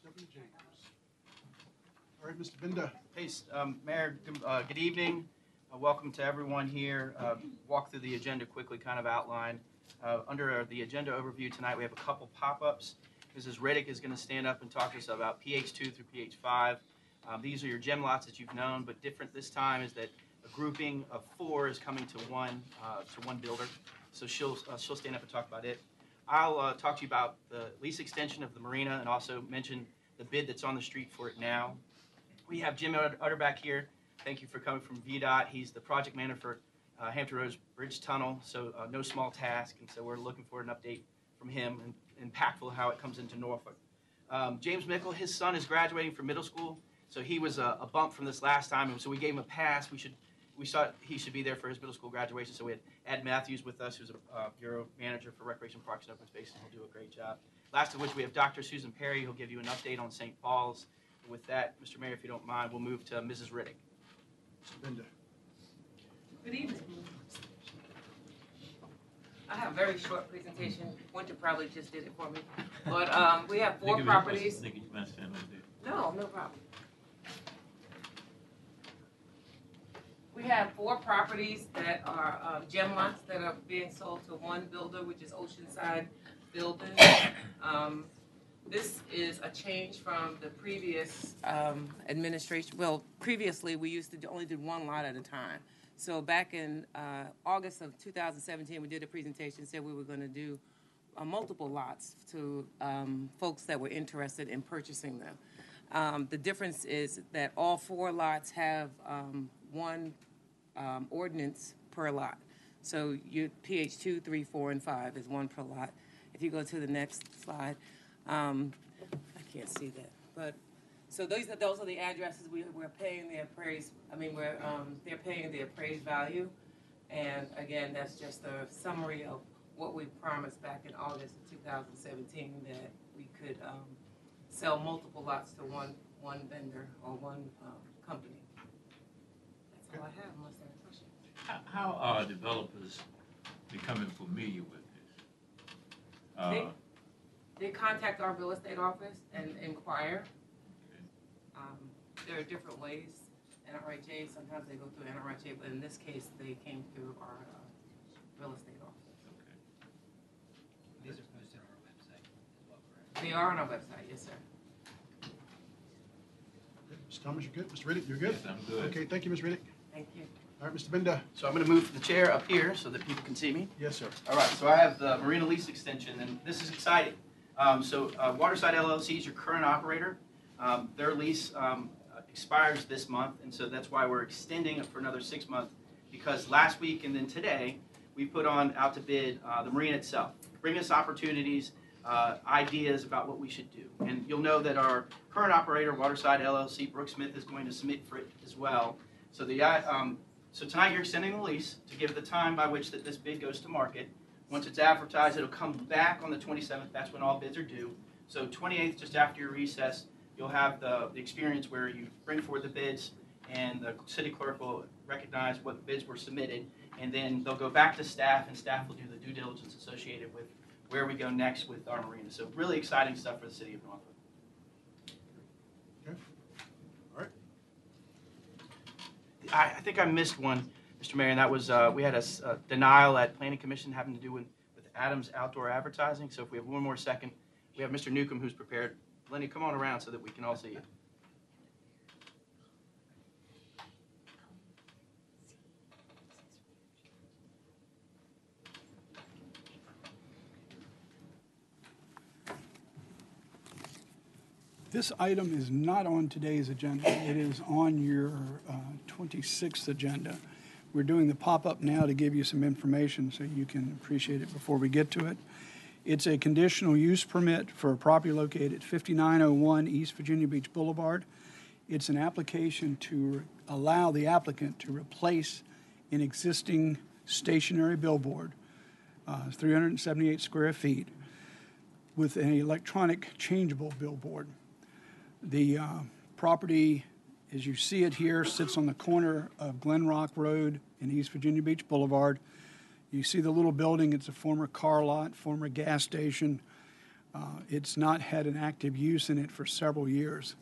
[0.00, 0.26] W.
[2.22, 2.58] All right, Mr.
[2.60, 2.92] Benda.
[3.14, 5.28] Hey, um, Mayor, good, uh, good evening.
[5.72, 7.14] Uh, Welcome to everyone here.
[7.18, 7.34] Uh,
[7.68, 9.60] Walk through the agenda quickly, kind of outline.
[10.02, 12.94] Uh, Under the agenda overview tonight, we have a couple pop-ups.
[13.38, 13.58] Mrs.
[13.58, 16.36] Riddick is going to stand up and talk to us about PH two through PH
[16.42, 16.78] five.
[17.28, 20.08] Um, These are your gem lots that you've known, but different this time is that
[20.44, 23.64] a grouping of four is coming to one, uh, to one builder.
[24.12, 25.80] So she'll, uh, she'll stand up and talk about it.
[26.32, 29.86] I'll uh, talk to you about the lease extension of the marina and also mention
[30.16, 31.74] the bid that's on the street for it now.
[32.48, 33.90] We have Jim Utter- Utterback here.
[34.24, 35.48] Thank you for coming from VDOT.
[35.48, 36.60] He's the project manager for
[36.98, 39.76] uh, Hampton Roads Bridge Tunnel, so uh, no small task.
[39.80, 41.02] And so we're looking for an update
[41.38, 43.76] from him and impactful how it comes into Norfolk.
[44.30, 46.78] Um, James Mickle, his son is graduating from middle school,
[47.10, 49.38] so he was a, a bump from this last time, and so we gave him
[49.38, 49.90] a pass.
[49.90, 50.14] We should,
[50.56, 52.54] we thought he should be there for his middle school graduation.
[52.54, 56.06] So we had Ed Matthews with us, who's a uh, bureau manager for Recreation Parks
[56.06, 56.54] and Open Spaces.
[56.70, 57.36] He'll do a great job.
[57.72, 58.62] Last of which we have Dr.
[58.62, 60.40] Susan Perry, who'll give you an update on St.
[60.42, 60.86] Paul's.
[61.28, 61.98] With that, Mr.
[62.00, 63.50] Mayor, if you don't mind, we'll move to Mrs.
[63.52, 63.76] Riddick.
[64.66, 64.82] Mr.
[64.82, 65.02] Benda.
[66.44, 66.80] Good evening.
[69.48, 70.88] I have a very short presentation.
[71.14, 72.40] Winter probably just did it for me.
[72.86, 74.58] But um, we have four Think of it- properties.
[74.58, 75.92] think you might stand over there.
[75.92, 76.58] No, no problem.
[80.34, 84.66] We have four properties that are uh, gem lots that are being sold to one
[84.70, 86.06] builder, which is Oceanside
[86.52, 86.88] Building.
[87.62, 88.04] Um,
[88.70, 92.78] This is a change from the previous um, administration.
[92.78, 95.58] Well, previously, we used to only do one lot at a time.
[95.96, 100.20] So back in uh, August of 2017, we did a presentation, said we were going
[100.20, 100.58] to do
[101.16, 105.36] uh, multiple lots to um, folks that were interested in purchasing them.
[105.92, 110.14] Um, The difference is that all four lots have um, one
[110.76, 112.38] um, ordinance per lot.
[112.82, 115.90] So your PH two, three, four, and five is one per lot.
[116.34, 117.76] If you go to the next slide,
[118.26, 118.72] um,
[119.12, 120.54] I can't see that, but,
[121.08, 124.56] so those are, those are the addresses, we, we're paying the appraised, I mean, we're,
[124.64, 126.48] um, they're paying the appraised value.
[127.10, 129.40] And again, that's just a summary of
[129.76, 133.84] what we promised back in August of two thousand seventeen, that we could, um,
[134.48, 137.72] sell multiple lots to one, one vendor or one, um,
[138.08, 138.41] company.
[139.92, 141.10] That's all I have, unless there are questions.
[141.46, 142.98] How, how are developers
[143.70, 145.66] becoming familiar with this?
[146.38, 146.68] Uh, They-
[147.58, 150.24] They contact our real estate office and inquire.
[151.56, 151.78] Um,
[152.26, 153.28] There are different ways.
[153.70, 157.58] NRHA, sometimes they go through NRHA, but in this case, they came through our uh,
[158.40, 159.20] real estate office.
[159.28, 159.56] okay.
[161.04, 163.22] These are posted on our website as well, correct?
[163.22, 165.30] They are on our website, yes, sir.
[167.10, 167.22] Mr.
[167.22, 167.68] Thomas, you're good?
[167.70, 167.86] Mr.
[167.86, 168.32] Riddick, you're good?
[168.32, 168.84] Yes, I'm good.
[168.86, 169.40] Okay, thank you, Ms.
[169.42, 169.58] Riddick.
[169.92, 170.22] Thank you.
[170.60, 170.90] All right, Mr.
[170.90, 171.22] Benda.
[171.34, 173.68] So I'm going to move the chair up here so that people can see me.
[173.80, 174.08] Yes, sir.
[174.30, 177.14] All right, so I have the Marina lease extension, and this is exciting.
[177.58, 180.16] Um, so uh, Waterside LLC is your current operator.
[180.58, 181.90] Um, their lease um,
[182.30, 185.74] expires this month, and so that's why we're extending it for another six months.
[186.10, 187.76] Because last week and then today,
[188.14, 190.32] we put on out to bid uh, the marina itself.
[190.60, 191.72] Bring us opportunities,
[192.04, 193.82] uh, ideas about what we should do.
[194.06, 198.06] And you'll know that our current operator, Waterside LLC, Brooke Smith, is going to submit
[198.06, 198.96] for it as well.
[199.32, 200.18] So the uh, um,
[200.52, 203.40] so tonight you're extending the lease to give the time by which that this bid
[203.40, 204.08] goes to market.
[204.50, 206.92] Once it's advertised, it'll come back on the 27th.
[206.92, 207.96] That's when all bids are due.
[208.28, 210.04] So 28th, just after your recess,
[210.36, 213.12] you'll have the, the experience where you bring forward the bids
[213.50, 216.66] and the city clerk will recognize what bids were submitted.
[217.00, 220.34] And then they'll go back to staff and staff will do the due diligence associated
[220.34, 220.44] with
[220.90, 222.30] where we go next with our marina.
[222.30, 224.11] So really exciting stuff for the city of Norfolk.
[229.52, 230.68] I, I think I missed one,
[231.02, 231.14] Mr.
[231.14, 234.32] Mayor, and that was, uh, we had a denial at Planning Commission having to do
[234.32, 236.30] with, with Adams Outdoor Advertising.
[236.30, 237.32] So if we have one more second,
[237.76, 238.10] we have Mr.
[238.10, 238.96] Newcomb who's prepared.
[239.30, 240.80] Lenny, come on around so that we can all see you.
[254.92, 257.08] This item is not on today's agenda.
[257.08, 258.32] It is on your
[258.68, 258.74] uh,
[259.08, 260.36] 26th agenda.
[260.92, 264.52] We're doing the pop-up now to give you some information so you can appreciate it
[264.52, 265.38] before we get to it.
[266.04, 271.24] It's a conditional use permit for a property located at 5901 East Virginia Beach Boulevard.
[271.88, 275.62] It's an application to allow the applicant to replace
[276.10, 278.52] an existing stationary billboard,
[279.26, 281.08] uh, 378 square feet,
[282.14, 284.48] with an electronic changeable billboard.
[285.44, 285.88] The uh,
[286.36, 287.04] property,
[287.52, 291.32] as you see it here, sits on the corner of Glen Rock Road and East
[291.32, 292.38] Virginia Beach Boulevard.
[293.10, 296.60] You see the little building, it's a former car lot, former gas station.
[297.34, 300.54] Uh, It's not had an active use in it for several years.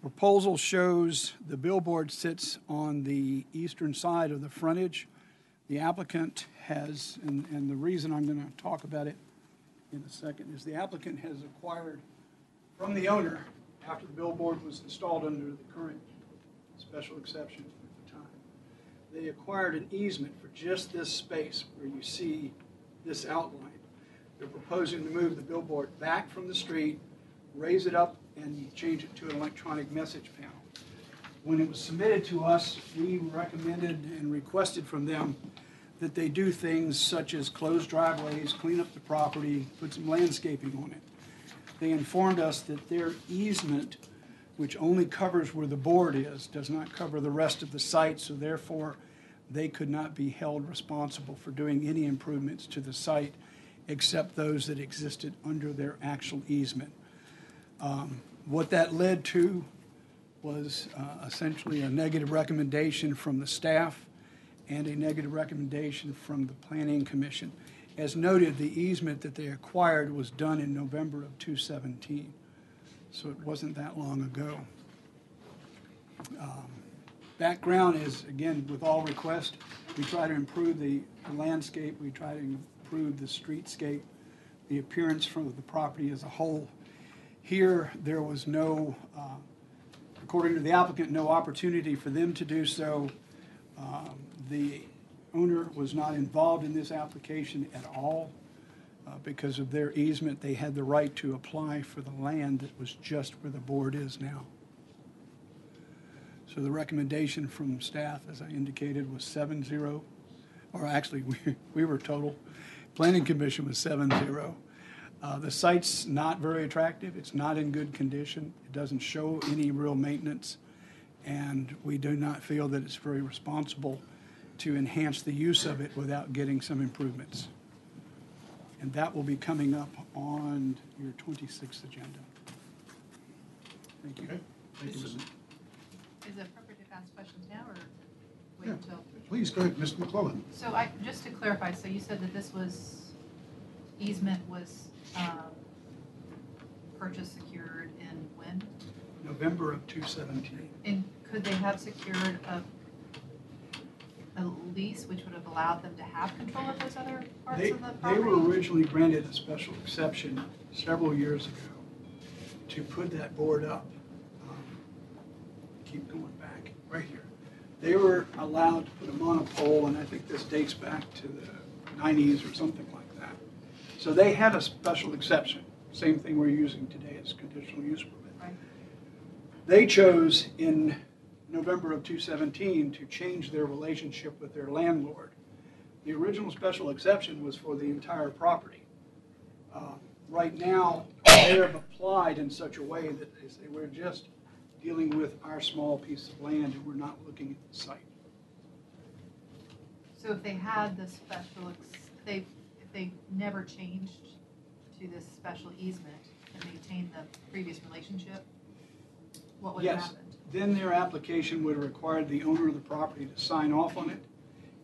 [0.00, 5.08] Proposal shows the billboard sits on the eastern side of the frontage.
[5.68, 9.16] The applicant has, and, and the reason I'm going to talk about it
[9.92, 12.00] in a second, is the applicant has acquired
[12.78, 13.44] from the owner,
[13.88, 16.00] after the billboard was installed under the current
[16.78, 18.28] special exception at the time,
[19.12, 22.52] they acquired an easement for just this space where you see
[23.04, 23.72] this outline.
[24.38, 27.00] They're proposing to move the billboard back from the street,
[27.56, 30.54] raise it up, and change it to an electronic message panel.
[31.42, 35.34] When it was submitted to us, we recommended and requested from them
[36.00, 40.76] that they do things such as close driveways, clean up the property, put some landscaping
[40.82, 41.00] on it.
[41.80, 43.96] They informed us that their easement,
[44.56, 48.20] which only covers where the board is, does not cover the rest of the site,
[48.20, 48.96] so therefore,
[49.50, 53.34] they could not be held responsible for doing any improvements to the site
[53.88, 56.92] except those that existed under their actual easement.
[57.80, 59.64] Um, What that led to
[60.42, 64.06] was uh, essentially a negative recommendation from the staff
[64.68, 67.52] and a negative recommendation from the Planning Commission.
[67.96, 72.32] As noted, the easement that they acquired was done in November of 2017,
[73.10, 74.60] so it wasn't that long ago.
[76.38, 76.66] Um,
[77.38, 79.52] Background is, again, with all requests,
[79.96, 84.00] we try to improve the landscape, we try to improve the streetscape,
[84.68, 86.66] the appearance from the property as a whole.
[87.42, 89.36] Here, there was no, uh,
[90.24, 93.08] according to the applicant, no opportunity for them to do so.
[93.78, 94.18] Um,
[94.50, 94.82] The
[95.34, 98.30] owner was not involved in this application at all.
[99.06, 102.78] Uh, Because of their easement, they had the right to apply for the land that
[102.78, 104.44] was just where the board is now.
[106.54, 110.02] So the recommendation from staff, as I indicated, was seven zero,
[110.72, 112.34] or actually, we, we were total.
[112.94, 114.56] Planning Commission was seven zero.
[115.22, 119.72] Uh, the site's not very attractive, it's not in good condition, it doesn't show any
[119.72, 120.58] real maintenance,
[121.26, 124.00] and we do not feel that it's very responsible
[124.58, 127.48] to enhance the use of it without getting some improvements.
[128.80, 132.18] And that will be coming up on your twenty-sixth agenda.
[134.02, 134.24] Thank you.
[134.24, 134.40] Okay,
[134.76, 135.04] thank you, Mr.
[135.06, 137.80] Is it appropriate to ask questions now or Yeah.
[138.60, 139.04] wait until?
[139.28, 139.98] Please, go ahead, Mr.
[139.98, 140.44] McClellan.
[140.52, 143.12] So I, just to clarify, so you said that this was,
[143.98, 145.38] easement was, um,
[146.98, 148.62] purchased, secured in when?
[149.24, 150.68] November of two seventeen.
[150.84, 152.62] And could they have secured a,
[154.38, 157.70] a lease which would have allowed them to have control of those other parts They,
[157.70, 158.22] of the they property?
[158.22, 160.42] were originally granted a special exception
[160.72, 161.56] several years ago
[162.68, 163.86] to put that board up.
[164.48, 164.56] Um,
[165.84, 167.24] Keep going back, right here.
[167.80, 171.48] They were allowed to put a monopole, and I think this dates back to the
[171.96, 173.34] nineties or something like that.
[173.98, 178.14] So they had a special exception, same thing we're using today as conditional use permit.
[178.40, 178.52] Right.
[179.66, 180.96] They chose in
[181.50, 185.30] November of 2017 to change their relationship with their landlord.
[186.04, 188.82] The original special exception was for the entire property.
[189.74, 189.92] Uh,
[190.30, 194.28] Right now, they have applied in such a way that they say, we're just
[194.82, 197.96] dealing with our small piece of land and we're not looking at the site.
[200.18, 202.44] So if they had the special, ex- they,
[202.78, 204.12] if they never changed
[205.00, 206.12] to this special easement
[206.54, 208.44] and maintained the previous relationship,
[209.60, 210.08] what would have Yes.
[210.08, 210.27] happened?
[210.50, 214.10] Then their application would have required the owner of the property to sign off on
[214.10, 214.22] it,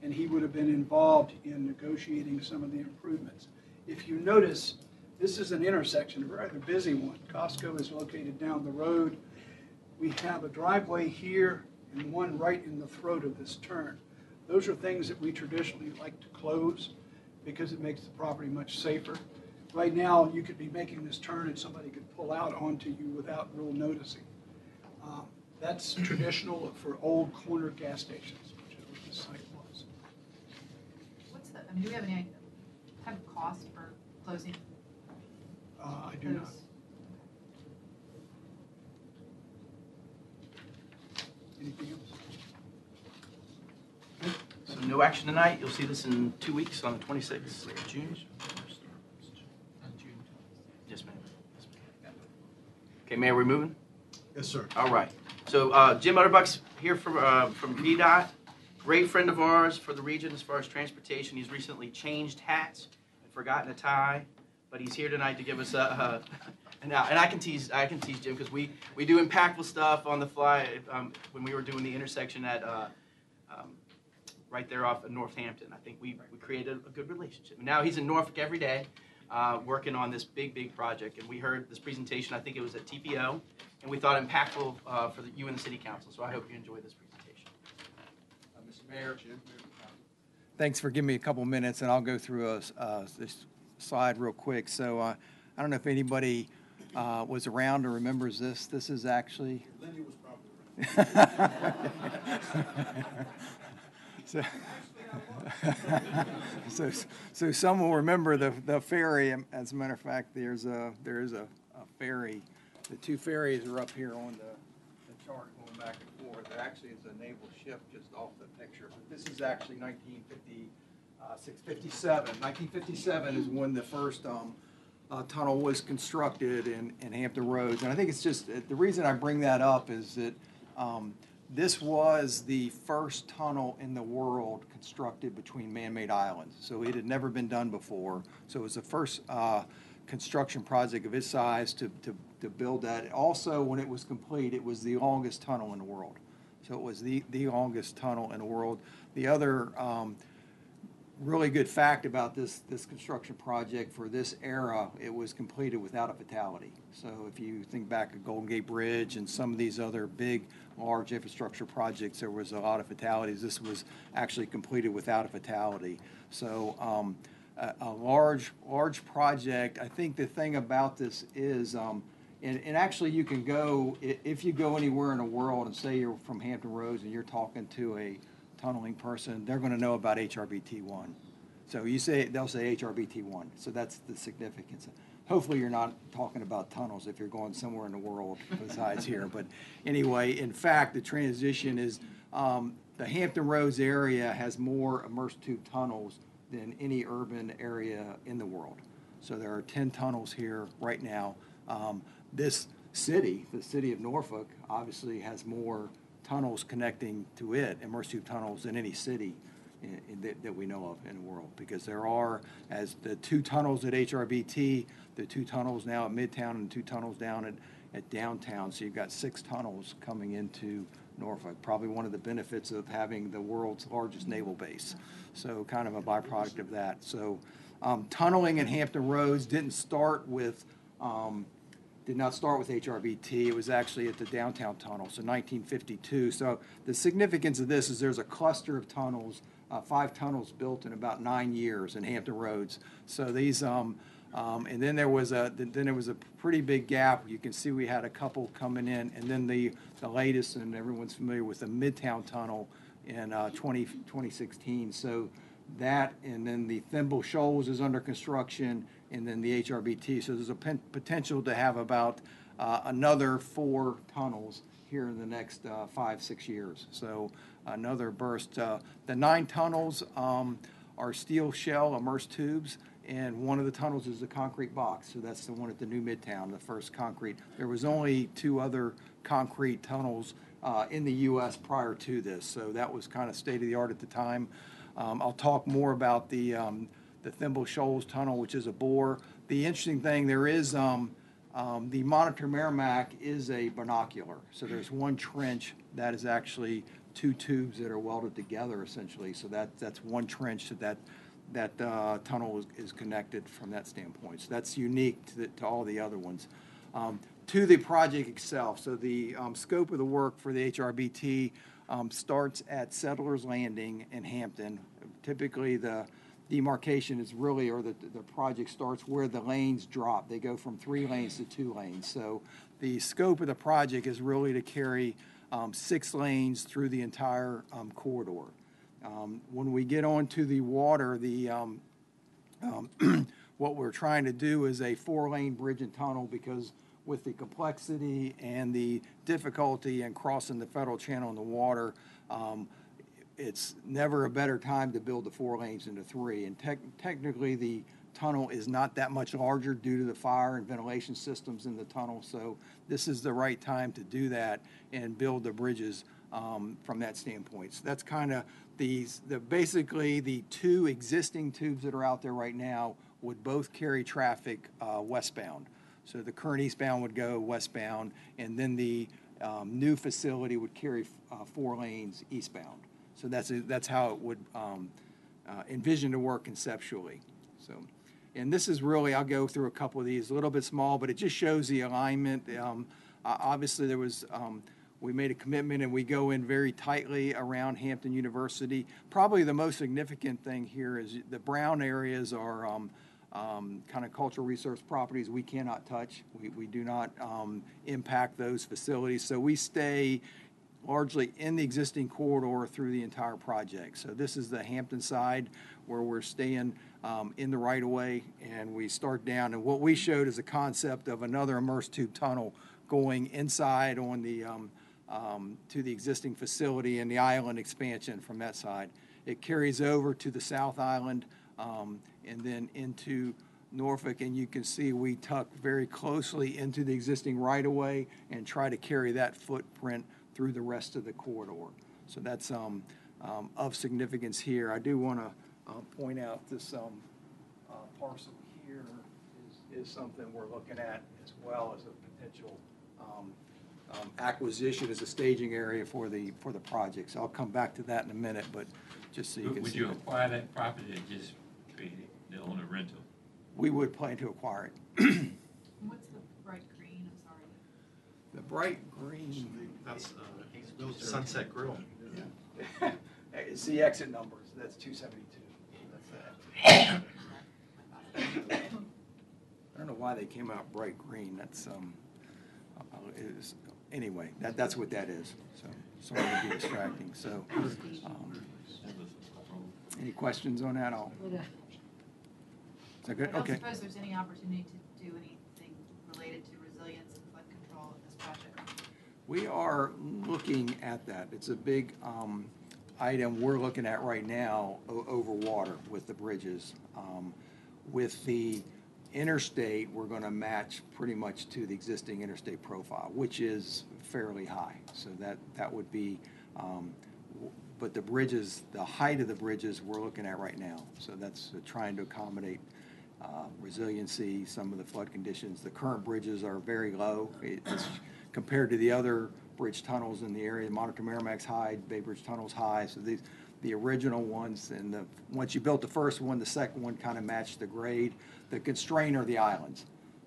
[0.03, 3.49] and he would have been involved in negotiating some of the improvements.
[3.87, 4.75] If you notice,
[5.19, 7.19] this is an intersection, a rather busy one.
[7.33, 9.17] Costco is located down the road.
[9.99, 13.99] We have a driveway here and one right in the throat of this turn.
[14.49, 16.91] Those are things that we traditionally like to close
[17.45, 19.15] because it makes the property much safer.
[19.73, 23.07] Right now, you could be making this turn and somebody could pull out onto you
[23.09, 24.23] without real noticing.
[25.03, 25.27] Um,
[25.65, 29.85] That's traditional for old corner gas stations, which is what this site was.
[31.33, 32.27] What's the, I mean, do we have any
[33.03, 33.95] kind of cost for
[34.27, 34.55] closing
[35.83, 36.43] Uh, I do those?
[36.43, 36.53] not.
[41.63, 42.13] Anything else?
[44.67, 45.61] So no action tonight.
[45.61, 48.15] You'll see this in two weeks on the 26th of June.
[50.91, 51.17] Yes, ma'am.
[51.57, 51.67] Yes,
[52.03, 52.13] ma'am.
[53.07, 53.75] Okay, Mayor, we moving?
[54.37, 54.69] Yes, sir.
[54.77, 55.11] All right.
[55.55, 58.27] So uh, Jim Utterback's here from, uh, from VDOT.
[58.83, 61.39] Great friend of ours for the region as far as transportation.
[61.39, 62.89] He's recently changed hats,
[63.23, 64.25] and forgotten a tie,
[64.73, 66.23] but he's here tonight to give us a, a
[66.83, 70.09] and, and I can tease I can tease Jim because we, we do impactful stuff
[70.09, 70.81] on the fly.
[70.91, 72.87] Um, when we were doing the intersection at uh,
[73.57, 73.71] um,
[74.51, 75.69] right there off of Northampton.
[75.73, 77.61] I think we, we created a good relationship.
[77.61, 78.87] Now he's in Norfolk every day,
[79.31, 81.19] uh, working on this big, big project.
[81.19, 83.41] And we heard this presentation, I think it was at TPO,
[83.83, 86.11] and we thought impactful uh, for the, you and the city council.
[86.15, 87.49] So I hope you enjoy this presentation.
[88.57, 88.89] Uh, Mr.
[88.91, 89.17] Mayor,
[90.59, 93.45] thanks for giving me a couple minutes, and I'll go through a, s- uh, this
[93.79, 94.69] slide real quick.
[94.69, 95.15] So uh,
[95.57, 96.49] I don't know if anybody
[96.95, 98.67] uh, was around or remembers this.
[98.67, 99.67] This is actually.
[99.81, 100.41] Lindy was probably
[104.27, 104.43] So,
[106.69, 106.91] so,
[107.33, 109.35] so some will remember the, the ferry.
[109.53, 112.43] As a matter of fact, there's a, there is a, a ferry.
[112.91, 116.49] The two ferries are up here on the, the chart going back and forth.
[116.49, 118.91] There actually is a naval ship just off the picture.
[118.91, 120.69] But this is actually 1950,
[121.23, 122.27] uh, 657.
[122.41, 124.55] 1957 is when the first, um,
[125.11, 127.83] uh, tunnel was constructed in, in Hampton Roads.
[127.83, 130.35] And I think it's just, uh, the reason I bring that up is that
[130.77, 131.15] um,
[131.55, 136.57] this was the first tunnel in the world constructed between man-made islands.
[136.61, 138.25] So it had never been done before.
[138.49, 139.63] So it was the first uh,
[140.09, 143.13] construction project of its size to, to, to build that.
[143.13, 146.17] Also, when it was complete, it was the longest tunnel in the world.
[146.67, 148.81] So it was the, the longest tunnel in the world.
[149.15, 150.17] The other um,
[151.21, 156.11] really good fact about this, this construction project for this era, it was completed without
[156.11, 156.73] a fatality.
[156.93, 160.47] So if you think back at Golden Gate Bridge and some of these other big,
[160.77, 163.41] large infrastructure projects, there was a lot of fatalities.
[163.41, 165.99] This was actually completed without a fatality.
[166.31, 167.17] So, um,
[167.57, 169.79] a, a large, large project.
[169.81, 172.03] I think the thing about this is, um,
[172.43, 175.97] and, and actually you can go, if you go anywhere in the world and say
[175.97, 178.19] you're from Hampton Roads and you're talking to a
[178.65, 181.15] tunneling person, they're gonna know about HRBT one.
[181.67, 184.89] So you say, they'll say HRBT one, so that's the significance.
[185.29, 189.27] Hopefully, you're not talking about tunnels if you're going somewhere in the world besides here,
[189.27, 189.45] but
[189.85, 192.01] anyway, in fact, the transition is,
[192.33, 198.39] um, the Hampton Roads area has more immersed tube tunnels than any urban area in
[198.39, 198.77] the world.
[199.21, 201.37] So there are ten tunnels here right now.
[201.69, 202.03] Um,
[202.33, 205.91] this city, the city of Norfolk, obviously has more
[206.25, 209.35] tunnels connecting to it, immersive tunnels, in any city
[209.83, 211.51] in, in, that, that we know of in the world.
[211.57, 212.41] Because there are,
[212.71, 217.17] as the two tunnels at HRBT, the two tunnels now at Midtown, and two tunnels
[217.17, 217.55] down at,
[217.95, 218.73] at downtown.
[218.73, 220.87] So you've got six tunnels coming into
[221.19, 221.61] Norfolk.
[221.63, 224.97] Probably one of the benefits of having the world's largest naval base.
[225.35, 227.05] So kind of a byproduct of that.
[227.05, 227.39] So
[227.83, 230.65] um, tunneling in Hampton Roads didn't start with
[231.01, 231.47] um,
[232.07, 233.47] did not start with HRBT.
[233.47, 236.31] It was actually at the downtown tunnel, so 1952.
[236.31, 240.85] So the significance of this is there's a cluster of tunnels, uh, five tunnels built
[240.85, 242.79] in about nine years in Hampton Roads.
[243.07, 243.97] So these, um,
[244.35, 247.25] um, and then there was a then there was a pretty big gap.
[247.29, 250.75] You can see we had a couple coming in, and then the the latest, and
[250.75, 252.69] everyone's familiar with the Midtown Tunnel
[253.07, 254.93] in uh, 20, 2016.
[254.93, 255.29] So
[255.79, 260.23] that, and then the Thimble Shoals is under construction, and then the HRBT.
[260.23, 262.21] So there's a potential to have about
[262.59, 266.87] uh, another four tunnels here in the next uh, five, six years.
[266.91, 267.31] So
[267.67, 268.59] another burst.
[268.59, 270.59] Uh, The nine tunnels um,
[270.97, 275.13] are steel shell immersed tubes, and one of the tunnels is a concrete box.
[275.13, 277.37] So that's the one at the new Midtown, the first concrete.
[277.59, 281.57] There was only two other concrete tunnels uh, in the U.S.
[281.57, 284.49] prior to this, so that was kind of state of the art at the time.
[284.97, 286.89] Um, I'll talk more about the, um,
[287.23, 289.19] the Thimble Shoals Tunnel, which is a bore.
[289.49, 291.11] The interesting thing, there is, um,
[291.55, 294.39] um, the Monitor Merrimac is a binocular.
[294.51, 296.85] So there's one trench that is actually
[297.15, 299.33] two tubes that are welded together essentially.
[299.33, 300.97] So that, that's one trench that that,
[301.53, 304.41] that uh, tunnel is, is connected from that standpoint.
[304.41, 306.49] So that's unique to, the, to all the other ones.
[306.95, 311.53] Um, to the project itself, so the um, scope of the work for the HRBT
[311.89, 314.81] um, starts at Settlers Landing in Hampton.
[315.23, 316.07] Typically, the
[316.51, 320.29] demarcation is really, or the, the project starts where the lanes drop.
[320.29, 322.07] They go from three lanes to two lanes.
[322.07, 322.43] So
[322.81, 325.17] the scope of the project is really to carry
[325.53, 328.51] um, six lanes through the entire um, corridor.
[329.05, 331.81] Um, when we get onto the water, the um,
[332.63, 332.91] um,
[333.59, 336.73] what we're trying to do is a four-lane bridge and tunnel because
[337.07, 341.95] with the complexity and the difficulty in crossing the federal channel in the water,
[342.31, 342.69] um,
[343.37, 346.45] it's never a better time to build the four lanes into three.
[346.45, 347.83] And tech, technically, the
[348.15, 351.85] tunnel is not that much larger due to the fire and ventilation systems in the
[351.85, 352.23] tunnel.
[352.23, 352.57] So
[352.89, 354.61] this is the right time to do that
[354.93, 357.75] and build the bridges um, from that standpoint.
[357.75, 358.45] So that's kind of
[358.77, 363.73] these, the, basically the two existing tubes that are out there right now would both
[363.73, 365.67] carry traffic uh, westbound.
[366.05, 369.09] So the current eastbound would go westbound, and then the
[369.41, 372.81] um, new facility would carry uh, four lanes eastbound.
[373.17, 374.91] So that's, that's how it would um,
[375.49, 377.21] uh, envision to work conceptually.
[377.59, 377.75] So,
[378.35, 380.99] and this is really, I'll go through a couple of these, a little bit small,
[380.99, 382.49] but it just shows the alignment.
[382.59, 382.87] Um,
[383.27, 384.63] Obviously, there was, um,
[385.01, 388.87] we made a commitment and we go in very tightly around Hampton University.
[389.09, 392.91] Probably the most significant thing here is the brown areas are um,
[393.35, 396.23] um, kind of cultural resource properties we cannot touch.
[396.41, 399.25] We, we do not um, impact those facilities.
[399.25, 400.21] So we stay
[400.87, 403.99] largely in the existing corridor through the entire project.
[403.99, 405.49] So this is the Hampton side
[405.87, 409.53] where we're staying um, in the right-of-way, and we start down.
[409.53, 412.55] And what we showed is a concept of another immersed tube tunnel
[412.89, 414.71] going inside on the, um,
[415.09, 418.91] um, to the existing facility and the island expansion from that side.
[419.27, 421.25] It carries over to the South Island
[421.59, 423.35] um, and then into
[423.73, 428.69] Norfolk, and you can see we tuck very closely into the existing right-of-way and try
[428.69, 430.05] to carry that footprint
[430.35, 431.73] through the rest of the corridor.
[432.07, 432.83] So that's um,
[433.21, 434.71] um, of significance here.
[434.71, 436.93] I do want to point out this um,
[437.71, 438.33] uh, parcel
[438.67, 438.85] here
[439.73, 442.59] is, is something we're looking at as well as a potential
[443.01, 443.33] um,
[443.93, 447.11] um, acquisition as a staging area for the, for the project.
[447.11, 448.67] So I'll come back to that in a minute, but
[449.13, 449.79] just so you Would can would see.
[449.79, 449.93] you it.
[449.93, 451.33] acquire that property just
[452.35, 452.99] it on a rental?
[453.57, 454.73] We would plan to acquire it.
[455.81, 458.35] What's the bright green, I'm sorry?
[458.35, 461.77] The bright green, That's uh, Sunset Grill.
[463.35, 465.41] it's the exit numbers, that's two seventy-two.
[468.17, 471.95] I don't know why they came out bright green, that's, um,
[472.81, 473.55] uh, is,
[473.93, 475.67] anyway, that, that's what that is, so,
[476.01, 477.45] sorry to be distracting, so.
[478.07, 478.33] um,
[480.01, 481.13] Any questions on that, at all?
[483.05, 483.29] Is that good?
[483.29, 483.55] I don't Okay.
[483.57, 485.75] suppose there's any opportunity to do anything
[486.15, 488.81] related to resilience and flood control in this project.
[489.29, 489.91] We are
[490.27, 491.29] looking at that.
[491.31, 492.47] It's a big um,
[492.99, 496.73] item we're looking at right now o- over water with the bridges.
[496.97, 497.35] Um,
[497.93, 498.63] With the
[499.13, 504.47] interstate, we're going to match pretty much to the existing interstate profile, which is fairly
[504.47, 504.77] high.
[504.95, 506.19] So that, that would be,
[506.57, 506.95] um,
[507.35, 510.83] w- but the bridges, the height of the bridges, we're looking at right now.
[510.99, 512.61] So that's uh, trying to accommodate
[513.25, 515.61] uh, resiliency, some of the flood conditions.
[515.61, 517.31] The current bridges are very low.
[517.43, 517.87] It's
[518.33, 522.53] compared to the other bridge tunnels in the area, Monitor Merrimac's high, Bay Bridge Tunnel's
[522.53, 522.87] high.
[522.87, 523.23] So these,
[523.63, 527.17] the original ones and the, once you built the first one, the second one kind
[527.17, 528.15] of matched the grade.
[528.51, 529.87] The constraint are the islands.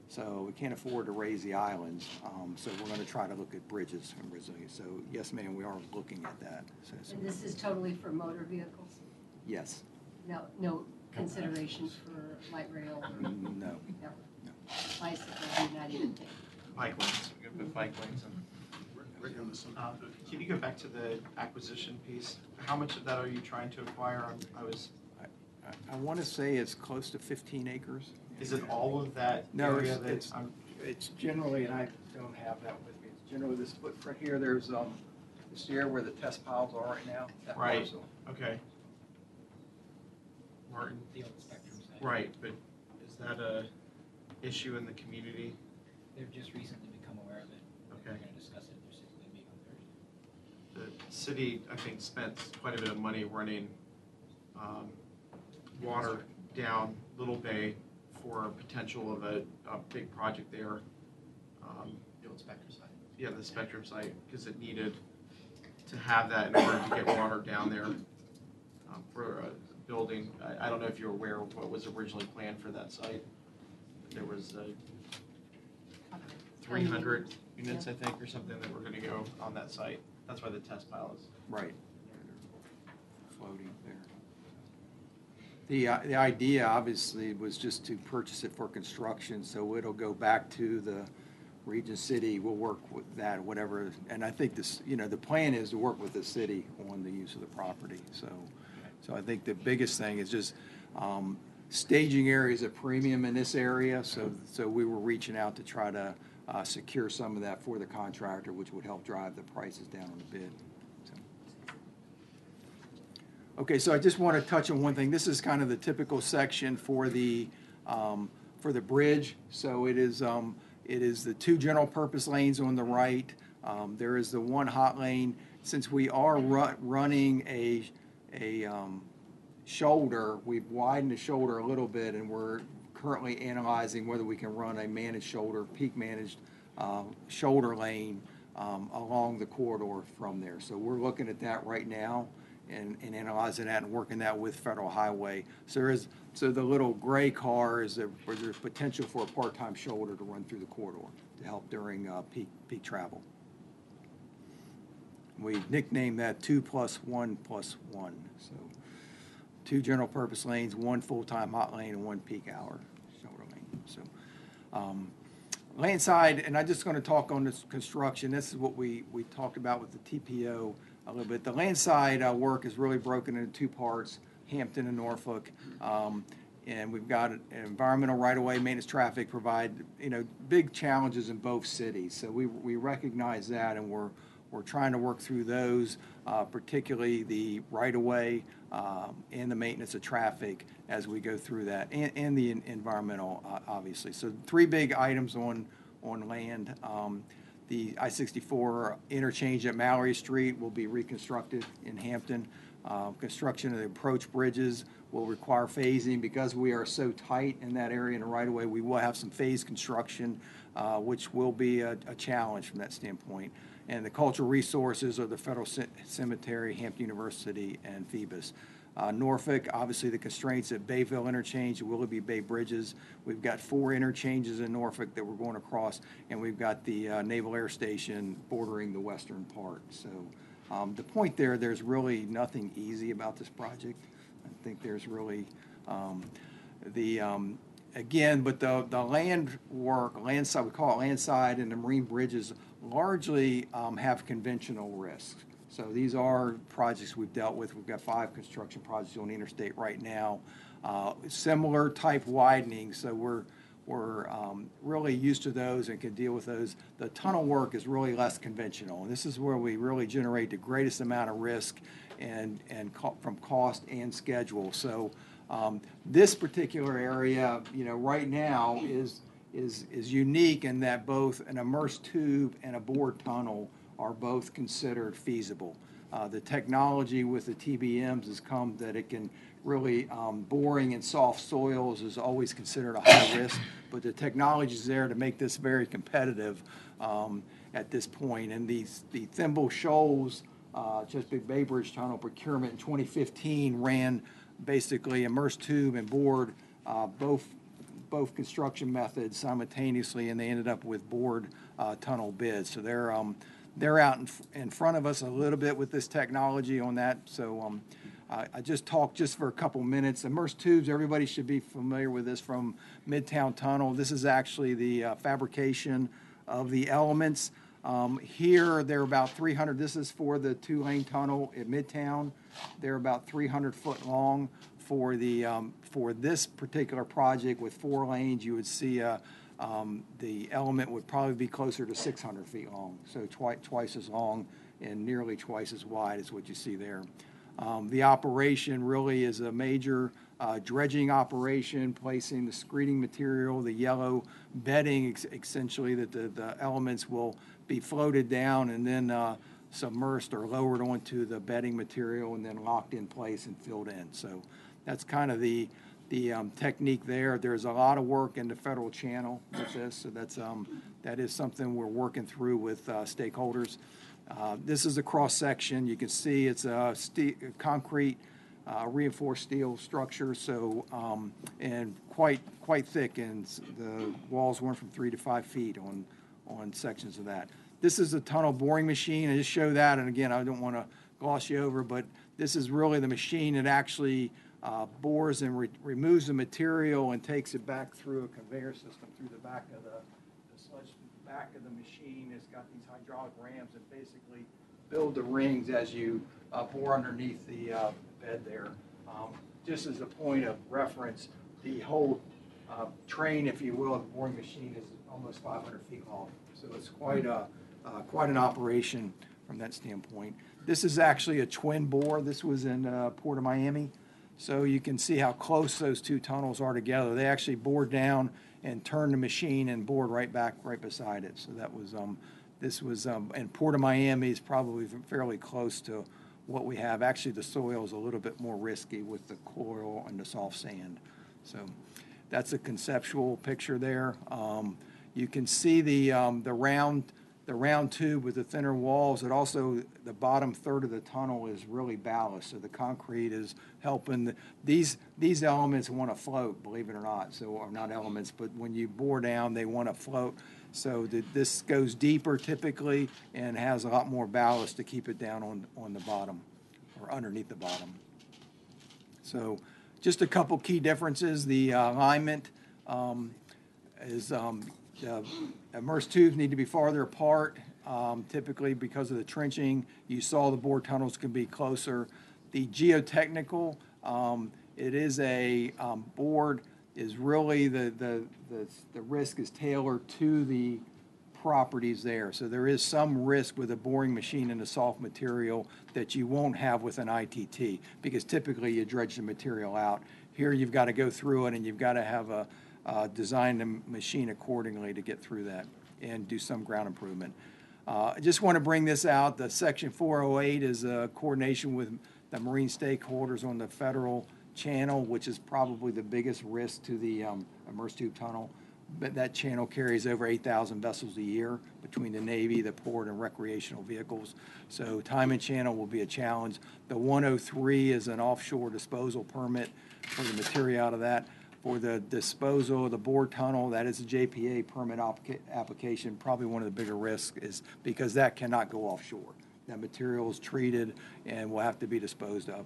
[0.09, 2.07] So we can't afford to raise the islands.
[2.25, 4.73] Um, So we're going to try to look at bridges and resilience.
[4.73, 6.63] So yes, ma'am, we are looking at that.
[6.81, 9.01] So- so- And this is totally for motor vehicles?
[9.45, 9.83] Yes.
[10.27, 13.29] No, no consideration for light rail or No.
[13.61, 14.09] no,
[14.99, 15.33] bicycle,
[15.71, 16.27] you're not even thinking?
[16.75, 18.23] Bike lanes, we're good with bike lanes.
[18.23, 18.33] and-
[19.19, 19.73] Right on the sun.
[19.75, 19.93] Uh,
[20.29, 22.37] Can you go back to the acquisition piece?
[22.57, 24.23] How much of that are you trying to acquire?
[24.23, 24.89] I'm- I was,
[25.19, 28.11] I- I want to say it's close to 15 acres.
[28.39, 31.89] is it all of that No, area it's- that it's- I'm, It's generally, and I
[32.15, 34.93] don't have that with me, it's generally this footprint here, there's, um,
[35.51, 37.25] this area where the test piles are right now.
[37.47, 37.79] that Right.
[37.79, 38.05] parcel.
[38.29, 38.59] okay.
[40.77, 42.01] Martin, The old Spectrum site.
[42.03, 42.51] right, but
[43.07, 43.65] is that a
[44.43, 45.55] issue in the community?
[46.15, 47.57] They've just recently become aware of it.
[47.89, 48.19] We're Okay.
[48.23, 50.99] gonna discuss it at their meeting on Thursday.
[51.07, 53.67] The city, I think, spent quite a bit of money running
[54.55, 54.89] um,
[55.81, 57.75] water down Little Bay
[58.21, 60.81] for potential of a, a big project there.
[61.63, 62.89] Um, The old Spectrum site.
[63.17, 64.95] yeah, the Spectrum site, because it needed
[65.89, 69.49] to have that in order to get water down there um, for a
[69.87, 70.29] building.
[70.43, 73.23] I, I don't know if you're aware of what was originally planned for that site.
[74.11, 76.17] There was uh,
[76.61, 79.99] three hundred units, I think, or something that were gonna go on that site.
[80.27, 81.27] That's why the test pile is.
[81.49, 81.73] Right.
[83.37, 83.95] Floating there.
[85.67, 90.13] The, uh, the idea obviously was just to purchase it for construction, so it'll go
[90.13, 91.05] back to the
[91.65, 93.91] Region City, we'll work with that, whatever.
[94.09, 97.03] And I think this, you know, the plan is to work with the city on
[97.03, 98.27] the use of the property, so.
[99.05, 100.53] So I think the biggest thing is just,
[100.95, 101.37] um,
[101.69, 105.91] staging areas at premium in this area, so, so we were reaching out to try
[105.91, 106.15] to,
[106.47, 110.03] uh, secure some of that for the contractor, which would help drive the prices down
[110.03, 110.49] on the bid.
[111.03, 111.13] So.
[113.59, 115.11] Okay, so I just want to touch on one thing.
[115.11, 117.49] This is kind of the typical section for the,
[117.85, 118.29] um,
[118.59, 119.35] for the bridge.
[119.49, 120.55] So it is, um,
[120.85, 123.33] it is the two general purpose lanes on the right.
[123.63, 125.35] Um, there is the one hot lane.
[125.63, 127.83] Since we are ru- running a,
[128.33, 129.01] a, um,
[129.67, 132.61] shoulder, we've widened the shoulder a little bit and we're
[132.93, 136.39] currently analyzing whether we can run a managed shoulder, peak managed,
[136.77, 138.21] uh, shoulder lane,
[138.55, 140.59] um, along the corridor from there.
[140.59, 142.27] So we're looking at that right now
[142.69, 145.43] and, and analyzing that and working that with Federal Highway.
[145.67, 149.27] So there is, so the little gray car is a- where there's potential for a
[149.27, 151.05] part-time shoulder to run through the corridor
[151.39, 153.21] to help during uh, peak, peak travel.
[155.39, 158.53] We nicknamed that two plus one plus one, so
[159.65, 162.79] two general purpose lanes, one full-time hot lane, and one peak hour
[163.21, 164.01] shoulder lane, so.
[164.73, 165.11] um,
[165.75, 169.23] Land side, and I'm just gonna talk on this construction, this is what we, we
[169.25, 170.73] talked about with the TPO
[171.05, 171.43] a little bit.
[171.43, 175.51] The land side, uh, work is really broken into two parts, Hampton and Norfolk.
[175.79, 176.25] Um,
[176.65, 182.13] and we've got environmental right-of-way, maintenance traffic provide, you know, big challenges in both cities.
[182.13, 184.09] So we, we recognize that and we're,
[184.57, 190.01] we're trying to work through those, uh, particularly the right-of-way, um, and the maintenance of
[190.01, 194.11] traffic as we go through that, and, and the en- environmental, uh, obviously.
[194.11, 195.67] So three big items on,
[196.01, 196.73] on land.
[196.83, 197.23] Um,
[197.67, 202.47] the I-64 interchange at Mallory Street will be reconstructed in Hampton.
[202.83, 207.75] Uh, Construction of the approach bridges will require phasing because we are so tight in
[207.75, 208.65] that area in the right-of-way.
[208.65, 210.41] We will have some phase construction,
[210.75, 213.53] uh, which will be a, a challenge from that standpoint.
[213.89, 218.53] And the cultural resources are the Federal Ce- Cemetery, Hampton University, and Phoebus.
[218.97, 222.95] Uh, Norfolk, obviously the constraints at Bayville Interchange, Willoughby Bay Bridges.
[223.25, 227.21] We've got four interchanges in Norfolk that we're going across, and we've got the uh,
[227.21, 229.83] Naval Air Station bordering the western part.
[229.91, 230.09] So
[230.71, 234.03] um, the point there, there's really nothing easy about this project.
[234.43, 235.45] I think there's really,
[235.87, 236.23] um,
[236.93, 237.59] the, um,
[237.93, 241.75] again, but the, the land work, land side, we call it land side, and the
[241.75, 242.51] marine bridges
[242.89, 245.43] largely um, have conventional risks.
[245.69, 247.75] So these are projects we've dealt with.
[247.75, 250.39] We've got five construction projects on the interstate right now.
[250.83, 253.43] Uh, Similar type widening, so we're,
[253.85, 256.75] we're um, really used to those and can deal with those.
[256.97, 259.03] The tunnel work is really less conventional.
[259.03, 261.79] And this is where we really generate the greatest amount of risk
[262.19, 264.71] and, and co- from cost and schedule.
[264.71, 265.11] So
[265.49, 269.21] um, this particular area, you know, right now is,
[269.53, 274.53] is, is unique in that both an immersed tube and a bore tunnel are both
[274.53, 275.75] considered feasible.
[276.13, 279.29] Uh, The technology with the TBMs has come that it can
[279.63, 283.59] really, um, boring in soft soils is always considered a high risk,
[283.91, 286.63] but the technology is there to make this very competitive
[287.01, 288.51] um, at this point.
[288.51, 294.21] And these, the Thimble Shoals, uh, Chesapeake Bay Bridge Tunnel procurement in 2015 ran
[294.63, 296.53] basically immersed tube and bored,
[296.85, 297.47] uh, both
[298.09, 302.69] both construction methods simultaneously, and they ended up with bored uh, tunnel bids.
[302.71, 303.35] So they're, um,
[303.75, 307.17] they're out in, in front of us a little bit with this technology on that.
[307.25, 307.81] So um,
[308.29, 310.25] I I just talked just for a couple minutes.
[310.25, 312.75] Immersed tubes, everybody should be familiar with this from
[313.07, 313.93] Midtown Tunnel.
[313.93, 316.09] This is actually the uh, fabrication
[316.47, 317.51] of the elements.
[317.83, 322.31] Um, Here, they're about 300, this is for the two-lane tunnel at Midtown.
[322.81, 324.49] They're about 300 foot long.
[324.87, 329.17] For the, um, for this particular project with four lanes, you would see uh,
[329.59, 332.97] um, the element would probably be closer to 600 feet long.
[333.03, 334.47] So twice, twice as long
[334.79, 337.03] and nearly twice as wide as what you see there.
[337.59, 343.73] Um, The operation really is a major uh, dredging operation, placing the screening material, the
[343.73, 344.23] yellow
[344.55, 347.35] bedding ex- essentially that the, the elements will
[347.67, 349.35] be floated down and then uh,
[349.73, 354.07] submersed or lowered onto the bedding material and then locked in place and filled in.
[354.11, 354.41] So
[354.87, 355.67] that's kind of the,
[356.09, 357.37] the um, technique there.
[357.37, 361.19] There's a lot of work in the federal channel with this, so that's, um, that
[361.19, 363.77] is something we're working through with uh, stakeholders.
[364.31, 365.87] Uh, This is a cross-section.
[365.87, 368.17] You can see it's a ste- concrete
[368.65, 373.45] uh, reinforced steel structure, so, um, and quite, quite thick, and
[373.77, 376.05] the walls went from three to five feet on,
[376.47, 377.49] on sections of that.
[377.81, 379.29] This is a tunnel boring machine.
[379.29, 380.85] I just show that, and again, I don't want to
[381.19, 382.05] gloss you over, but
[382.37, 384.31] this is really the machine that actually
[384.67, 389.07] uh, bores and re- removes the material and takes it back through a conveyor system
[389.17, 390.93] through the back of the, the sludge
[391.25, 392.33] back of the machine.
[392.35, 394.45] It's got these hydraulic rams that basically
[394.89, 398.67] build the rings as you uh, bore underneath the uh, bed there.
[399.07, 399.29] Um,
[399.65, 401.29] Just as a point of reference,
[401.63, 402.19] the whole
[402.69, 406.29] uh, train, if you will, of the boring machine is almost 500 feet long.
[406.53, 407.45] So it's quite a,
[407.85, 409.13] uh, quite an operation
[409.47, 410.35] from that standpoint.
[410.65, 412.21] This is actually a twin bore.
[412.21, 413.91] This was in uh, Port of Miami.
[414.37, 417.15] So you can see how close those two tunnels are together.
[417.15, 418.29] They actually bored down
[418.63, 421.33] and turned the machine and bored right back, right beside it.
[421.35, 422.17] So that was, um,
[422.59, 426.05] this was, um, and Port of Miami is probably fairly close to
[426.45, 427.01] what we have.
[427.01, 430.57] Actually, the soil is a little bit more risky with the coral and the soft
[430.57, 430.99] sand.
[431.43, 431.59] So
[432.29, 434.15] that's a conceptual picture there.
[434.29, 434.77] Um,
[435.13, 437.11] you can see the, um, the round
[437.47, 441.47] the round tube with the thinner walls, it also, the bottom third of the tunnel
[441.47, 444.25] is really ballast, so the concrete is helping.
[444.25, 448.31] the- These, these elements want to float, believe it or not, so, or not elements,
[448.31, 450.35] but when you bore down, they want to float.
[450.73, 455.41] So this goes deeper typically and has a lot more ballast to keep it down
[455.41, 456.41] on, on the bottom,
[457.01, 457.93] or underneath the bottom.
[459.23, 459.57] So
[460.01, 462.51] just a couple key differences, the uh, alignment
[462.87, 463.33] um,
[464.01, 464.69] is, um,
[465.05, 465.21] uh,
[465.73, 469.85] immersed tubes need to be farther apart, um, typically because of the trenching.
[470.07, 472.07] You saw the bore tunnels can be closer.
[472.51, 476.61] The geotechnical, um, it is a um, board,
[476.95, 480.79] is really, the, the, the the risk is tailored to the
[481.41, 482.33] properties there.
[482.33, 486.25] So there is some risk with a boring machine and a soft material that you
[486.25, 490.01] won't have with an ITT, because typically you dredge the material out.
[490.33, 492.47] Here, you've got to go through it, and you've got to have a,
[492.87, 495.67] uh, design the machine accordingly to get through that
[496.01, 497.33] and do some ground improvement.
[497.87, 501.97] Uh, I just want to bring this out, the section 408 is a coordination with
[502.31, 507.23] the marine stakeholders on the federal channel, which is probably the biggest risk to the
[507.23, 508.49] um, immersed tube tunnel.
[508.99, 513.19] But that channel carries over 8,000 vessels a year between the Navy, the port, and
[513.19, 514.35] recreational vehicles.
[514.69, 516.59] So time and channel will be a challenge.
[516.87, 519.69] The 103 is an offshore disposal permit
[520.07, 521.27] for the material out of that.
[521.63, 526.15] For the disposal of the bore tunnel, that is a JPA permit applica- application.
[526.15, 529.33] Probably one of the bigger risks is because that cannot go offshore.
[529.67, 530.93] That material is treated
[531.25, 532.65] and will have to be disposed of.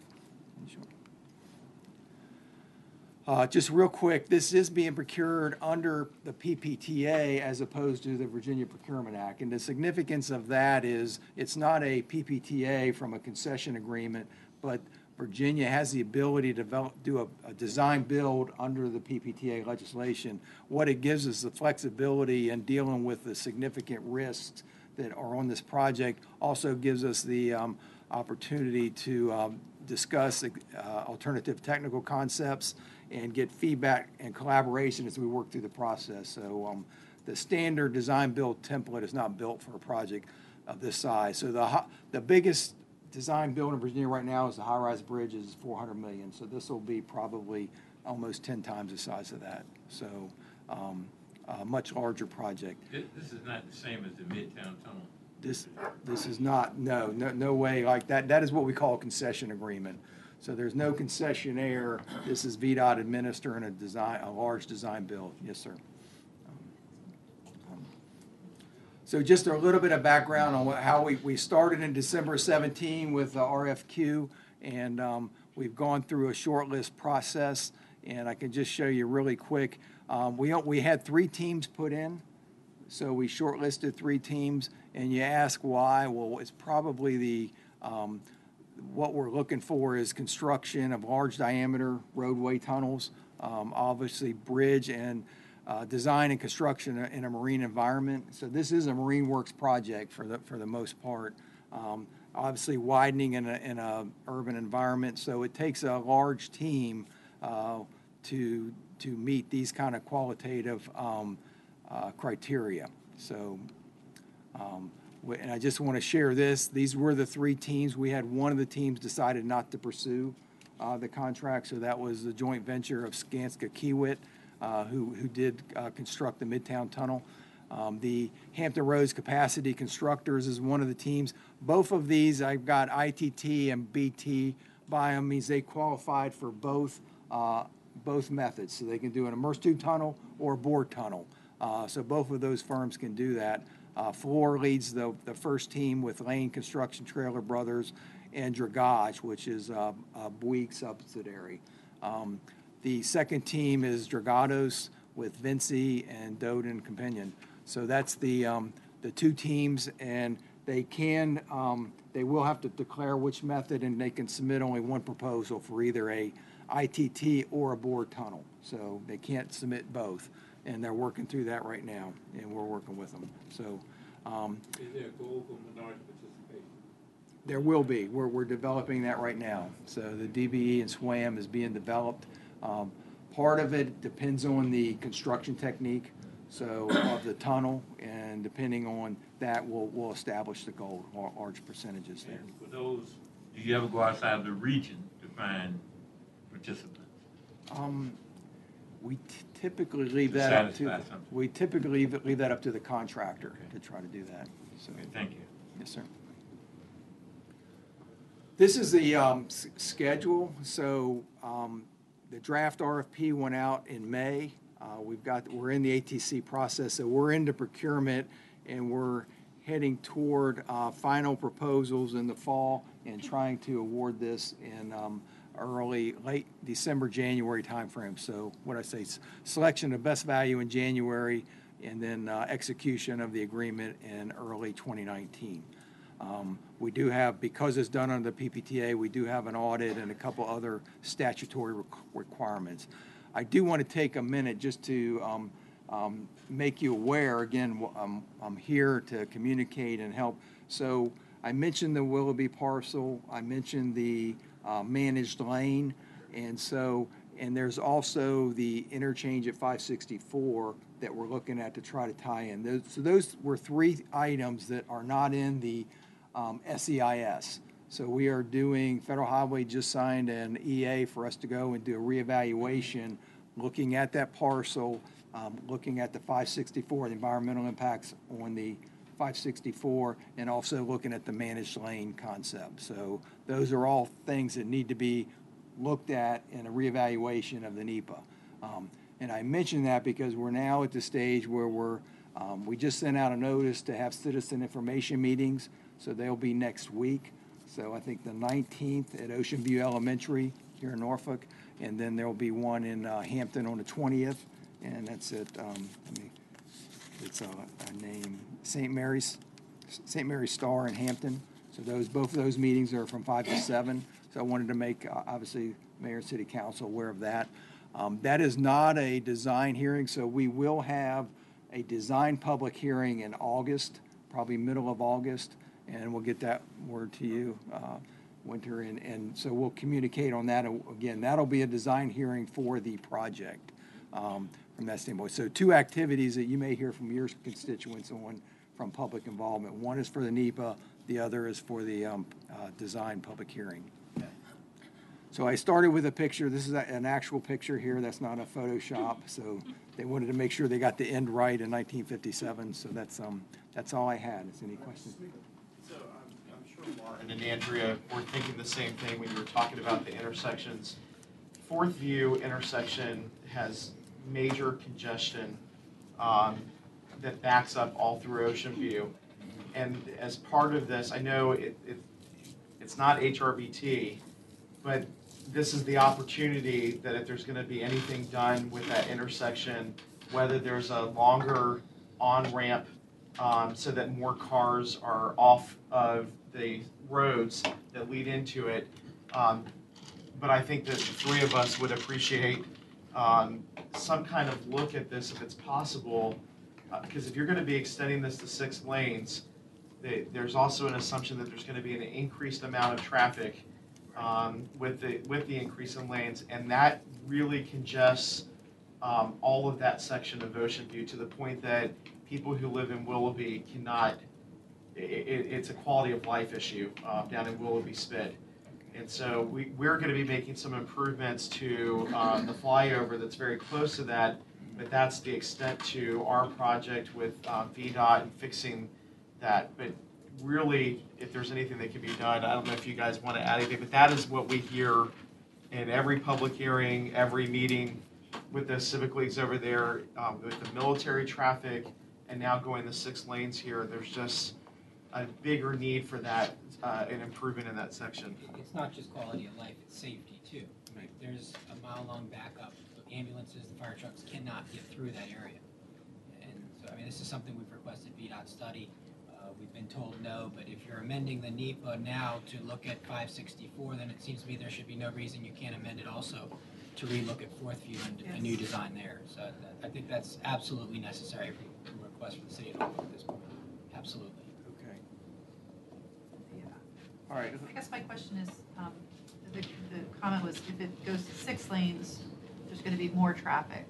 [3.28, 8.26] Uh, Just real quick, this is being procured under the PPTA as opposed to the
[8.26, 9.42] Virginia Procurement Act.
[9.42, 14.28] And the significance of that is, it's not a PPTA from a concession agreement,
[14.62, 14.82] but
[15.18, 20.40] Virginia has the ability to develop, do a, a design build under the PPTA legislation.
[20.68, 24.64] What it gives us the flexibility in dealing with the significant risks
[24.98, 27.78] that are on this project, also gives us the um,
[28.12, 30.50] opportunity to um, discuss uh,
[31.08, 32.76] alternative technical concepts
[33.10, 36.30] and get feedback and collaboration as we work through the process.
[36.30, 36.86] So um,
[37.26, 40.28] the standard design build template is not built for a project
[40.68, 41.38] of this size.
[41.38, 42.76] So the, the biggest
[43.12, 46.32] design build in Virginia right now is the high-rise bridge is 400 million.
[46.32, 47.70] So this will be probably
[48.06, 49.66] almost 10 times the size of that.
[49.90, 50.08] So
[50.70, 51.08] um,
[51.48, 52.92] a much larger project.
[52.92, 55.02] This, this is not the same as the Midtown Tunnel.
[55.42, 55.68] This,
[56.06, 58.28] this is not, no, no, no way like that.
[58.28, 60.00] That is what we call a concession agreement.
[60.40, 62.00] So there's no concessionaire.
[62.26, 65.34] This is VDOT administering a design, a large design build.
[65.44, 65.76] Yes, sir.
[67.72, 67.86] Um,
[69.12, 72.38] So just a little bit of background on what- how we, we started in December
[72.38, 74.30] 17 with the RFQ,
[74.62, 77.74] and um, we've gone through a shortlist process,
[78.06, 79.82] and I can just show you really quick.
[80.10, 82.22] Um, We, we had three teams put in,
[82.88, 87.50] so we shortlisted three teams, and you ask why, well, it's probably the,
[87.82, 88.22] um,
[88.94, 95.26] what we're looking for is construction of large diameter roadway tunnels, um, obviously bridge and,
[95.68, 98.34] uh, design and construction in a marine environment.
[98.34, 101.36] So this is a Marine Works project for the, for the most part.
[101.72, 107.06] Um, obviously widening in a, in a urban environment, so it takes a large team,
[107.42, 107.80] uh,
[108.24, 111.38] to, to meet these kind of qualitative, um,
[111.90, 112.90] uh, criteria.
[113.18, 113.60] So,
[114.56, 114.92] um,
[115.40, 116.68] and I just want to share this.
[116.68, 117.96] These were the three teams.
[117.96, 120.34] We had one of the teams decided not to pursue
[120.80, 124.18] uh, the contract, so that was the joint venture of Skanska Kiewit,
[124.62, 127.24] uh, who, who did uh, construct the Midtown Tunnel.
[127.70, 131.34] Um, The Hampton Roads Capacity Constructors is one of the teams.
[131.62, 134.56] Both of these, I've got ITT and BT
[134.90, 137.00] by them, means they qualified for both,
[137.32, 137.64] uh,
[138.04, 138.74] both methods.
[138.74, 141.26] So they can do an immersed tube tunnel or a bore tunnel.
[141.60, 143.64] Uh, So both of those firms can do that.
[143.96, 147.94] Uh, Fluor leads the, the first team with Lane Construction Traylor Brothers
[148.34, 151.60] and Dragage, which is a a Bouygues subsidiary.
[152.02, 152.40] Um,
[152.84, 157.32] The second team is Dragados with Vinci and Dodin Campenon.
[157.66, 162.70] So that's the, um, the two teams, and they can, um, they will have to
[162.70, 166.34] declare which method, and they can submit only one proposal for either a
[166.76, 168.44] ITT or a bore tunnel.
[168.64, 170.30] So they can't submit both,
[170.66, 173.30] and they're working through that right now, and we're working with them.
[173.50, 173.80] So,
[174.26, 176.66] um, Is there a goal for minority participation?
[177.46, 178.08] there will be.
[178.08, 179.70] We're, we're developing that right now.
[179.86, 182.26] So the DBE and SWAM is being developed.
[182.64, 182.92] Um,
[183.34, 186.12] Part of it depends on the construction technique,
[186.50, 191.66] so of the tunnel, and depending on that, we'll, we'll establish the goal, lar- large
[191.66, 192.40] percentages there.
[192.40, 193.16] And for those,
[193.56, 195.80] do you ever go outside of the region to find
[196.52, 197.00] participants?
[197.74, 198.12] Um,
[199.02, 199.22] we t-
[199.54, 201.28] typically leave To that up to, satisfy something.
[201.32, 203.74] we typically leave, leave that up to the contractor Okay.
[203.74, 204.92] to try to do that, so.
[204.92, 205.38] Okay, thank you.
[205.80, 206.04] Yes, sir.
[208.58, 211.84] This is the um, s- schedule, so um,
[212.32, 214.54] the draft RFP went out in May.
[214.82, 218.28] Uh, We've got, we're in the ATC process, so we're into procurement,
[218.66, 219.26] and we're
[219.66, 225.22] heading toward uh, final proposals in the fall and trying to award this in um,
[225.58, 228.18] early, late December, January timeframe.
[228.18, 229.06] So what I say,
[229.44, 231.46] selection of best value in January,
[231.84, 235.64] and then uh, execution of the agreement in early 2019.
[236.22, 239.98] Um, We do have, because it's done under the PPTA, we do have an audit
[239.98, 242.88] and a couple other statutory requ- requirements.
[243.36, 245.52] I do want to take a minute just to um,
[245.90, 250.42] um, make you aware, again, I'm, I'm here to communicate and help.
[250.70, 251.14] So
[251.44, 255.94] I mentioned the Willoughby parcel, I mentioned the uh, managed lane,
[256.34, 262.08] and so, and there's also the interchange at 564 that we're looking at to try
[262.08, 262.64] to tie in.
[262.64, 265.86] Those, so those were three items that are not in the
[266.36, 267.60] um, SEIS.
[267.90, 271.84] So we are doing, Federal Highway just signed an EA for us to go and
[271.84, 273.18] do a reevaluation,
[273.58, 275.02] looking at that parcel,
[275.34, 278.76] um, looking at the 564, the environmental impacts on the
[279.18, 282.82] 564, and also looking at the managed lane concept.
[282.82, 285.28] So those are all things that need to be
[285.78, 288.20] looked at in a reevaluation of the NEPA.
[288.64, 288.90] Um,
[289.20, 292.00] And I mention that because we're now at the stage where we're,
[292.36, 295.70] um, we just sent out a notice to have citizen information meetings,
[296.02, 297.32] so they'll be next week.
[297.68, 301.46] So I think the 19th at Ocean View Elementary here in Norfolk,
[301.80, 304.38] and then there'll be one in uh, Hampton on the 20th,
[304.84, 305.90] and that's at, um,
[307.24, 308.92] it's a, a name, St.
[308.92, 309.38] Mary's,
[310.06, 310.28] St.
[310.28, 311.40] Mary's Star in Hampton.
[311.72, 314.04] So those, both of those meetings are from five to seven.
[314.34, 317.48] So I wanted to make, uh, obviously, Mayor and City Council aware of that.
[317.94, 321.28] Um, That is not a design hearing, so we will have
[321.72, 325.54] a design public hearing in August, probably middle of August,
[325.92, 327.98] and we'll get that word to you, uh,
[328.46, 330.66] Wynter, and, and so we'll communicate on that.
[330.66, 333.72] Again, that'll be a design hearing for the project
[334.14, 335.32] um, from that standpoint.
[335.32, 338.42] So two activities that you may hear from your constituents on
[338.76, 339.76] from public involvement.
[339.76, 340.76] One is for the NEPA,
[341.08, 343.84] the other is for the um, uh, design public hearing.
[345.32, 348.38] So I started with a picture, this is a- an actual picture here, that's not
[348.40, 349.60] a Photoshop, so
[349.96, 353.42] they wanted to make sure they got the end right in 1957, so that's, um,
[353.74, 354.46] that's all I had.
[354.54, 355.16] Is any questions?
[355.88, 356.71] So I'm, I'm sure
[357.04, 360.98] Martin and Andria were thinking the same thing when you were talking about the intersections.
[361.68, 363.92] Fourth View intersection has
[364.28, 365.58] major congestion
[366.20, 366.58] um,
[367.22, 369.14] that backs up all through Ocean View.
[369.74, 371.98] And as part of this, I know it, it,
[372.80, 374.18] it's not HRBT,
[374.84, 375.06] but
[375.52, 379.94] this is the opportunity that if there's gonna be anything done with that intersection,
[380.32, 381.82] whether there's a longer
[382.20, 382.88] on-ramp
[383.40, 388.88] um, so that more cars are off of the roads that lead into it.
[389.34, 389.66] Um,
[390.40, 392.66] but I think that the three of us would appreciate
[393.16, 393.64] um,
[393.96, 396.36] some kind of look at this if it's possible.
[397.04, 399.44] Because if you're going to be extending this to six lanes,
[400.02, 403.64] they, there's also an assumption that there's going to be an increased amount of traffic
[404.18, 408.46] um, with the with the increase in lanes, and that really congests
[409.02, 411.92] um, all of that section of Ocean View to the point that
[412.28, 414.16] people who live in Willoughby cannot,
[415.02, 415.08] i i
[415.58, 418.36] it's a quality of life issue um, down in Willoughby Spit.
[418.94, 423.58] And so we, we're gonna be making some improvements to um, the flyover that's very
[423.58, 424.38] close to that,
[424.78, 428.90] but that's the extent to our project with um, VDOT and fixing
[429.40, 429.76] that.
[429.78, 429.92] But
[430.44, 433.38] really, if there's anything that can be done, I don't know if you guys want
[433.38, 435.08] to add anything, but that is what we hear
[435.72, 438.02] in every public hearing, every meeting
[438.52, 441.86] with the civic leagues over there, um, with the military traffic,
[442.30, 444.54] and now going the six lanes here, there's just
[445.14, 448.36] a bigger need for that, uh, an improvement in that section.
[448.58, 450.64] It's not just quality of life, it's safety too.
[451.22, 452.74] There's a mile-long backup,
[453.08, 455.60] the ambulances, the fire trucks cannot get through that area.
[456.42, 458.90] And so, I mean, this is something we've requested VDOT study.
[459.30, 463.02] Uh, We've been told no, but if you're amending the NEPA now to look at
[463.06, 466.08] 564, then it seems to me there should be no reason you can't amend it
[466.08, 466.48] also
[466.96, 469.22] to relook at Fourth View and a new design there.
[469.28, 473.24] So I- I think that's absolutely necessary for a request from the city at this
[473.24, 473.40] point.
[473.94, 474.41] Absolutely.
[477.32, 477.54] All right.
[477.70, 478.92] I guess my question is, um,
[479.54, 482.20] the, the comment was if it goes to six lanes,
[482.68, 483.86] there's gonna be more traffic.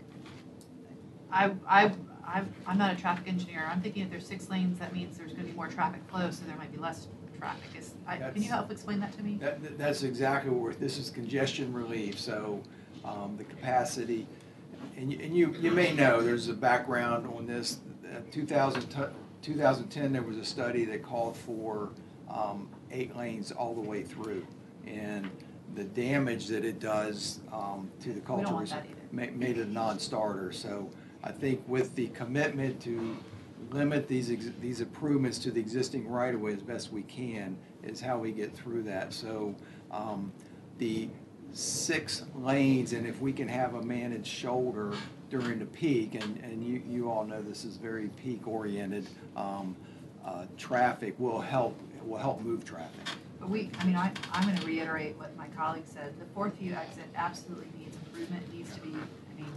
[1.31, 1.91] I, I,
[2.23, 5.33] I'm, I'm not a traffic engineer, I'm thinking if there's six lanes, that means there's
[5.33, 7.07] gonna be more traffic flow, so there might be less
[7.39, 7.69] traffic.
[7.75, 9.37] Is, I, can you help explain that to me?
[9.41, 12.61] That, that's exactly what, this is congestion relief, so,
[13.03, 14.27] um, the capacity,
[14.97, 17.79] And you, and you, you may know, there's a background on this.
[18.05, 18.97] Uh, 2000 t-
[19.41, 21.89] 2010, there was a study that called for
[22.29, 24.45] um, eight lanes all the way through.
[24.87, 25.29] And
[25.75, 29.31] the damage that it does um, to the don't culture want was that either.
[29.31, 30.51] ma- made it a non-starter.
[30.51, 30.89] So
[31.23, 33.17] I think with the commitment to
[33.69, 38.17] limit these, ex- these improvements to the existing right-of-way as best we can is how
[38.17, 39.13] we get through that.
[39.13, 39.55] So
[39.91, 40.33] um,
[40.77, 41.09] the
[41.53, 44.93] six lanes, and if we can have a managed shoulder
[45.29, 49.75] during the peak, and, and you, you all know this is very peak-oriented, um,
[50.25, 53.01] uh, traffic will help, will help move traffic.
[53.39, 56.73] But we, I mean, I, I'm gonna reiterate what my colleague said, the Fourth View
[56.73, 59.51] exit absolutely needs improvement, It needs to be, I mean,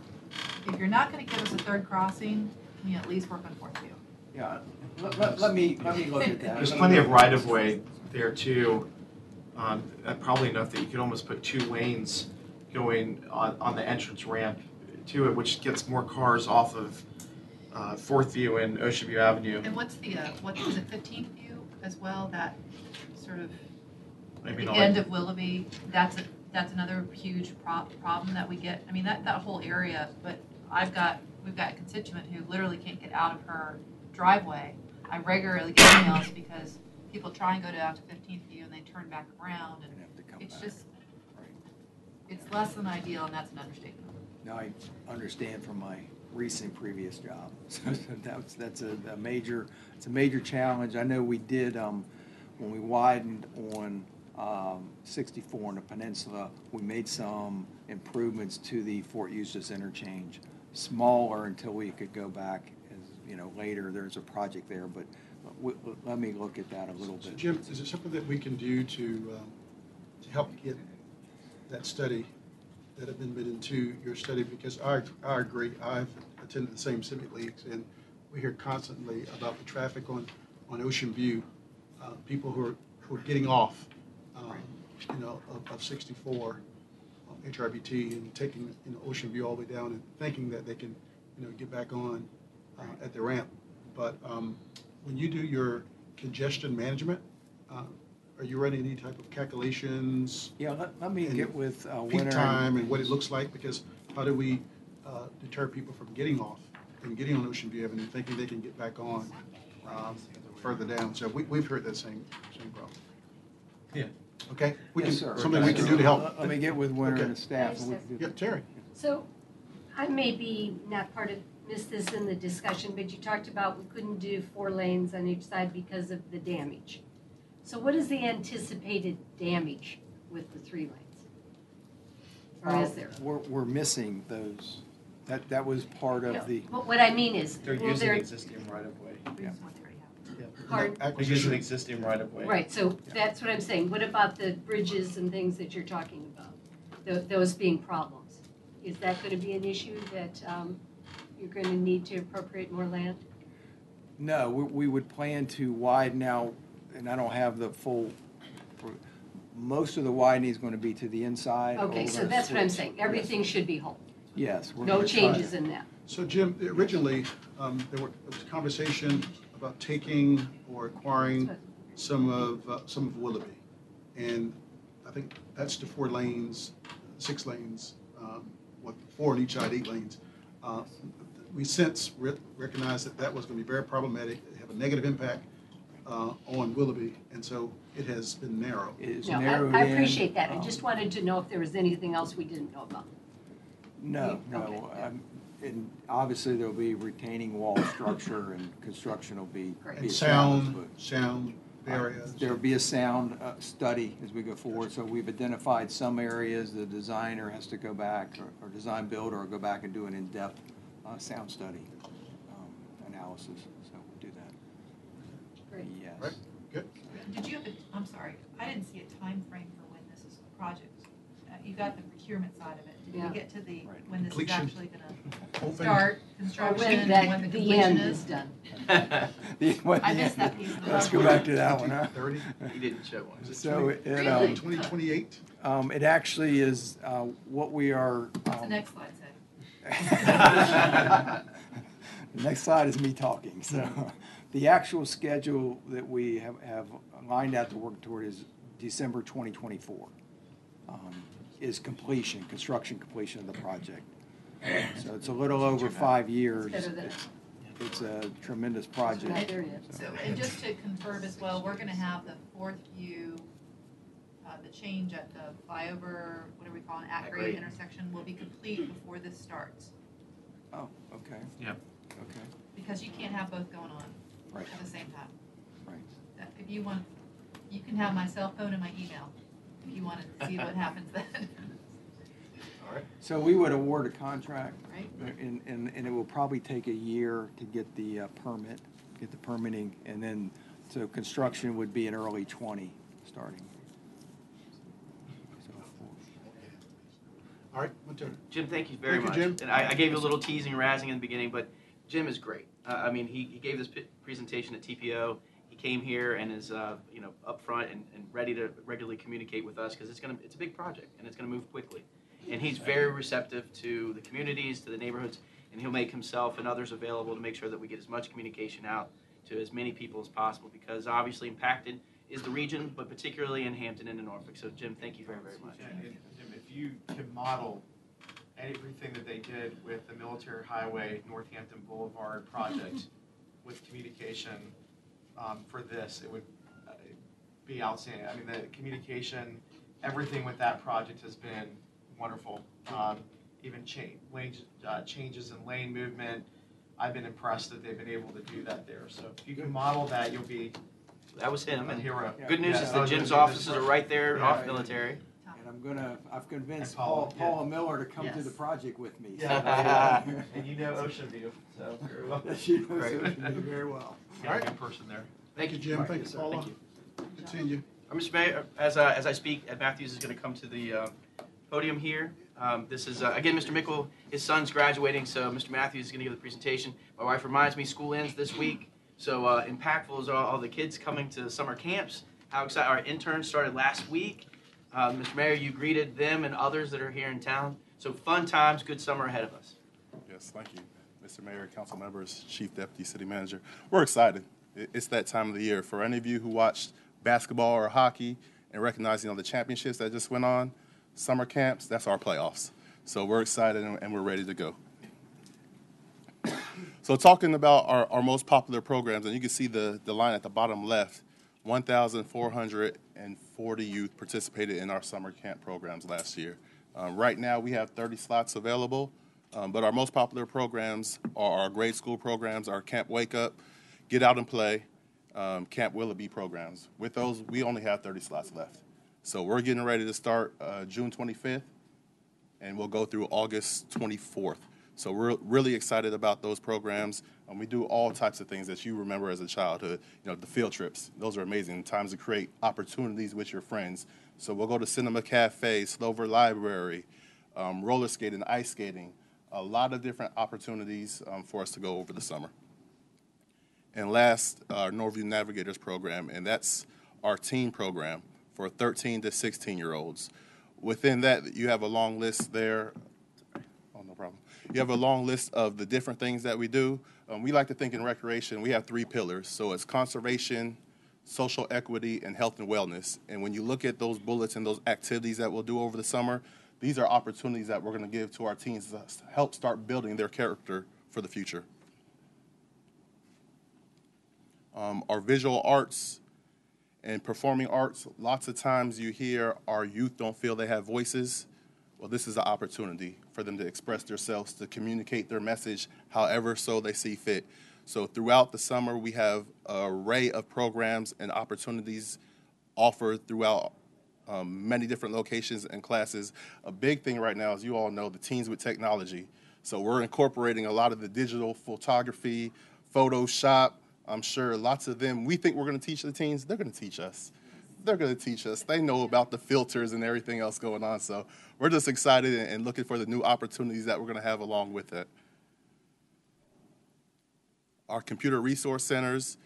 [0.69, 3.55] if you're not gonna give us a third crossing, can you at least work on
[3.57, 3.91] Fourth View?
[4.35, 4.59] Yeah,
[5.01, 6.57] let, let, let me, let me look at that.
[6.57, 7.81] There's plenty of right-of-way
[8.11, 8.91] there too.
[9.57, 9.83] Um,
[10.21, 12.29] Probably enough that you could almost put two lanes
[12.73, 14.59] going on, on the entrance ramp
[15.09, 17.03] to it, which gets more cars off of
[17.73, 19.61] uh, Fourth View and Ocean View Avenue.
[19.63, 21.44] And what's the, uh, what, is it Fifteenth View
[21.85, 22.57] as well, that
[23.15, 26.23] sort of, at Maybe the not end like, of Willoughby, that's a,
[26.53, 30.39] that's another huge prob, problem that we get, I mean, that, that whole area, but
[30.71, 33.79] I've got, we've got a constituent who literally can't get out of her
[34.13, 34.75] driveway.
[35.11, 36.79] I regularly get emails because
[37.13, 40.17] people try and go down to Fifteenth View and they turn back around and have
[40.17, 40.65] to come it's back.
[40.65, 40.87] just,
[41.37, 41.49] Right.
[42.29, 44.11] it's less than ideal and that's an understatement.
[44.45, 44.71] Now, I
[45.09, 45.99] understand from my
[46.35, 47.51] recent previous job.
[47.69, 47.81] So
[48.23, 49.67] that's, that's a, a major,
[49.97, 50.97] it's a major challenge.
[50.97, 52.05] I know we did, um,
[52.59, 54.05] when we widened on,
[54.37, 60.41] um, sixty-four in the peninsula, we made some improvements to the Fort Eustis interchange.
[60.73, 65.05] Smaller until we could go back, as, you know, later, there's a project there, but
[66.05, 67.39] let me look at that a little So bit.
[67.39, 69.05] Jim, is there something that we can do to,
[69.39, 69.53] um,
[70.23, 70.77] to help get
[71.71, 72.27] that study
[72.97, 74.43] that have been been into your study?
[74.43, 76.09] Because I, I agree, I've
[76.43, 77.85] attended the same civic leagues, and
[78.33, 80.27] we hear constantly about the traffic on,
[80.69, 81.43] on Ocean View.
[82.03, 83.87] Uh, people who are, who are getting off,
[84.37, 84.59] um,
[85.11, 86.61] you know, of, of sixty-four,
[87.29, 90.67] um, HRBT, and taking, you know, Ocean View all the way down and thinking that
[90.67, 90.95] they can,
[91.39, 92.29] you know, get back on,
[92.79, 93.49] uh, at the ramp.
[93.97, 94.57] But, um,
[95.05, 95.85] when you do your
[96.17, 97.21] congestion management,
[97.71, 97.85] uh,
[98.39, 102.03] are you running any type of calculations, Yeah, let, let me And get with, uh,
[102.03, 102.11] Wynter.
[102.11, 103.53] peak and- time and what it looks like?
[103.53, 103.85] Because
[104.17, 104.61] how do we
[105.07, 106.59] uh, deter people from getting off
[107.03, 109.31] and getting on Ocean View Avenue, thinking they can get back on
[109.89, 110.17] um,
[110.61, 111.15] further down?
[111.15, 112.25] So we, we've heard that same,
[112.59, 112.93] same problem.
[113.93, 114.05] Yeah.
[114.53, 114.75] Okay?
[114.95, 115.39] We Yes, can, sir.
[115.43, 116.23] something we can do to help.
[116.25, 117.79] Let- Let me get with Wynter and the staff.
[117.81, 118.37] and we can do Yeah, that.
[118.37, 118.63] Terry?
[118.95, 119.27] So
[119.97, 123.79] I may be not part of, missed this in the discussion, but you talked about
[123.79, 127.01] we couldn't do four lanes on each side because of the damage.
[127.65, 129.99] So what is the anticipated damage
[130.31, 131.01] with the three lanes?
[132.65, 133.11] Or is there?
[133.21, 134.83] We're, we're missing those.
[135.27, 138.09] That, that was part No, of the, But what I mean is, they're will using
[138.09, 139.13] there, existing right-of-way.
[139.39, 140.67] We just want there to happen.
[140.69, 140.95] Pardon?
[140.95, 142.45] They're using Acquisition, existing right-of-way.
[142.45, 143.89] right, so that's what I'm saying.
[143.91, 146.53] What about the bridges and things that you're talking about?
[147.07, 148.41] Tho- Those being problems?
[148.83, 150.79] Is that gonna be an issue that um,
[151.41, 153.17] you're gonna need to appropriate more land?
[154.19, 156.55] no, we, we would plan to widen out,
[156.95, 158.11] and I don't have the full,
[159.57, 161.79] most of the widening is gonna be to the inside.
[161.79, 162.77] Okay, We're so gonna that's what I'm switch.
[162.79, 162.95] saying.
[163.01, 163.99] Everything should be whole.
[164.35, 164.75] Yes.
[164.75, 165.87] we're No gonna try changes to- in that.
[166.07, 167.25] so Jim, originally,
[167.59, 169.23] um, there were, there was a conversation
[169.57, 171.51] about taking or acquiring
[171.95, 173.55] some of, uh, some of Willoughby.
[174.17, 174.53] And
[175.07, 176.73] I think that's the four lanes,
[177.19, 178.45] six lanes, um,
[178.83, 180.19] what, four on each side, eight lanes.
[180.63, 180.83] Uh,
[181.55, 185.05] We since re- recognized that that was going to be very problematic, have a negative
[185.05, 185.45] impact
[186.07, 188.95] uh, on Willoughby, and so it has been narrowed.
[189.01, 190.51] It is No, narrowed I, I in, appreciate that.
[190.51, 193.07] I um, just wanted to know if there was anything else we didn't know about.
[194.03, 194.59] No, no,
[194.93, 195.03] Okay.
[195.03, 195.23] um,
[195.63, 199.75] and obviously there'll be retaining wall structure and construction will be.
[199.83, 199.95] Great.
[199.97, 201.55] be And established, sound, but- sound
[201.87, 202.35] areas.
[202.35, 206.73] There'll be a sound uh, study as we go forward, so we've identified some areas
[206.73, 210.07] the designer has to go back, or- or design build, or go back and do
[210.07, 210.61] an in-depth
[211.07, 212.69] uh, sound study um,
[213.13, 213.47] analysis,
[213.85, 214.53] so we'll do that.
[215.75, 215.87] Great.
[216.03, 216.13] Yes.
[216.21, 216.33] Right.
[216.73, 216.89] Good.
[217.35, 220.21] Did you have, a- I'm sorry, I didn't see a time frame for when this
[220.21, 220.91] is a project.
[221.49, 223.05] Uh, You got the procurement side of it.
[223.07, 223.29] Did Yeah.
[223.29, 224.09] you get to the, Right.
[224.09, 224.63] when this is Completion.
[224.63, 225.05] actually gonna
[225.61, 228.19] Whole start Or construction when and that, when the the completion end is?
[228.19, 228.51] is done.
[229.59, 231.33] The- what I the missed end- that piece of the Let's go puzzle.
[231.33, 232.07] back to that one, huh?
[232.15, 232.41] Thirty?
[232.73, 233.55] He didn't show one.
[233.55, 234.27] So it, Really?
[234.29, 235.41] um, Twenty twenty-eight?
[235.63, 238.23] um, it actually is, uh, what we are.
[238.45, 239.31] What's the um, next slide say?
[242.35, 243.89] The next slide is me talking, so
[244.55, 246.87] the actual schedule that we have, have
[247.29, 248.45] lined out to work toward is
[248.79, 250.09] December twenty twenty-four.
[250.89, 251.15] um,
[251.61, 254.03] Is completion, construction completion of the project.
[255.05, 256.71] So it's a little over five years.
[256.73, 257.11] Better than-
[257.81, 259.49] It's a tremendous Right project.
[259.49, 259.97] there it is.
[259.97, 263.35] So, and just to confirm as well, we're gonna have the fourth view,
[264.47, 267.57] uh, the change at the flyover, what are we call it, at At grade grade.
[267.57, 269.91] intersection will be complete before this starts.
[270.73, 271.41] Oh, okay.
[271.61, 271.77] Yep.
[272.23, 272.41] Okay,
[272.77, 274.05] Because you can't have both going on
[274.55, 275.29] right, at the same time.
[275.87, 275.97] right.
[276.39, 277.05] That- If you want,
[277.71, 279.29] you can have my cell phone and my email,
[279.87, 281.49] if you want to see what happens then,
[282.89, 283.05] All right.
[283.21, 285.09] So we would award a contract, right?
[285.39, 288.81] and, and, and it will probably take a year to get the uh, permit,
[289.21, 290.51] get the permitting, and then,
[290.89, 292.93] so construction would be in early twenty,
[293.27, 293.61] starting.
[295.67, 295.73] So,
[297.75, 298.37] All right, my turn.
[298.51, 299.59] Jim, thank you very Thank you, much.
[299.59, 299.69] Jim.
[299.69, 301.69] And I, I gave you a little teasing, razzing in the beginning, but
[302.07, 302.67] Jim is great.
[302.87, 305.37] Uh, I mean, he, he gave this p- presentation at TPO.
[305.69, 309.65] He came here and is, uh, you know, upfront and, and ready to regularly communicate
[309.65, 312.05] with us because it's gonna, it's a big project and it's gonna move quickly.
[312.51, 315.39] And he's very receptive to the communities, to the neighborhoods,
[315.73, 318.31] and he'll make himself and others available to make sure that we get as much
[318.31, 319.11] communication out
[319.49, 322.01] to as many people as possible because obviously impacted
[322.31, 324.57] is the region, but particularly in Hampton and in Norfolk.
[324.57, 325.77] So Jim, thank you very, very much.
[326.39, 327.83] Jim, if you can model
[328.59, 333.05] everything that they did with the Military Highway Northampton Boulevard project
[333.65, 334.73] with communication
[335.39, 336.43] um, for this, it would
[336.89, 336.93] uh,
[337.67, 338.27] be outstanding.
[338.27, 339.61] I mean, the communication,
[340.03, 341.69] everything with that project has been
[342.19, 342.61] wonderful.
[342.95, 343.19] Um,
[343.63, 344.03] Even cha-
[344.33, 344.53] lane,
[344.87, 346.45] uh, changes in lane movement,
[346.99, 349.07] I've been impressed that they've been able to do that there.
[349.09, 350.71] So if you can model that, you'll be
[351.39, 351.89] That was him.
[351.89, 352.35] a And hero.
[352.47, 352.83] Good news Yeah.
[352.83, 354.45] is Oh, that no, Jim's offices are right there Yeah.
[354.47, 355.19] off military.
[355.75, 357.45] And I'm gonna, I've convinced And Paula, Paul, yeah.
[357.45, 358.45] Paula Miller to come to Yes.
[358.45, 359.31] the project with me.
[359.39, 360.23] Yeah.
[360.55, 362.43] And you know Ocean View, so very well.
[362.57, 363.17] She knows Great.
[363.21, 364.17] Ocean View very well.
[364.43, 365.25] Got a good person there.
[365.57, 365.99] Thank you, Jim.
[366.07, 366.39] Thank you, Yes, sir.
[366.39, 366.57] Paula.
[366.63, 366.77] Thank you.
[367.37, 367.83] Good seeing you.
[368.11, 368.33] Uh, Mr.
[368.33, 371.07] Mayor, as, uh, as I speak, Ed Matthews is going to come to the uh,
[371.71, 372.33] podium here.
[372.59, 373.73] Um, This is, uh, again, Mr.
[373.73, 375.71] Mickle, his son's graduating, so Mr.
[375.71, 376.95] Matthews is going to give the presentation.
[377.19, 380.69] My wife reminds me school ends this week, so uh, impactful is all all the
[380.69, 382.25] kids coming to summer camps.
[382.51, 384.47] How excited, our interns started last week.
[384.95, 385.35] Uh, Mr.
[385.35, 387.77] Mayor, you greeted them and others that are here in town.
[387.99, 389.75] So fun times, good summer ahead of us.
[390.31, 390.79] Yes, thank you,
[391.27, 391.43] Mr.
[391.43, 393.61] Mayor, council members, Chief Deputy City Manager.
[393.91, 394.45] We're excited.
[394.77, 395.83] It's that time of the year.
[395.83, 396.93] For any of you who watched
[397.25, 398.37] basketball or hockey
[398.73, 400.71] and recognizing all the championships that just went on,
[401.17, 402.71] summer camps, that's our playoffs.
[403.05, 404.77] So we're excited and we're ready to go.
[407.03, 410.35] So talking about our, our most popular programs, and you can see the, the line
[410.35, 411.23] at the bottom left,
[413.57, 416.59] 1,440 youth participated in our summer camp programs last year.
[416.97, 419.13] Um, right now, we have 30 slots available,
[419.53, 423.55] um, but our most popular programs are our grade school programs, our Camp Wake Up,
[424.09, 424.85] Get Out and Play,
[425.37, 426.89] um, Camp Willoughby programs.
[426.99, 428.79] With those, we only have 30 slots left.
[429.23, 431.63] So we're getting ready to start uh, June 25th,
[432.61, 434.59] and we'll go through August 24th.
[434.97, 437.23] So we're really excited about those programs.
[437.53, 440.01] We do all types of things that you remember as a childhood.
[440.25, 441.85] You know, the field trips; those are amazing.
[441.85, 444.07] Times to create opportunities with your friends.
[444.39, 447.05] So we'll go to Cinema Cafe, Slover Library,
[447.57, 449.13] um, roller skating, ice skating.
[449.53, 452.51] A lot of different opportunities um, for us to go over the summer.
[453.95, 456.85] And last, our Norview Navigators program, and that's
[457.23, 458.23] our teen program
[458.55, 460.31] for 13 to 16 year olds.
[460.81, 462.93] Within that, you have a long list there.
[463.95, 464.39] Oh, no problem.
[464.73, 467.01] You have a long list of the different things that we do.
[467.29, 469.49] Um, we like to think in recreation, we have three pillars.
[469.49, 470.77] So it's conservation,
[471.25, 473.19] social equity, and health and wellness.
[473.29, 476.05] And when you look at those bullets and those activities that we'll do over the
[476.05, 476.43] summer,
[476.81, 479.01] these are opportunities that we're going to give to our teens to
[479.31, 481.65] help start building their character for the future.
[484.77, 486.21] Um, our visual arts
[487.03, 491.47] and performing arts, lots of times you hear our youth don't feel they have voices.
[491.99, 496.57] Well, this is an opportunity for them to express themselves, to communicate their message however
[496.57, 497.45] so they see fit.
[497.87, 502.19] So throughout the summer, we have an array of programs and opportunities
[502.77, 503.73] offered throughout
[504.27, 506.33] um, many different locations and classes.
[506.65, 509.27] A big thing right now, as you all know, the teens with technology.
[509.63, 512.53] So we're incorporating a lot of the digital photography,
[512.95, 513.73] Photoshop.
[514.07, 516.71] I'm sure lots of them, we think we're going to teach the teens, they're going
[516.71, 517.33] to teach us.
[517.85, 518.63] They're going to teach us.
[518.63, 521.01] They know about the filters and everything else going on.
[521.01, 521.27] So
[521.59, 524.73] we're just excited and- looking for the new opportunities that we're going to have along
[524.73, 525.09] with it.
[527.89, 529.37] Our computer resource centers,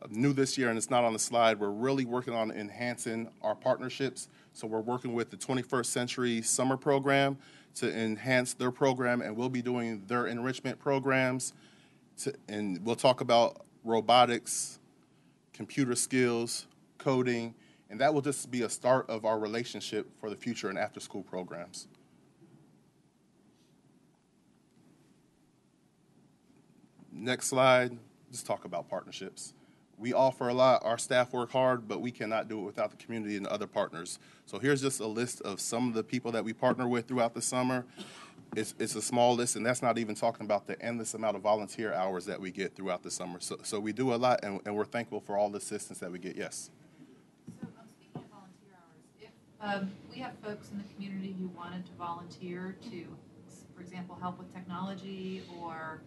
[0.00, 3.28] uh, new this year, and it's not on the slide, we're really working on enhancing
[3.42, 4.28] our partnerships.
[4.52, 7.36] So we're working with the 21st Century Summer Program
[7.76, 11.52] to enhance their program, and we'll be doing their enrichment programs.
[12.18, 14.78] To, and we'll talk about robotics,
[15.52, 16.66] computer skills,
[16.98, 17.54] coding,
[17.90, 21.00] and that will just be a start of our relationship for the future and after
[21.00, 21.88] school programs.
[27.20, 27.96] next slide,
[28.30, 29.54] just talk about partnerships.
[29.98, 30.82] We offer a lot.
[30.84, 34.18] Our staff work hard, but we cannot do it without the community and other partners.
[34.46, 37.34] So here's just a list of some of the people that we partner with throughout
[37.34, 37.84] the summer.
[38.56, 41.42] It's, it's a small list, and that's not even talking about the endless amount of
[41.42, 43.38] volunteer hours that we get throughout the summer.
[43.40, 46.10] So, so we do a lot, and, and we're thankful for all the assistance that
[46.10, 46.36] we get.
[46.36, 46.70] Yes.
[47.60, 49.30] So, um, speaking of volunteer hours, if,
[49.60, 53.06] um, we have folks in the community who wanted to volunteer to,
[53.74, 56.02] for example, help with technology or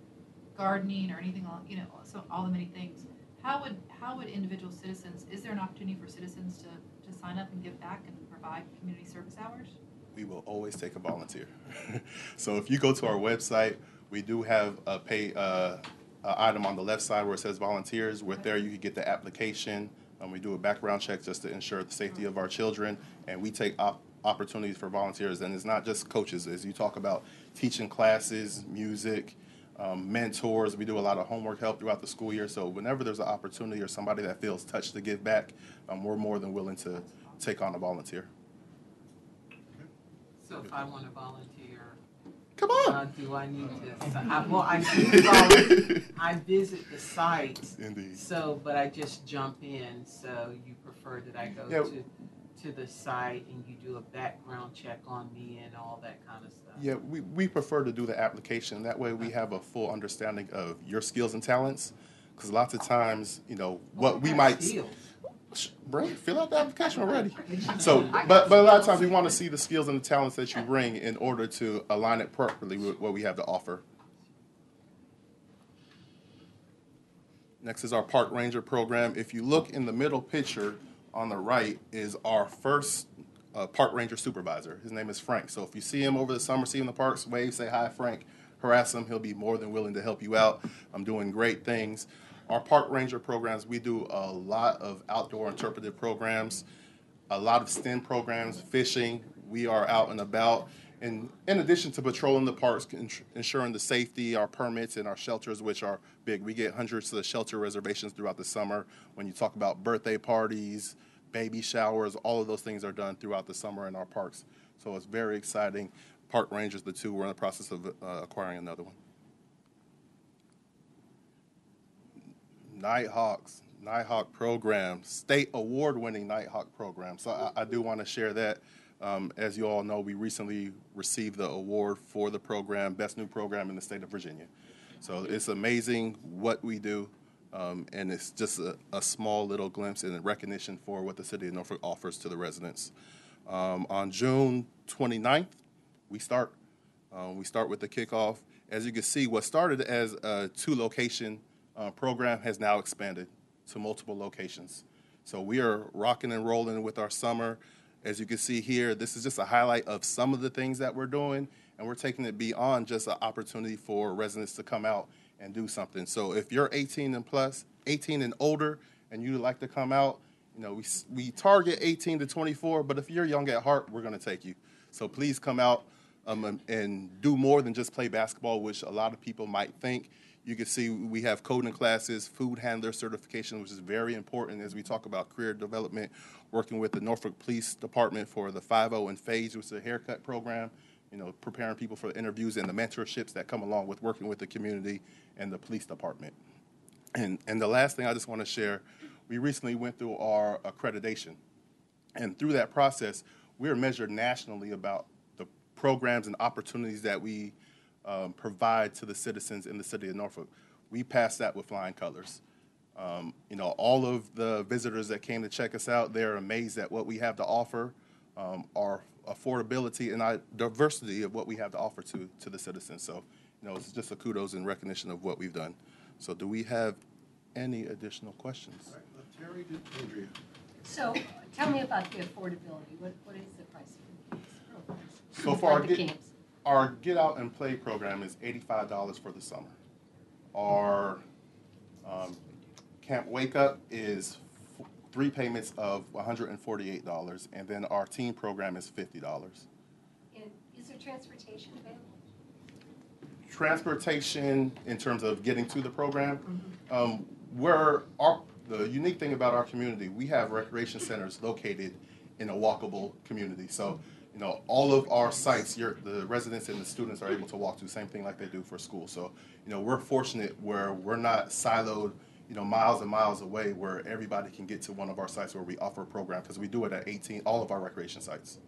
[0.57, 3.05] gardening or anything, you know, so all the many things,
[3.41, 7.37] how would, how would individual citizens, is there an opportunity for citizens to, to sign
[7.37, 9.67] up and give back and provide community service hours?
[10.15, 11.47] we will always take a volunteer.
[12.37, 13.77] so if you go to our website,
[14.09, 15.77] we do have a pay uh,
[16.23, 18.23] a item on the left side where it says volunteers.
[18.23, 19.89] With there, you can get the application.
[20.23, 22.97] Um, we do a background check just to ensure the safety of our children,
[23.27, 25.41] and we take op- opportunities for volunteers.
[25.41, 26.47] And it's not just coaches.
[26.47, 29.35] As you talk about teaching classes, music,
[29.77, 32.47] um, mentors, we do a lot of homework help throughout the school year.
[32.47, 35.53] So whenever there's an opportunity or somebody that feels touched to give back,
[35.89, 37.03] um, we're more than willing to
[37.39, 38.25] take on a volunteer.
[40.47, 41.62] So if I want to volunteer,
[42.57, 42.93] Come on.
[42.93, 48.17] uh, do I need to, I, well, I do I visit the sites, Indeed.
[48.17, 51.83] so, but I just jump in, so you prefer that I go Yeah.
[51.83, 52.03] to,
[52.63, 56.45] to the site and you do a background check on me and all that kind
[56.45, 56.75] of stuff?
[56.81, 58.83] Yeah, we, we prefer to do the application.
[58.83, 61.93] That way we have a full understanding of your skills and talents.
[62.35, 64.61] Because lots of times, you know, what we might.
[64.63, 64.89] skills?
[65.87, 67.35] Bring, fill out the application already.
[67.79, 70.03] So, but, but a lot of times we want to see the skills and the
[70.03, 73.43] talents that you bring in order to align it properly with what we have to
[73.43, 73.81] offer.
[77.61, 79.13] Next is our Park Ranger program.
[79.15, 80.75] If you look in the middle picture
[81.13, 83.07] on the right is our first
[83.55, 84.79] uh, Park Ranger supervisor.
[84.83, 85.49] His name is Frank.
[85.49, 87.69] So if you see him over the summer, see him in the parks, wave, say
[87.69, 88.25] hi, Frank.
[88.61, 89.05] Harass him.
[89.07, 90.63] He'll be more than willing to help you out.
[90.93, 92.07] I'm doing great things.
[92.49, 96.65] Our Park Ranger programs, we do a lot of outdoor interpretive programs,
[97.29, 99.23] a lot of STEM programs, fishing.
[99.49, 100.67] We are out and about.
[101.01, 102.87] And in addition to patrolling the parks,
[103.35, 107.25] ensuring the safety, our permits, and our shelters, which are big, we get hundreds of
[107.25, 108.85] shelter reservations throughout the summer.
[109.15, 110.95] When you talk about birthday parties,
[111.31, 114.45] baby showers, all of those things are done throughout the summer in our parks.
[114.77, 115.91] So it's very exciting.
[116.29, 118.93] Park Rangers, the two, we're in the process of uh, acquiring another one.
[122.83, 127.17] Nighthawks, Nighthawk program, state award winning Nighthawk program.
[127.17, 128.59] So I, I do want to share that.
[129.01, 133.25] Um, as you all know, we recently received the award for the program, best new
[133.25, 134.47] program in the state of Virginia.
[134.99, 137.09] So it's amazing what we do,
[137.53, 141.47] um, and it's just a, a small little glimpse and recognition for what the city
[141.47, 142.91] of Norfolk offers to the residents.
[143.47, 145.47] Um, on June 29th,
[146.09, 146.53] we start.
[147.13, 148.39] Um, we start with the kickoff.
[148.69, 151.39] As you can see, what started as a two location
[151.77, 153.27] uh, program has now expanded
[153.71, 154.83] to multiple locations.
[155.25, 157.57] So we are rocking and rolling with our summer.
[158.03, 160.77] As you can see here, this is just a highlight of some of the things
[160.79, 161.47] that we're doing,
[161.77, 165.07] and we're taking it beyond just an opportunity for residents to come out
[165.39, 166.05] and do something.
[166.05, 168.79] So if you're 18 and plus, 18 and older,
[169.11, 170.19] and you'd like to come out,
[170.55, 174.01] you know, we, we target 18 to 24, but if you're young at heart, we're
[174.01, 174.55] going to take you.
[174.91, 175.85] So please come out
[176.27, 180.09] um, and do more than just play basketball, which a lot of people might think.
[180.45, 184.75] You can see we have coding classes, food handler certification, which is very important as
[184.75, 186.11] we talk about career development,
[186.51, 190.21] working with the Norfolk Police Department for the 5.0 and phase, which is a haircut
[190.21, 190.69] program,
[191.11, 194.27] you know, preparing people for the interviews and the mentorships that come along with working
[194.27, 195.01] with the community
[195.37, 196.33] and the police department.
[197.15, 198.81] And, and the last thing I just want to share,
[199.29, 201.35] we recently went through our accreditation.
[202.15, 203.23] And through that process,
[203.59, 205.05] we are measured nationally about
[205.37, 207.53] the programs and opportunities that we
[208.05, 210.49] um, provide to the citizens in the city of Norfolk.
[210.91, 212.41] We passed that with flying colors.
[212.97, 216.77] Um, you know, all of the visitors that came to check us out, they're amazed
[216.77, 217.93] at what we have to offer,
[218.37, 222.59] um, our affordability and our diversity of what we have to offer to, to the
[222.59, 223.01] citizens.
[223.01, 223.23] So,
[223.61, 225.73] you know, it's just a kudos and recognition of what we've done.
[226.19, 226.95] So do we have
[227.55, 228.89] any additional questions?
[228.89, 230.27] All right, Terry, did Andria?
[230.83, 231.13] So
[231.55, 232.99] tell me about the affordability.
[232.99, 233.97] What, what is the price
[234.29, 235.13] for these programs?
[235.31, 236.32] So far, Like the camps?
[236.65, 239.67] Our Get Out and Play program is eighty-five dollars for the summer.
[240.55, 241.19] Our
[242.09, 242.37] um,
[243.01, 244.37] Camp Wake Up is
[244.79, 248.87] f- three payments of one hundred and forty-eight dollars, and then our teen program is
[248.87, 249.67] fifty dollars.
[250.35, 250.45] And
[250.79, 251.99] is there transportation available?
[253.49, 259.53] Transportation, in terms of getting to the program, um, where our the unique thing about
[259.53, 261.93] our community, we have recreation centers located
[262.39, 263.67] in a walkable community.
[263.67, 263.99] So
[264.33, 267.55] you know, all of our sites, your, the residents and the students are able to
[267.55, 269.07] walk to, the same thing like they do for school.
[269.07, 269.31] So,
[269.65, 272.13] you know, we're fortunate where we're not siloed,
[272.49, 275.53] you know, miles and miles away where everybody can get to one of our sites
[275.53, 278.21] where we offer a program, because we do it at 18, all of our recreation
[278.21, 278.59] sites.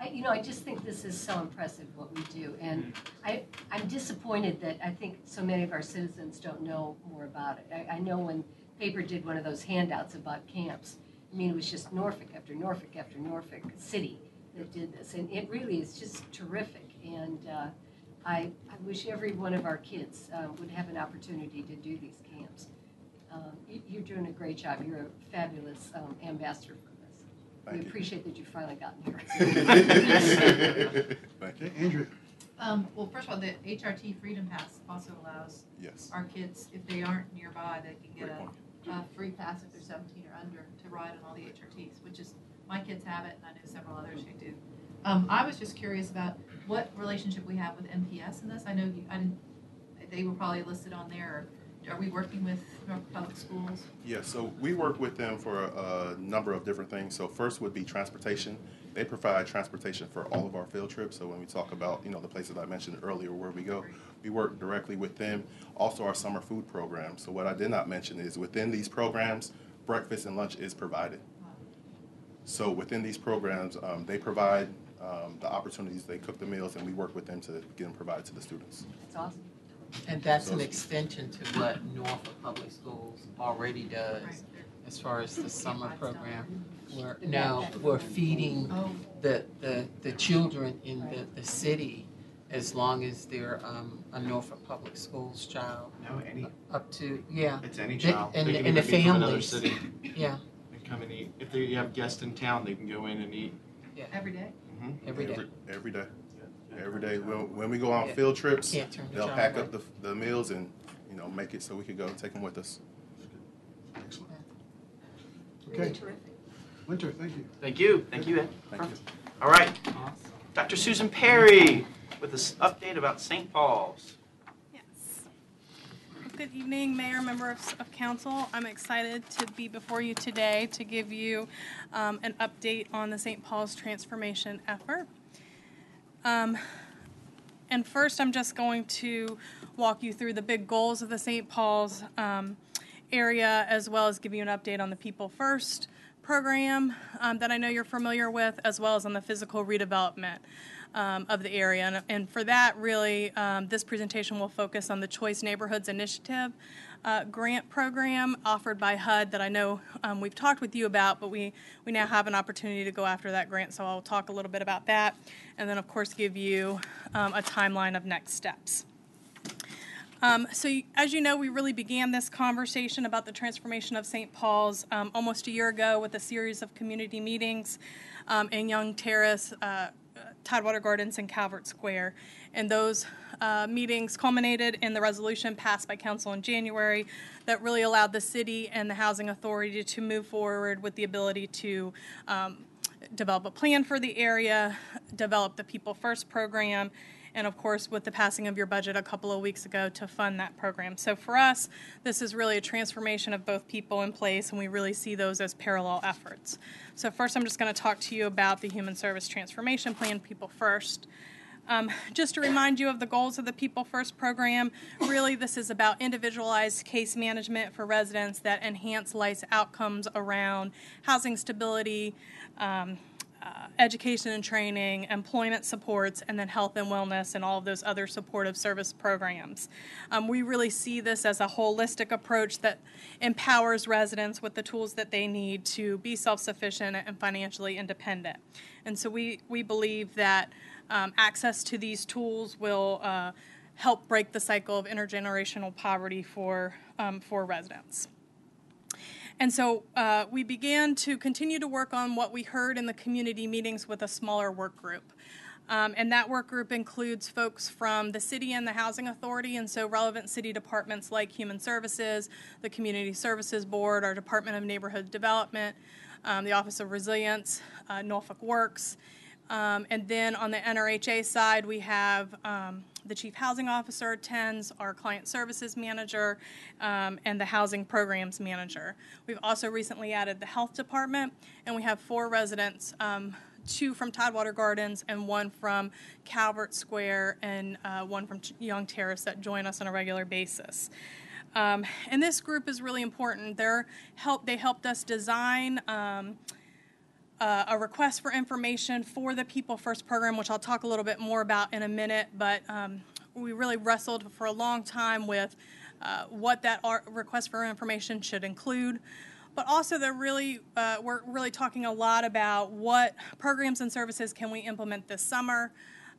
[0.00, 3.26] I, you know, I just think this is so impressive what we do, and mm-hmm.
[3.26, 7.58] I, I'm disappointed that I think so many of our citizens don't know more about
[7.58, 7.66] it.
[7.72, 8.42] I, I know when
[8.80, 10.96] paper did one of those handouts about camps,
[11.32, 14.18] I mean, it was just Norfolk after Norfolk after Norfolk city
[14.56, 16.88] that did this, and it really is just terrific.
[17.04, 17.66] And uh,
[18.24, 21.96] I, I wish every one of our kids uh, would have an opportunity to do
[21.98, 22.68] these camps.
[23.32, 24.82] Um, you, you're doing a great job.
[24.86, 27.72] You're a fabulous um, ambassador for this.
[27.72, 27.88] We you.
[27.88, 29.20] appreciate that you've finally gotten here.
[29.38, 31.10] Thank
[31.60, 31.66] you.
[31.66, 32.06] Okay, Andria,
[32.58, 36.10] Um, well, first of all, the HRT Freedom Pass also allows Yes.
[36.12, 39.82] our kids, if they aren't nearby, they can get a, a free pass if they're
[39.82, 42.34] seventeen or under to ride on all the HRTs, which is,
[42.72, 44.54] my kids have it, and I know several others who do.
[45.04, 48.62] Um, I was just curious about what relationship we have with NPS in this.
[48.66, 49.38] I know you, I didn't,
[50.10, 51.48] they were probably listed on there.
[51.90, 52.60] Are we working with
[53.12, 53.82] Public Schools?
[54.06, 57.14] Yeah, so we work with them for a number of different things.
[57.14, 58.56] So first would be transportation.
[58.94, 61.18] They provide transportation for all of our field trips.
[61.18, 63.84] So when we talk about, you know, the places I mentioned earlier where we go,
[64.22, 65.44] we work directly with them.
[65.74, 67.18] Also our summer food program.
[67.18, 69.52] So what I did not mention is within these programs,
[69.84, 71.20] breakfast and lunch is provided.
[72.44, 74.68] So within these programs, um, they provide
[75.00, 77.92] um, the opportunities, they cook the meals, and we work with them to get them
[77.92, 78.86] provided to the students.
[79.06, 79.40] It's awesome.
[80.08, 84.22] And that's an extension to what Norfolk Public Schools already does
[84.86, 86.64] as far as the summer program.
[86.96, 88.90] We're, no, we're feeding Oh,
[89.22, 92.06] the, the, the children in the, the city
[92.50, 97.60] as long as they're, um, a Norfolk Public Schools child, No, any, up to, yeah,
[97.62, 98.34] it's any child.
[98.34, 99.48] They can and the be from another families.
[99.48, 99.72] city.
[100.02, 100.38] yeah, They
[100.92, 101.32] come and eat.
[101.38, 103.54] If they have guests in town, they can go in and eat.
[103.96, 104.04] Yeah.
[104.12, 104.48] every day?
[104.82, 105.08] Mm-hmm.
[105.08, 105.36] every day.
[105.68, 106.04] Every day.
[106.78, 107.18] Every day.
[107.18, 108.14] When, when we go on Yeah.
[108.14, 110.70] field trips, Can't turn the they'll pack up the, the meals and,
[111.10, 112.80] you know, make it so we could go take them with us.
[113.94, 114.30] excellent.
[115.66, 116.18] Really Okay, terrific.
[116.86, 117.44] Wynter, thank you.
[117.60, 118.48] Thank you, thank you, Ed.
[118.70, 118.96] Thank you.
[119.40, 120.14] All right, Awesome.
[120.54, 120.76] Dr.
[120.76, 121.86] Susan Perry
[122.20, 123.50] with this update about St.
[123.52, 124.16] Paul's.
[126.34, 128.48] Good evening, Mayor, members of council.
[128.54, 131.46] I'm excited to be before you today to give you
[131.92, 133.44] um, an update on the St.
[133.44, 135.06] Paul's transformation effort.
[136.24, 136.56] Um,
[137.70, 139.36] And first, I'm just going to
[139.76, 141.48] walk you through the big goals of the St.
[141.48, 142.56] Paul's um,
[143.12, 145.88] area, as well as give you an update on the People First
[146.22, 150.38] program um, that I know you're familiar with, as well as on the physical redevelopment
[150.94, 151.84] um, of the area.
[151.84, 156.52] And, and for that, really, um, this presentation will focus on the Choice Neighborhoods Initiative
[157.04, 161.20] uh, grant program offered by HUD that I know um, we've talked with you about,
[161.20, 161.52] but we,
[161.84, 163.72] we now have an opportunity to go after that grant.
[163.72, 165.16] So I'll talk a little bit about that.
[165.58, 166.80] And then, of course, give you
[167.14, 168.84] um, a timeline of next steps.
[170.24, 174.32] Um, so, as you know, we really began this conversation about the transformation of St.
[174.32, 177.80] Paul's um, almost a year ago with a series of community meetings
[178.28, 179.88] um, in Young Terrace, uh,
[180.44, 182.14] Tidewater Gardens, and Calvert Square.
[182.54, 183.06] And those
[183.40, 187.06] uh, meetings culminated in the resolution passed by council in January
[187.46, 191.46] that really allowed the city and the housing authority to move forward with the ability
[191.46, 191.92] to
[192.28, 192.58] um,
[193.14, 194.76] develop a plan for the area,
[195.16, 196.90] develop the People First program,
[197.34, 200.06] and of course, with the passing of your budget a couple of weeks ago to
[200.06, 200.96] fund that program.
[200.96, 201.68] So for us,
[202.04, 205.40] this is really a transformation of both people in place, and we really see those
[205.40, 206.58] as parallel efforts.
[206.94, 210.20] So first, I'm just going to talk to you about the Human Service Transformation Plan,
[210.20, 211.06] People First.
[211.68, 215.56] Um, just to remind you of the goals of the People First program, really this
[215.56, 220.72] is about individualized case management for residents that enhance life's outcomes around
[221.02, 222.14] housing stability,
[222.58, 222.98] um,
[223.42, 227.82] uh, education and training, employment supports, and then health and wellness and all of those
[227.82, 229.68] other supportive service programs.
[230.10, 232.78] Um, we really see this as a holistic approach that
[233.20, 238.36] empowers residents with the tools that they need to be self sufficient and financially independent.
[238.84, 240.52] And so we, we believe that
[240.90, 243.32] um, access to these tools will uh,
[243.74, 248.08] help break the cycle of intergenerational poverty for, um, for residents.
[249.40, 252.92] And so uh, we began to continue to work on what we heard in the
[252.92, 255.12] community meetings with a smaller work group.
[255.68, 259.70] Um, and that work group includes folks from the city and the housing authority, and
[259.70, 262.28] so relevant city departments like Human Services,
[262.60, 265.74] the Community Services Board, our Department of Neighborhood Development,
[266.24, 268.96] um, the Office of Resilience, uh, Norfolk Works.
[269.50, 274.72] Um, and then on the NRHA side, we have um, the chief housing officer attends,
[274.80, 276.38] our client services manager,
[276.80, 278.94] um, and the housing programs manager.
[279.26, 281.32] We've also recently added the health department,
[281.66, 283.34] and we have four residents um,
[283.66, 285.90] two from Tidewater Gardens and one from
[286.24, 290.90] Calvert Square and uh, one from Young Terrace that join us on a regular basis.
[291.54, 293.56] Um, and this group is really important.
[293.56, 294.46] They're help.
[294.46, 295.80] They helped us design.
[295.86, 296.38] Um,
[297.42, 301.04] uh, a request for information for the People First program, which I'll talk a little
[301.04, 302.28] bit more about in a minute.
[302.38, 303.02] But um,
[303.34, 305.56] we really wrestled for a long time with
[306.00, 309.00] uh, what that request for information should include.
[309.56, 314.32] But also, they're really uh, we're really talking a lot about what programs and services
[314.32, 315.72] can we implement this summer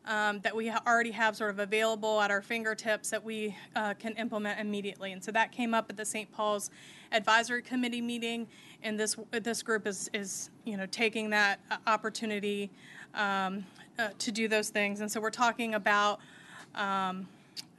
[0.06, 4.14] um, that we already have sort of available at our fingertips that we uh, can
[4.14, 5.14] implement immediately.
[5.14, 6.32] And so that came up at the St.
[6.32, 6.70] Paul's
[7.12, 8.48] Advisory Committee meeting,
[8.84, 12.70] and this this group is is you know taking that uh, opportunity
[13.16, 13.66] um,
[13.98, 15.02] uh, to do those things.
[15.02, 16.20] And so we're talking about.
[16.76, 17.28] Um,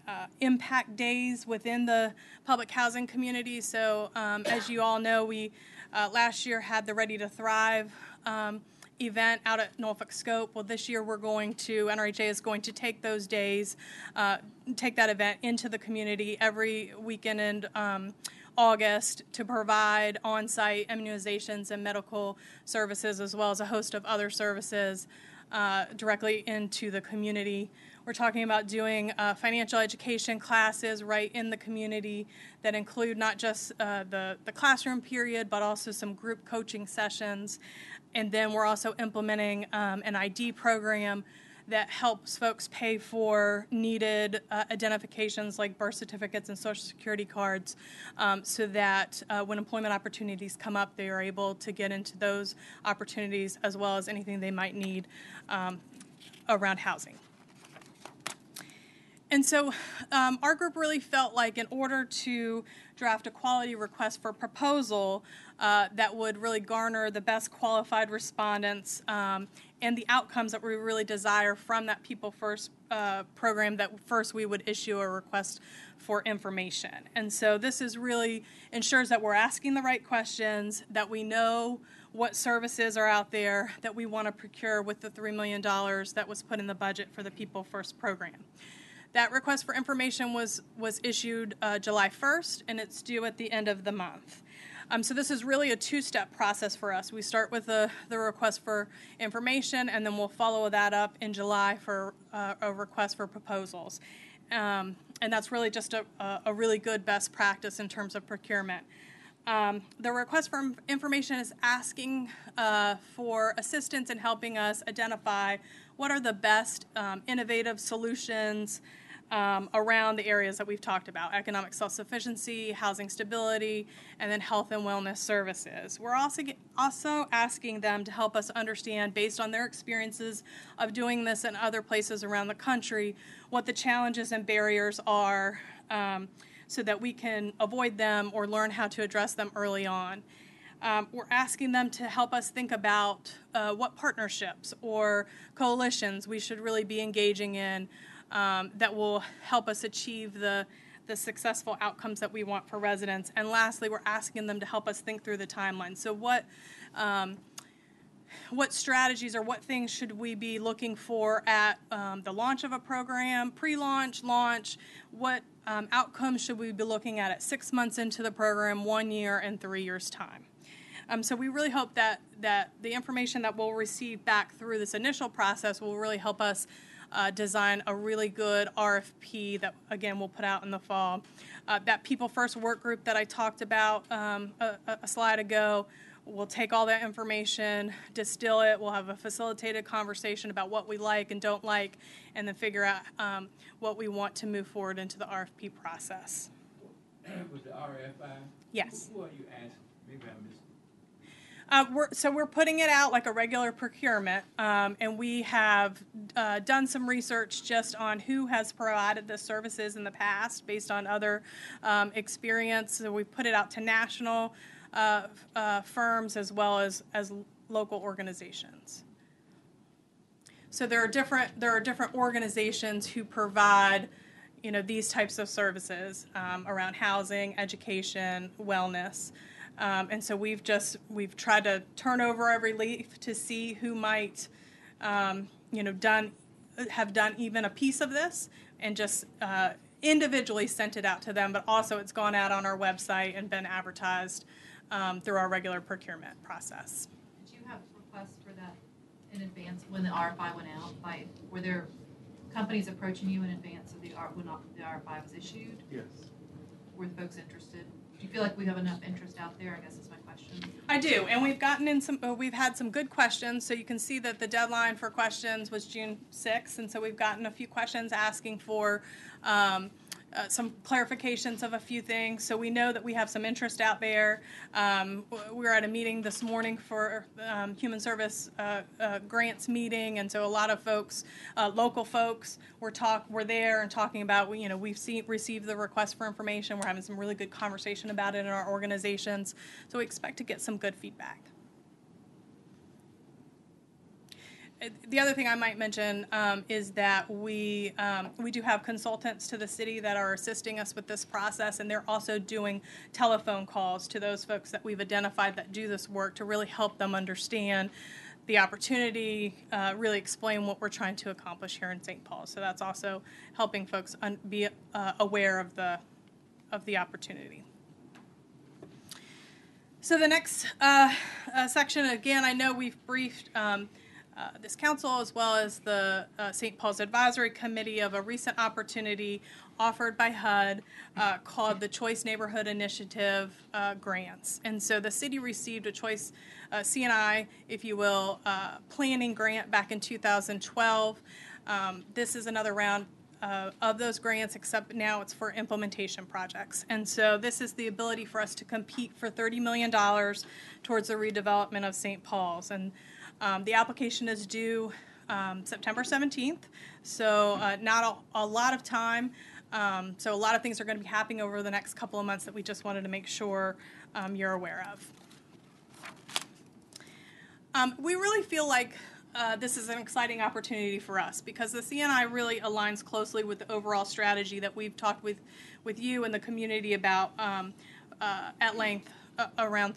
[0.07, 2.13] uh, impact days within the
[2.47, 3.59] public housing community.
[3.61, 5.51] So, um, as you all know, we
[5.95, 7.91] uh, last year had the Ready to Thrive
[8.27, 8.61] um,
[9.01, 10.51] event out at Norfolk Scope.
[10.55, 13.77] Well, this year we're going to, NRHA is going to take those days,
[14.17, 14.39] uh,
[14.77, 18.15] take that event into the community every weekend in um,
[18.57, 24.05] August to provide on site immunizations and medical services, as well as a host of
[24.05, 25.07] other services
[25.53, 27.71] uh, directly into the community.
[28.07, 32.27] We're talking about doing uh, financial education classes right in the community
[32.63, 37.61] that include not just uh, the, the classroom period, but also some group coaching sessions.
[38.15, 41.25] And then we're also implementing um, an ID program
[41.69, 47.77] that helps folks pay for needed uh, identifications like birth certificates and social security cards
[48.19, 52.19] um, so that uh, when employment opportunities come up, they are able to get into
[52.19, 52.55] those
[52.85, 55.07] opportunities as well as anything they might need
[55.49, 55.81] um,
[56.49, 57.19] around housing.
[59.31, 59.73] And so
[60.12, 62.65] um, our group really felt like in order to
[62.97, 65.25] draft a quality request for proposal
[65.59, 69.49] uh, that would really garner the best qualified respondents um,
[69.83, 74.35] and the outcomes that we really desire from that People First uh, program, that first
[74.35, 75.61] we would issue a request
[75.99, 77.09] for information.
[77.14, 81.81] And so this is really ensures that we're asking the right questions, that we know
[82.12, 86.27] what services are out there that we want to procure with the $3 million that
[86.29, 88.45] was put in the budget for the People First program.
[89.14, 93.51] That request for information was, was issued uh, July 1st, and it's due at the
[93.51, 94.43] end of the month.
[94.91, 97.12] Um, so this is really a two-step process for us.
[97.12, 101.32] We start with the, the request for information, and then we'll follow that up in
[101.32, 104.01] July for uh, a request for proposals.
[104.53, 106.05] Um, and that's really just a,
[106.45, 108.85] a, really good best practice in terms of procurement.
[109.47, 112.28] Um, the request for information is asking
[112.59, 115.57] uh, for assistance in helping us identify
[115.97, 118.80] what are the best um, innovative solutions
[119.35, 123.89] um, around the areas that we've talked about economic self sufficiency, housing stability,
[124.20, 125.99] and then health and wellness services.
[125.99, 126.43] We're also,
[126.78, 130.45] also asking them to help us understand, based on their experiences
[130.78, 133.16] of doing this in other places around the country,
[133.51, 135.59] what the challenges and barriers are
[135.91, 136.28] um,
[136.68, 140.22] so that we can avoid them or learn how to address them early on.
[140.80, 145.26] Um, we're asking them to help us think about uh, what partnerships or
[145.57, 147.89] coalitions we should really be engaging in
[148.33, 150.66] um, that will help us achieve the
[151.07, 153.31] the successful outcomes that we want for residents.
[153.37, 155.97] And lastly, we're asking them to help us think through the timeline.
[155.97, 156.45] So what
[156.95, 157.37] um,
[158.51, 162.72] what strategies or what things should we be looking for at um, the launch of
[162.72, 164.79] a program, pre-launch, launch?
[165.12, 169.11] What um, outcomes should we be looking at at six months into the program, one
[169.11, 170.47] year, and three years time?
[171.09, 174.95] Um, so we really hope that that the information that we'll receive back through this
[174.95, 176.66] initial process will really help us
[177.13, 181.23] uh, design a really good RFP that, again, we'll put out in the fall.
[181.67, 185.87] Uh, that People First work group that I talked about um, a, a slide ago,
[186.27, 190.97] we'll take all that information, distill it, we'll have a facilitated conversation about what we
[190.97, 191.99] like and don't like,
[192.35, 193.49] and then figure out um,
[193.81, 196.51] what we want to move forward into the RFP process.
[197.53, 198.37] With the RFI?
[198.73, 199.11] Yes.
[199.15, 199.71] Who are you asking?
[200.09, 200.64] Maybe I missed.
[201.71, 206.03] Uh, we're, so we're putting it out like a regular procurement, um, and we have
[206.37, 210.91] uh, done some research just on who has provided the services in the past based
[210.91, 211.43] on other
[211.83, 212.99] um, experience.
[212.99, 214.55] So we put it out to national
[214.93, 217.33] uh, uh, firms as well as as
[217.69, 219.05] local organizations.
[220.71, 224.09] So there are different there are different organizations who provide
[224.62, 229.33] you know these types of services um, around housing, education, wellness.
[229.79, 233.95] Um, and so we've just we've tried to turn over every leaf to see who
[233.95, 234.49] might,
[235.01, 236.33] um, you know, done
[236.91, 238.49] have done even a piece of this,
[238.81, 239.70] and just uh,
[240.03, 241.53] individually sent it out to them.
[241.53, 244.45] But also, it's gone out on our website and been advertised
[244.91, 247.09] um, through our regular procurement process.
[247.45, 248.77] Did you have requests for that
[249.33, 251.01] in advance when the RFI went out?
[251.03, 251.89] By, were there
[252.55, 255.83] companies approaching you in advance of the, when the RFI was issued?
[255.91, 256.05] Yes.
[256.97, 257.87] Were folks interested?
[258.25, 260.47] Do you feel like we have enough interest out there, I guess is my question.
[260.89, 263.66] I do, and we've gotten in some, uh, we've had some good questions.
[263.66, 267.18] So you can see that the deadline for questions was June 6th, and so we've
[267.18, 269.03] gotten a few questions asking for
[269.43, 269.91] um,
[270.35, 272.45] uh, some clarifications of a few things.
[272.45, 274.43] So we know that we have some interest out there.
[274.74, 279.68] Um, we were at a meeting this morning for um, Human Service uh, uh, Grants
[279.68, 281.24] meeting, and so a lot of folks,
[281.57, 284.53] uh, local folks, were talk were there and talking about.
[284.57, 286.78] You know, we've seen received the request for information.
[286.78, 289.55] We're having some really good conversation about it in our organizations.
[289.89, 291.41] So we expect to get some good feedback.
[294.74, 294.74] Uh,
[295.09, 299.47] The other thing I might mention um, is that we um, we do have consultants
[299.49, 302.82] to the city that are assisting us with this process, and they're also doing
[303.12, 306.99] telephone calls to those folks that we've identified that do this work to really help
[306.99, 307.91] them understand
[308.47, 312.22] the opportunity, uh, really explain what we're trying to accomplish here in St.
[312.24, 312.47] Paul.
[312.47, 313.22] So that's also
[313.55, 315.99] helping folks un- be uh, aware of the
[316.72, 317.64] of the opportunity.
[320.01, 321.14] So the next uh,
[321.57, 323.89] uh, section, again, I know we've briefed um,
[324.37, 326.76] uh, this council as well as the uh, St.
[326.76, 329.41] Paul's Advisory Committee of a recent opportunity
[329.78, 330.82] offered by HUD
[331.16, 334.61] uh, called the Choice Neighborhood Initiative uh, grants.
[334.64, 336.32] And so the city received a Choice
[336.72, 338.41] uh, CNI, if you will,
[338.89, 341.22] planning grant back in 2012.
[341.66, 343.07] Um, this is another round
[343.82, 346.87] of those grants, except now it's for implementation projects.
[346.89, 351.14] And so this is the ability for us to compete for $30 million towards the
[351.14, 352.24] redevelopment of St.
[352.24, 352.70] Paul's.
[352.70, 352.91] And
[353.41, 354.93] um, the application is due
[355.28, 356.59] um, September 17th,
[357.03, 359.30] so uh, not a, a lot of time.
[359.72, 362.20] Um, so a lot of things are going to be happening over the next couple
[362.20, 363.76] of months that we just wanted to make sure
[364.14, 365.07] um, you're aware of.
[367.74, 368.93] Um, we really feel like
[369.35, 373.59] uh, this is an exciting opportunity for us because the CNI really aligns closely with
[373.59, 375.39] the overall strategy that we've talked with,
[375.82, 377.74] with you and the community about um,
[378.20, 379.95] uh, at length uh, around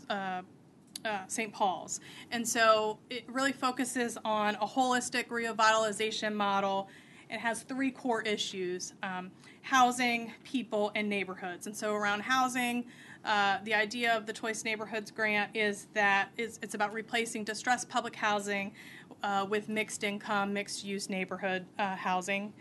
[1.06, 1.52] uh, St.
[1.54, 2.00] Paul's.
[2.32, 6.90] And so it really focuses on a holistic revitalization model.
[7.30, 9.32] It has three core issues um,
[9.62, 11.68] housing, people, and neighborhoods.
[11.68, 12.86] And so around housing,
[13.26, 17.90] uh, the idea of the Choice Neighborhoods Grant is that it's, it's about replacing distressed
[17.90, 18.72] public housing
[19.24, 22.54] uh, with mixed income, mixed use neighborhood uh, housing.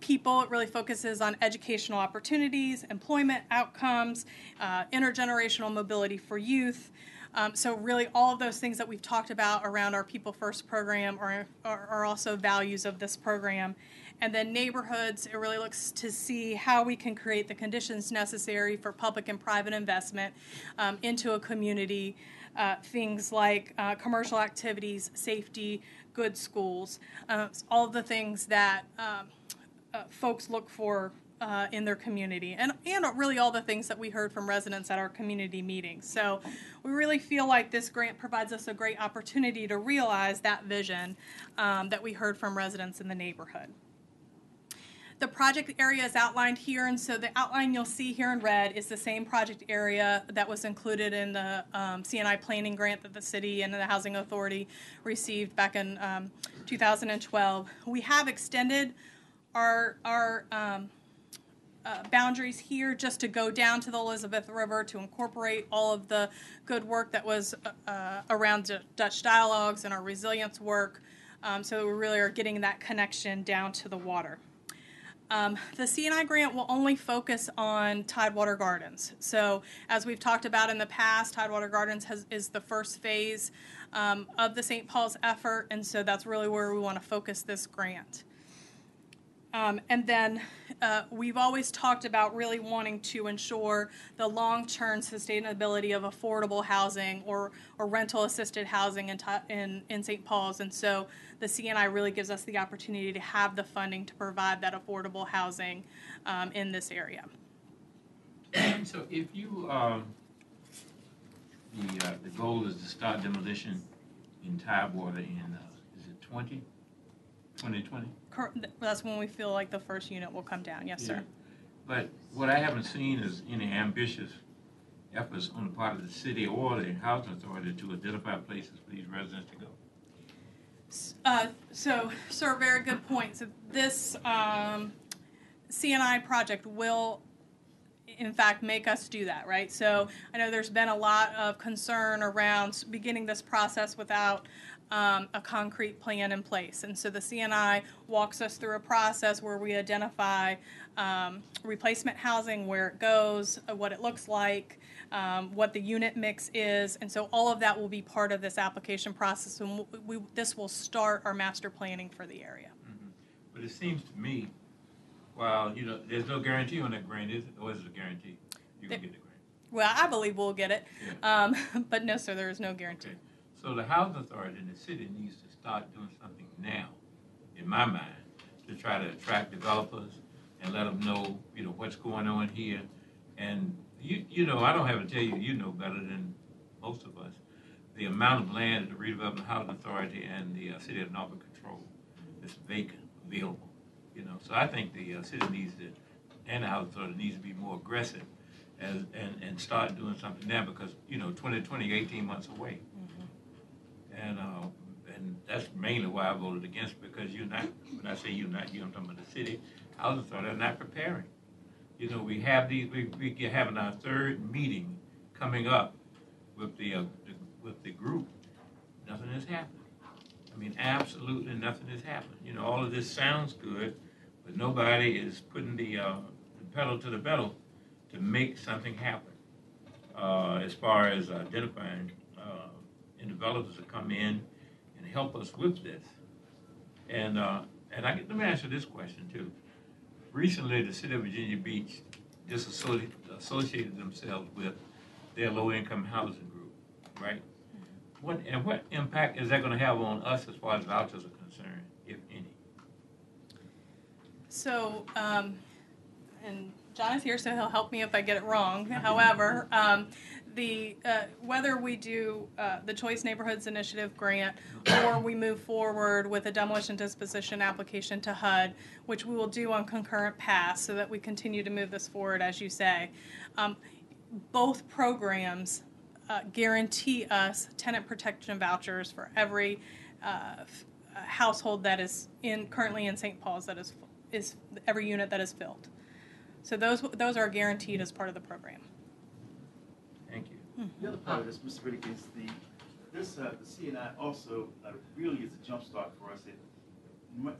[0.00, 4.26] People, it really focuses on educational opportunities, employment outcomes,
[4.60, 6.90] uh, intergenerational mobility for youth.
[7.36, 10.68] Um, so, really, all of those things that we've talked about around our People First
[10.68, 13.74] program are, are, are also values of this program.
[14.20, 18.76] And then neighborhoods, it really looks to see how we can create the conditions necessary
[18.76, 20.32] for public and private investment
[20.78, 22.16] um, into a community.
[22.56, 25.82] Uh, things like uh, commercial activities, safety,
[26.12, 29.26] good schools, uh, all the things that um,
[29.92, 31.10] uh, folks look for
[31.40, 34.90] uh, in their community, and and really all the things that we heard from residents
[34.90, 36.08] at our community meetings.
[36.08, 36.40] So
[36.82, 41.16] we really feel like this grant provides us a great opportunity to realize that vision
[41.58, 43.68] um, that we heard from residents in the neighborhood.
[45.20, 48.72] The project area is outlined here, and so the outline you'll see here in red
[48.72, 53.14] is the same project area that was included in the um, CNI planning grant that
[53.14, 54.66] the city and the Housing Authority
[55.04, 56.30] received back in um,
[56.66, 57.68] 2012.
[57.86, 58.92] We have extended
[59.54, 60.90] our our um,
[61.84, 66.08] uh, boundaries here just to go down to the Elizabeth River to incorporate all of
[66.08, 66.30] the
[66.66, 67.54] good work that was
[67.86, 71.02] uh, around D- Dutch dialogues and our resilience work.
[71.42, 74.38] Um, so we really are getting that connection down to the water.
[75.30, 79.14] Um, the CNI grant will only focus on Tidewater Gardens.
[79.20, 83.50] So, as we've talked about in the past, Tidewater Gardens has, is the first phase
[83.94, 84.86] um, of the St.
[84.86, 88.24] Paul's effort, and so that's really where we want to focus this grant.
[89.54, 90.42] Um, and then
[90.84, 97.22] uh, we've always talked about really wanting to ensure the long-term sustainability of affordable housing
[97.24, 99.18] or, or rental assisted housing in,
[99.48, 100.22] in, in St.
[100.26, 100.60] Paul's.
[100.60, 101.06] And so
[101.40, 105.26] the CNI really gives us the opportunity to have the funding to provide that affordable
[105.26, 105.84] housing
[106.26, 107.24] um, in this area.
[108.84, 110.04] So if you, um,
[111.76, 113.82] the, uh, the goal is to start demolition
[114.44, 116.60] in Tidewater in, uh, is it 20,
[117.56, 118.06] 2020?
[118.80, 121.22] That's when we feel like the first unit will come down, yes, sir.
[121.86, 124.30] But what I haven't seen is any ambitious
[125.14, 128.90] efforts on the part of the city or the housing authority to identify places for
[128.90, 129.66] these residents to go.
[131.24, 133.36] Uh, So, sir, very good point.
[133.36, 134.92] So this um,
[135.70, 137.20] CNI project will,
[138.18, 139.70] in fact, make us do that, right?
[139.72, 144.46] So I know there's been a lot of concern around beginning this process without
[144.90, 146.84] um, a concrete plan in place.
[146.84, 150.54] And so the CNI walks us through a process where we identify
[150.96, 154.78] um, replacement housing, where it goes, uh, what it looks like,
[155.12, 158.40] um, what the unit mix is, and so all of that will be part of
[158.40, 159.60] this application process.
[159.60, 162.68] And we, we, this will start our master planning for the area.
[163.52, 164.50] But it seems to me,
[165.36, 167.54] well, you know, there's no guarantee on that grant, is it?
[167.60, 168.36] Or is it a guarantee?
[168.80, 169.34] You can get the grant.
[169.70, 170.84] Well, I believe we'll get it,
[171.22, 171.54] um,
[171.90, 173.10] but no, sir, there is no guarantee.
[173.10, 173.18] Okay.
[173.64, 176.90] So the housing authority in the city needs to start doing something now,
[177.56, 178.12] in my mind,
[178.68, 180.12] to try to attract developers
[180.60, 182.82] and let them know, you know, what's going on here.
[183.38, 186.34] And you, you know, I don't have to tell you, you know better than
[186.82, 187.32] most of us,
[187.96, 191.42] the amount of land that the redevelopment housing authority and the uh, city of Norfolk
[191.54, 191.82] control
[192.42, 193.70] that's vacant, available,
[194.14, 194.36] you know.
[194.46, 195.90] So I think the uh, city needs to,
[196.46, 198.24] and the housing authority needs to be more aggressive
[198.78, 202.80] as, and, and start doing something now because, you know, 2020, 18 months away.
[204.20, 204.66] And, uh,
[205.14, 207.66] and that's mainly why I voted against, because you're not,
[208.00, 209.60] when I say you're not, you, I'm talking about the city,
[209.96, 211.24] housing authority are not preparing.
[211.98, 214.96] You know, we have these, we, we having our third meeting
[215.32, 215.94] coming up
[216.56, 218.28] with the, uh, the- with the group.
[219.08, 219.80] Nothing has happened.
[220.54, 222.36] I mean, absolutely nothing has happened.
[222.44, 223.96] You know, all of this sounds good,
[224.44, 226.16] but nobody is putting the, uh,
[226.58, 227.54] the pedal to the metal
[228.12, 229.32] to make something happen.
[230.16, 232.12] Uh, as far as identifying,
[233.24, 234.42] and developers to come in
[234.98, 236.02] and help us with this.
[237.08, 239.50] And, uh, and I, get- let me answer this question too.
[240.32, 242.02] Recently, the city of Virginia Beach
[242.48, 244.74] disassociated, associated themselves with
[245.36, 246.72] their low-income housing group,
[247.20, 247.40] right?
[248.20, 251.28] What, and what impact is that gonna have on us as far as vouchers are
[251.28, 252.50] concerned, if any?
[254.48, 255.54] So, um,
[256.44, 258.86] and John is here, so he'll help me if I get it wrong.
[258.86, 260.08] However, um,
[260.54, 264.56] the uh, whether we do uh, the Choice Neighborhoods Initiative grant
[265.04, 268.74] or we move forward with a demolition disposition application to HUD,
[269.06, 272.42] which we will do on concurrent paths, so that we continue to move this forward,
[272.42, 273.10] as you say.
[273.56, 273.76] Um,
[274.52, 275.82] both programs
[276.28, 279.80] uh, guarantee us tenant protection vouchers for every
[280.22, 280.84] uh, f-
[281.14, 283.40] uh, household that is in currently in St.
[283.40, 283.94] Paul's that is
[284.32, 285.88] is every unit that is filled.
[286.62, 288.80] So those those are guaranteed as part of the program.
[290.76, 291.80] The other part of this, Mr.
[291.82, 292.50] Riddick, is the,
[293.12, 296.40] this, uh, the CNI also uh, really is a jumpstart for us.
[296.46, 296.58] It-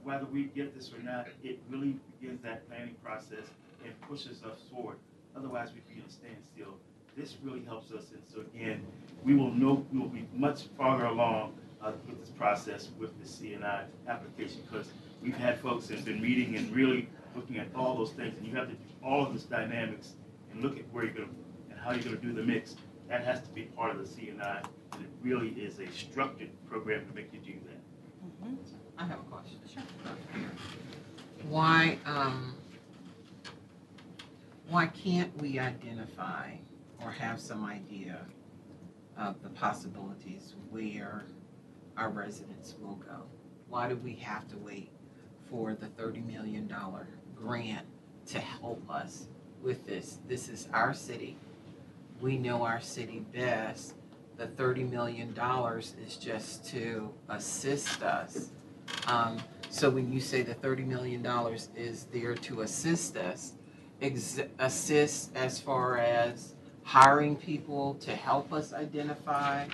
[0.03, 3.47] Whether we get this or not, it really begins that planning process
[3.85, 4.97] and pushes us forward.
[5.37, 6.75] Otherwise, we'd be in a standstill.
[7.17, 8.83] This really helps us, and so again,
[9.25, 13.27] we will know, we will be much farther along uh, with this process with the
[13.29, 14.89] CNI application, because
[15.23, 18.47] we've had folks that have been meeting and really looking at all those things, and
[18.47, 20.15] you have to do all of this dynamics
[20.53, 21.29] and look at where you're gonna,
[21.71, 22.75] and how you're gonna do the mix.
[23.15, 27.07] That has to be part of the CNI, and it really is a structured program
[27.07, 28.51] to make you do that.
[28.99, 29.61] I have a question.
[29.73, 29.85] Sure.
[31.49, 32.57] Why, um,
[34.69, 36.55] why can't we identify
[37.05, 38.19] or have some idea
[39.17, 41.25] of the possibilities where
[41.97, 43.23] our residents will go?
[43.69, 44.91] Why do we have to wait
[45.49, 47.07] for the thirty million dollar
[47.37, 47.87] grant
[48.27, 49.29] to help us
[49.63, 50.19] with this?
[50.27, 51.37] This is our city.
[52.21, 53.95] We know our city best.
[54.37, 58.51] The thirty million dollars is just to assist us.
[59.07, 59.39] Um,
[59.71, 63.55] so when you say the thirty million dollars is there to assist us,
[64.01, 69.67] ex- assist as far as hiring people to help us identify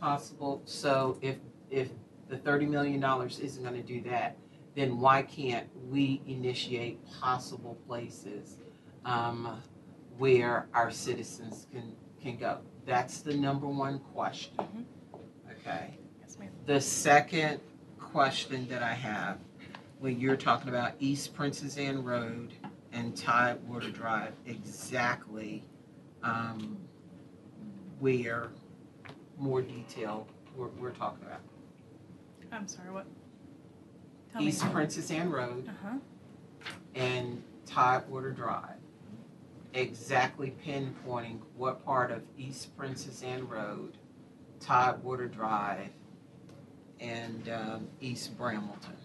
[0.00, 1.36] possible, so if,
[1.70, 1.88] if
[2.28, 4.36] the thirty million dollars isn't gonna do that,
[4.74, 8.56] then why can't we initiate possible places,
[9.04, 9.62] um,
[10.18, 12.58] where our citizens can, can go?
[12.84, 14.54] That's the number one question.
[15.60, 15.98] Okay?
[16.20, 16.50] Yes, ma'am.
[16.66, 17.60] The second
[17.98, 19.38] question that I have,
[19.98, 22.52] when you're talking about East Princess Anne Road
[22.92, 25.64] and Tidewater Drive, exactly
[26.22, 26.76] um,
[27.98, 28.50] where,
[29.38, 30.26] more detail,
[30.56, 31.40] we're, we're talking about.
[32.52, 32.90] I'm sorry.
[32.90, 33.06] What?
[34.32, 34.48] Tell me.
[34.48, 36.68] East Princess Anne Road Uh huh.
[36.94, 38.75] and Tidewater Drive.
[39.76, 43.98] Exactly pinpointing what part of East Princess Anne Road,
[44.58, 45.90] Tidewater Drive,
[46.98, 48.96] and um, East Bramilton.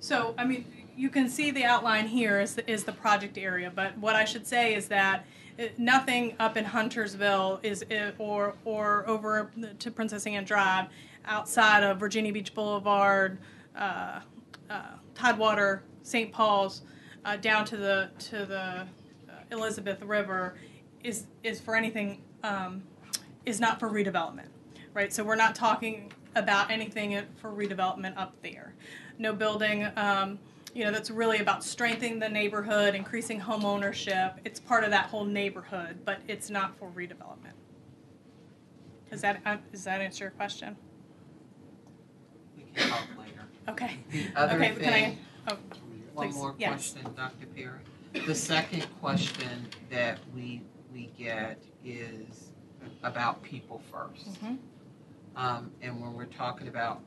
[0.00, 0.64] So, I mean,
[0.96, 4.24] you can see the outline here is the, is the project area, but what I
[4.24, 5.26] should say is that
[5.76, 10.86] nothing up in Huntersville is uh, or or over to Princess Anne Drive
[11.26, 13.36] outside of Virginia Beach Boulevard,
[13.76, 14.20] uh,
[14.70, 14.82] uh,
[15.14, 16.32] Tidewater, St.
[16.32, 16.82] Paul's,
[17.26, 18.86] uh, down to the to the uh,
[19.50, 20.54] Elizabeth River
[21.04, 22.82] is is for anything um,
[23.44, 24.48] is not for redevelopment.
[24.94, 25.12] right?
[25.12, 28.74] So we're not talking about anything for redevelopment up there.
[29.18, 30.38] No building, um,
[30.74, 34.34] you know, that's really about strengthening the neighborhood, increasing home ownership.
[34.44, 37.54] It's part of that whole neighborhood, but it's not for redevelopment.
[39.10, 40.76] Does that, uh, does that answer your question?
[42.56, 43.42] We can talk later.
[43.68, 43.96] Okay.
[44.12, 45.56] The other Okay, can I- oh,
[46.16, 46.92] one please, more yes.
[46.92, 47.46] question, Dr.
[47.54, 48.24] Perry.
[48.26, 50.62] The second question that we,
[50.92, 52.52] we get is
[53.02, 54.42] about people first.
[54.42, 54.58] Mhm.
[55.36, 57.02] Um, and when we're talking about,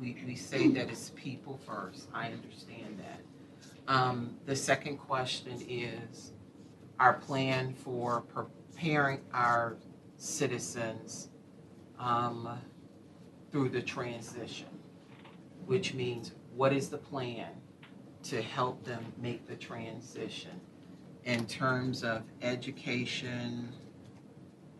[0.00, 3.20] we, we say that it's people first, I understand that.
[3.86, 6.32] Um, the second question is
[6.98, 9.76] our plan for preparing our
[10.16, 11.28] citizens,
[12.00, 12.58] um,
[13.52, 14.66] through the transition,
[15.66, 17.50] which means what is the plan
[18.24, 20.60] to help them make the transition
[21.24, 23.68] in terms of education,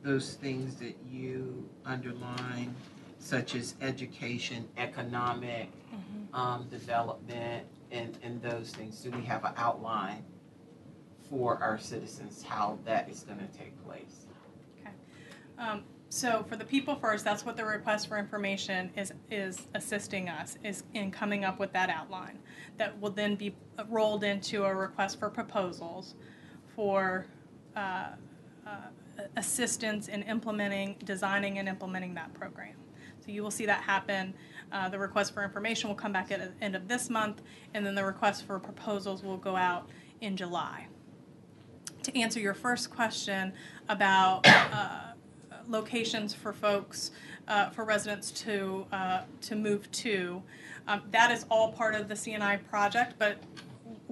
[0.03, 2.75] those things that you underline,
[3.19, 6.35] such as education, economic Mhm.
[6.37, 9.01] um, development, and, and those things?
[9.01, 10.25] Do we have an outline
[11.29, 14.27] for our citizens how that is going to take place?
[15.59, 20.29] Um, so for the people first, that's what the request for information is is assisting
[20.29, 22.39] us is in coming up with that outline
[22.79, 23.55] that will then be
[23.89, 26.15] rolled into a request for proposals
[26.75, 27.27] for
[27.77, 28.09] uh,
[28.67, 28.71] uh,
[29.37, 32.75] assistance in implementing, designing, and implementing that program.
[33.25, 34.35] So you will see that happen.
[34.73, 37.43] Uh, the request for information will come back at the end of this month,
[37.75, 39.89] and then the request for proposals will go out
[40.21, 40.87] in July.
[42.05, 43.53] To answer your first question
[43.89, 45.13] about uh,
[45.69, 47.13] locations for folks,
[47.47, 50.43] uh, for residents to, uh, to move to.
[50.89, 53.39] Um, that is all part of the CNI project, but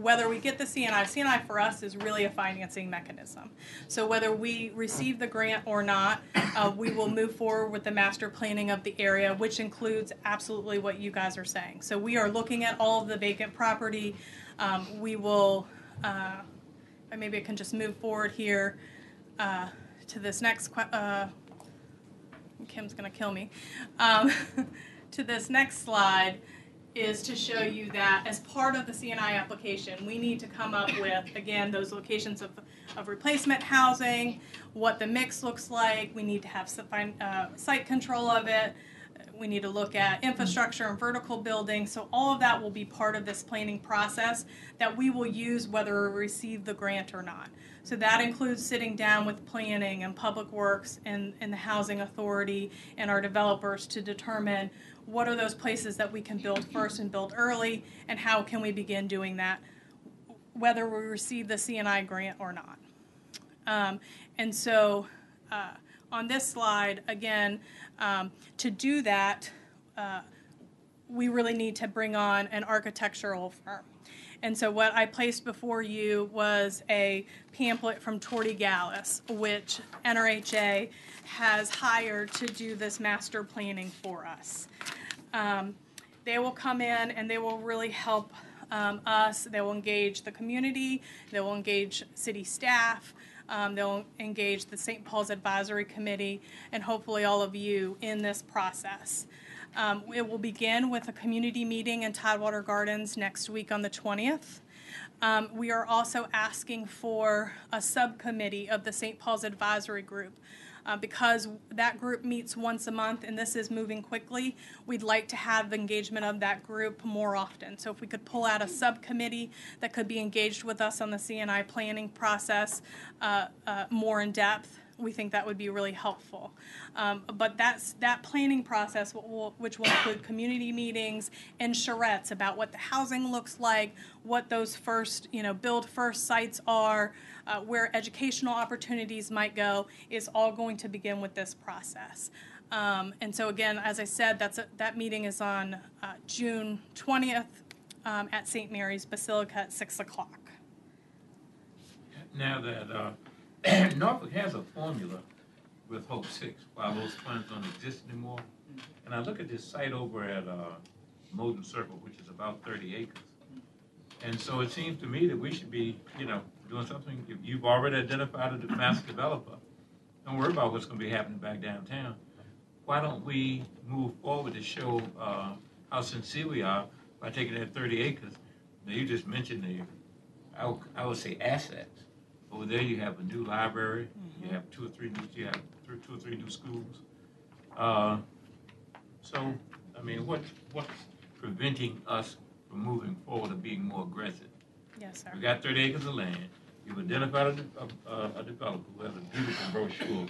[0.01, 3.51] whether we get the CNI, CNI for us is really a financing mechanism.
[3.89, 6.23] So whether we receive the grant or not,
[6.57, 10.79] uh, we will move forward with the master planning of the area, which includes absolutely
[10.79, 11.83] what you guys are saying.
[11.83, 14.17] So we are looking at all of the vacant property.
[14.59, 15.67] Um, we will,
[16.03, 16.37] uh,
[17.17, 18.79] maybe I can just move forward here
[19.39, 19.69] uh,
[20.09, 21.29] to this next uh,
[22.69, 23.51] Kim's gonna kill me.
[23.99, 24.31] Um,
[25.11, 26.41] to this next slide
[26.95, 30.75] is to show you that as part of the CNI application, we need to come
[30.75, 32.51] up with, again, those locations of,
[32.97, 34.41] of replacement housing,
[34.73, 36.71] what the mix looks like, we need to have
[37.21, 38.75] uh, site control of it,
[39.39, 42.85] we need to look at infrastructure and vertical building, so all of that will be
[42.85, 44.45] part of this planning process
[44.79, 47.49] that we will use whether we receive the grant or not.
[47.83, 52.71] So that includes sitting down with planning and public works and, and the housing authority
[52.99, 54.71] and our developers to determine
[55.07, 58.61] what are those places that we can build first and build early and how can
[58.61, 59.61] we begin doing that
[60.55, 62.79] whether we receive the CNI grant or not.
[63.67, 64.01] Um,
[64.39, 65.07] and so
[65.51, 65.71] uh,
[66.13, 67.61] on this slide, again,
[67.99, 69.51] um, to do that,
[69.97, 70.21] uh,
[71.09, 73.83] we really need to bring on an architectural firm.
[74.43, 80.89] And so what I placed before you was a pamphlet from Torti Gallas, which NRHA
[81.25, 84.67] has hired to do this master planning for us.
[85.35, 85.75] Um,
[86.25, 88.33] they will come in and they will really help
[88.71, 89.45] um, us.
[89.45, 91.03] They will engage the community.
[91.31, 93.13] They will engage city staff.
[93.49, 95.05] Um, they'll engage the St.
[95.05, 96.41] Paul's Advisory Committee
[96.73, 99.27] and hopefully all of you in this process.
[99.77, 103.91] Um, it will begin with a community meeting in Tidewater Gardens next week on the
[103.91, 104.61] 20th.
[105.23, 109.19] Um, we are also asking for a subcommittee of the St.
[109.19, 110.39] Paul's Advisory Group.
[110.87, 114.57] Uh, because that group meets once a month and this is moving quickly,
[114.87, 117.77] we'd like to have engagement of that group more often.
[117.77, 121.11] So if we could pull out a subcommittee that could be engaged with us on
[121.11, 122.81] the CNI planning process
[123.21, 126.53] uh, uh, more in depth, we think that would be really helpful.
[126.97, 132.57] Um, but that's that planning process, will- which will include community meetings and charrettes about
[132.57, 137.13] what the housing looks like, what those first, you know, build first sites are,
[137.47, 142.31] uh, where educational opportunities might go, is all going to begin with this process.
[142.73, 146.81] Um, and so again, as I said, that's a, that meeting is on uh, June
[146.95, 147.47] 20th
[148.05, 148.71] um, at St.
[148.71, 150.39] Mary's Basilica at six o'clock.
[152.35, 153.11] Now that uh,
[153.97, 155.19] Norfolk has a formula
[155.89, 158.39] with Hope Six, while those funds don't exist anymore,
[159.05, 160.77] and I look at this site over at uh,
[161.37, 163.23] Moton Circle, which is about 30 acres.
[164.23, 167.25] And so it seems to me that we should be, you know, doing something.
[167.29, 169.57] If you've already identified a master developer,
[170.25, 172.15] don't worry about what's going to be happening back downtown.
[172.87, 175.55] Why don't we move forward to show uh,
[175.91, 176.87] how sincere we are
[177.21, 178.33] by taking that 30 acres?
[178.87, 179.83] Now, you just mentioned the,
[180.59, 182.00] I would, I would say assets.
[182.53, 184.09] Over there, you have a new library,
[184.43, 187.03] you have two or three new, you have three, two or three new schools.
[187.77, 188.19] Uh,
[189.23, 189.55] so,
[189.99, 190.41] I mean, what,
[190.73, 190.89] what's
[191.41, 192.37] preventing us
[192.69, 194.49] from moving forward and being more aggressive?
[195.01, 195.31] Yes, sir.
[195.35, 196.37] We got thirty acres of land,
[196.87, 200.27] you've identified a, a, a- a developer who has a beautiful brochure.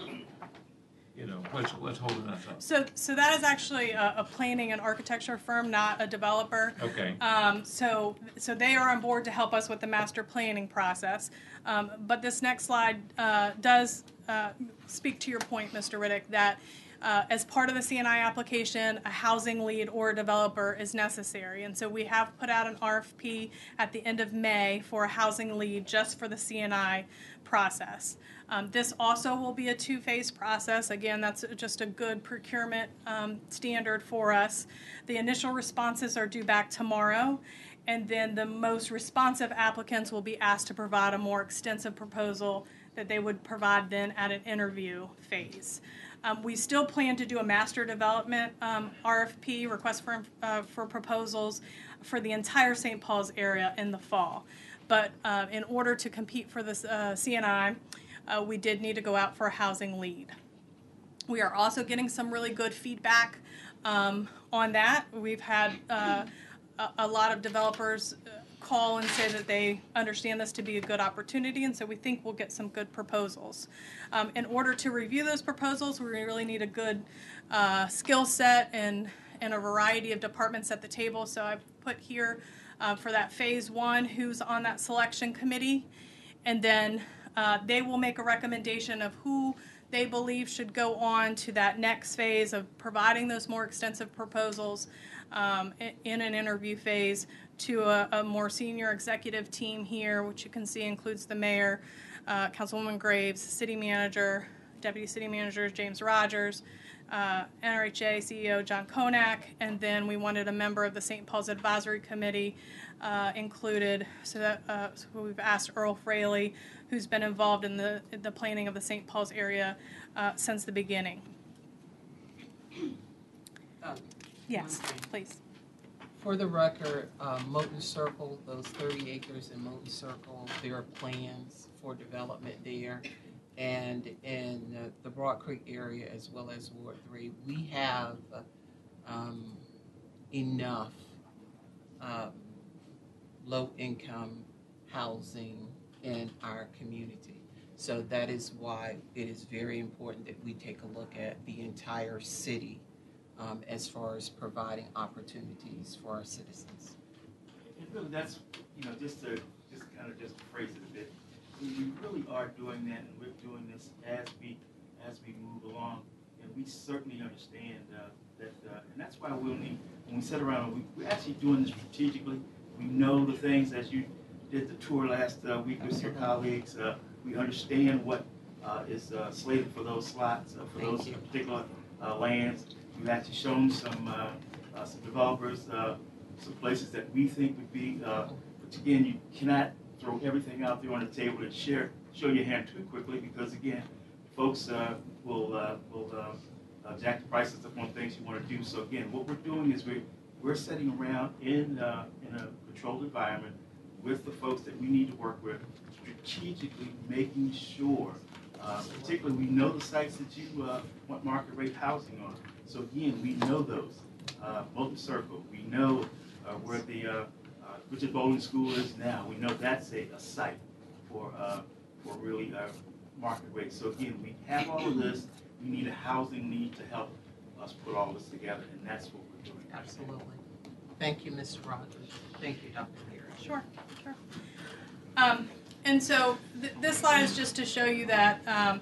[1.16, 2.62] You know, what's, what's holding us up?
[2.62, 6.72] So, so that is actually a, a planning and architecture firm, not a developer.
[6.80, 10.66] Okay, Um, so, so they are on board to help us with the master planning
[10.66, 11.30] process.
[11.66, 14.50] Um, but this next slide uh, does uh,
[14.86, 15.98] speak to your point, Mr.
[15.98, 16.58] Riddick, that
[17.02, 21.64] uh, as part of the CNI application, a housing lead or developer is necessary.
[21.64, 25.08] And so we have put out an RFP at the end of May for a
[25.08, 27.04] housing lead just for the CNI
[27.44, 28.18] process.
[28.50, 30.90] Um, this also will be a two-phase process.
[30.90, 34.66] Again, that's just a good procurement um, standard for us.
[35.06, 37.40] The initial responses are due back tomorrow,
[37.86, 42.66] and then the most responsive applicants will be asked to provide a more extensive proposal
[42.94, 45.80] that they would provide then at an interview phase.
[46.22, 50.86] Um, we still plan to do a master development um, RFP, request for, uh, for
[50.86, 51.62] proposals,
[52.02, 53.00] for the entire St.
[53.00, 54.44] Paul's area in the fall.
[54.88, 57.76] But uh, in order to compete for this uh, CNI,
[58.28, 60.28] uh, we did need to go out for a housing lead.
[61.26, 63.38] We are also getting some really good feedback
[63.84, 65.04] um, on that.
[65.12, 66.24] We've had uh,
[66.98, 68.30] a, lot of developers uh,
[68.60, 71.96] call and say that they understand this to be a good opportunity, and so we
[71.96, 73.68] think we'll get some good proposals.
[74.12, 77.02] Um, in order to review those proposals, we really need a good
[77.50, 81.26] uh, skill set and, and a variety of departments at the table.
[81.26, 82.42] So I've put here
[82.80, 85.86] uh, for that phase one who's on that selection committee,
[86.44, 87.02] and then
[87.36, 89.54] uh, they will make a recommendation of who
[89.90, 94.86] they believe should go on to that next phase of providing those more extensive proposals
[95.32, 95.72] um,
[96.04, 97.26] in an interview phase
[97.58, 101.80] to a, a more senior executive team here, which you can see includes the mayor,
[102.26, 104.46] uh, Councilwoman Graves, city manager,
[104.80, 106.62] deputy city manager James Rogers,
[107.12, 111.26] uh, NRHA CEO John Kownack, and then we wanted a member of the St.
[111.26, 112.56] Paul's Advisory Committee
[113.00, 114.06] uh, included.
[114.22, 116.54] So that uh, so we've asked Earl Fraley,
[116.88, 119.06] who's been involved in the the planning of the St.
[119.06, 119.76] Paul's area
[120.16, 121.22] uh, since the beginning.
[124.50, 125.36] Um, Yes, please.
[126.18, 131.68] For the record, uh, Moton Circle, those thirty acres in Moton Circle, there are plans
[131.80, 133.00] for development there.
[133.56, 138.16] And in uh, the Broad Creek area as well as Ward Three, we have,
[139.06, 139.56] um,
[140.34, 140.92] enough,
[142.00, 142.32] um,
[143.46, 144.44] low-income
[144.90, 145.68] housing
[146.02, 147.40] in our community.
[147.76, 151.60] So that is why it is very important that we take a look at the
[151.60, 152.80] entire city
[153.40, 156.94] um, as far as providing opportunities for our citizens.
[157.78, 158.40] And really, that's,
[158.76, 159.30] you know, just to,
[159.72, 161.12] just kind of just phrase it a bit,
[161.60, 164.56] we we really are doing that, and we're doing this as we,
[165.08, 166.02] as we move along.
[166.42, 168.08] And we certainly understand uh,
[168.38, 171.62] that, uh, and that's why we'll need, when we sit around, we, we're actually doing
[171.62, 172.40] this strategically.
[172.78, 174.04] We know the things, as you
[174.50, 178.24] did the tour last uh, week with your colleagues, uh, we understand what
[178.64, 181.14] uh, is uh, slated for those slots, uh, for Thank those you.
[181.14, 181.64] particular
[182.02, 182.74] uh, lands.
[183.00, 185.96] We've actually shown some, uh, uh, some developers, uh,
[186.36, 188.30] some places that we think would be, but
[188.76, 192.68] again, you cannot throw everything out there on the table and share, show your hand
[192.68, 193.82] too quickly, because again,
[194.36, 194.68] folks
[195.24, 196.36] will, will
[197.00, 198.62] jack the prices up on things you want to do.
[198.62, 200.02] So again, what we're doing is we're,
[200.42, 201.78] we're sitting around in,
[202.28, 203.56] in a controlled environment
[204.02, 205.60] with the folks that we need to work with,
[205.90, 208.12] strategically making sure,
[208.62, 212.36] uh, particularly, we know the sites that you uh, want market rate housing on.
[212.70, 213.98] So again, we know those.
[214.40, 216.04] Uh, Moton Circle, we know
[216.46, 217.24] uh, where the uh, uh,
[217.90, 219.26] Richard Bowling School is now.
[219.28, 220.58] We know that's a, a site
[221.10, 221.60] for, uh,
[222.04, 222.68] for really uh,
[223.20, 223.72] market rate.
[223.72, 225.26] So again, we have all of this.
[225.60, 227.10] We need a housing need to help
[227.60, 229.66] us put all this together, and that's what we're doing.
[229.74, 230.24] Absolutely.
[231.00, 231.66] Thank you, Mr.
[231.66, 232.08] Rogers.
[232.40, 232.88] Thank you, Dr.
[233.10, 233.24] Leary.
[233.42, 233.64] Sure,
[234.00, 234.14] sure.
[235.16, 235.50] Um,
[235.84, 238.80] and so th- this slide is just to show you that um,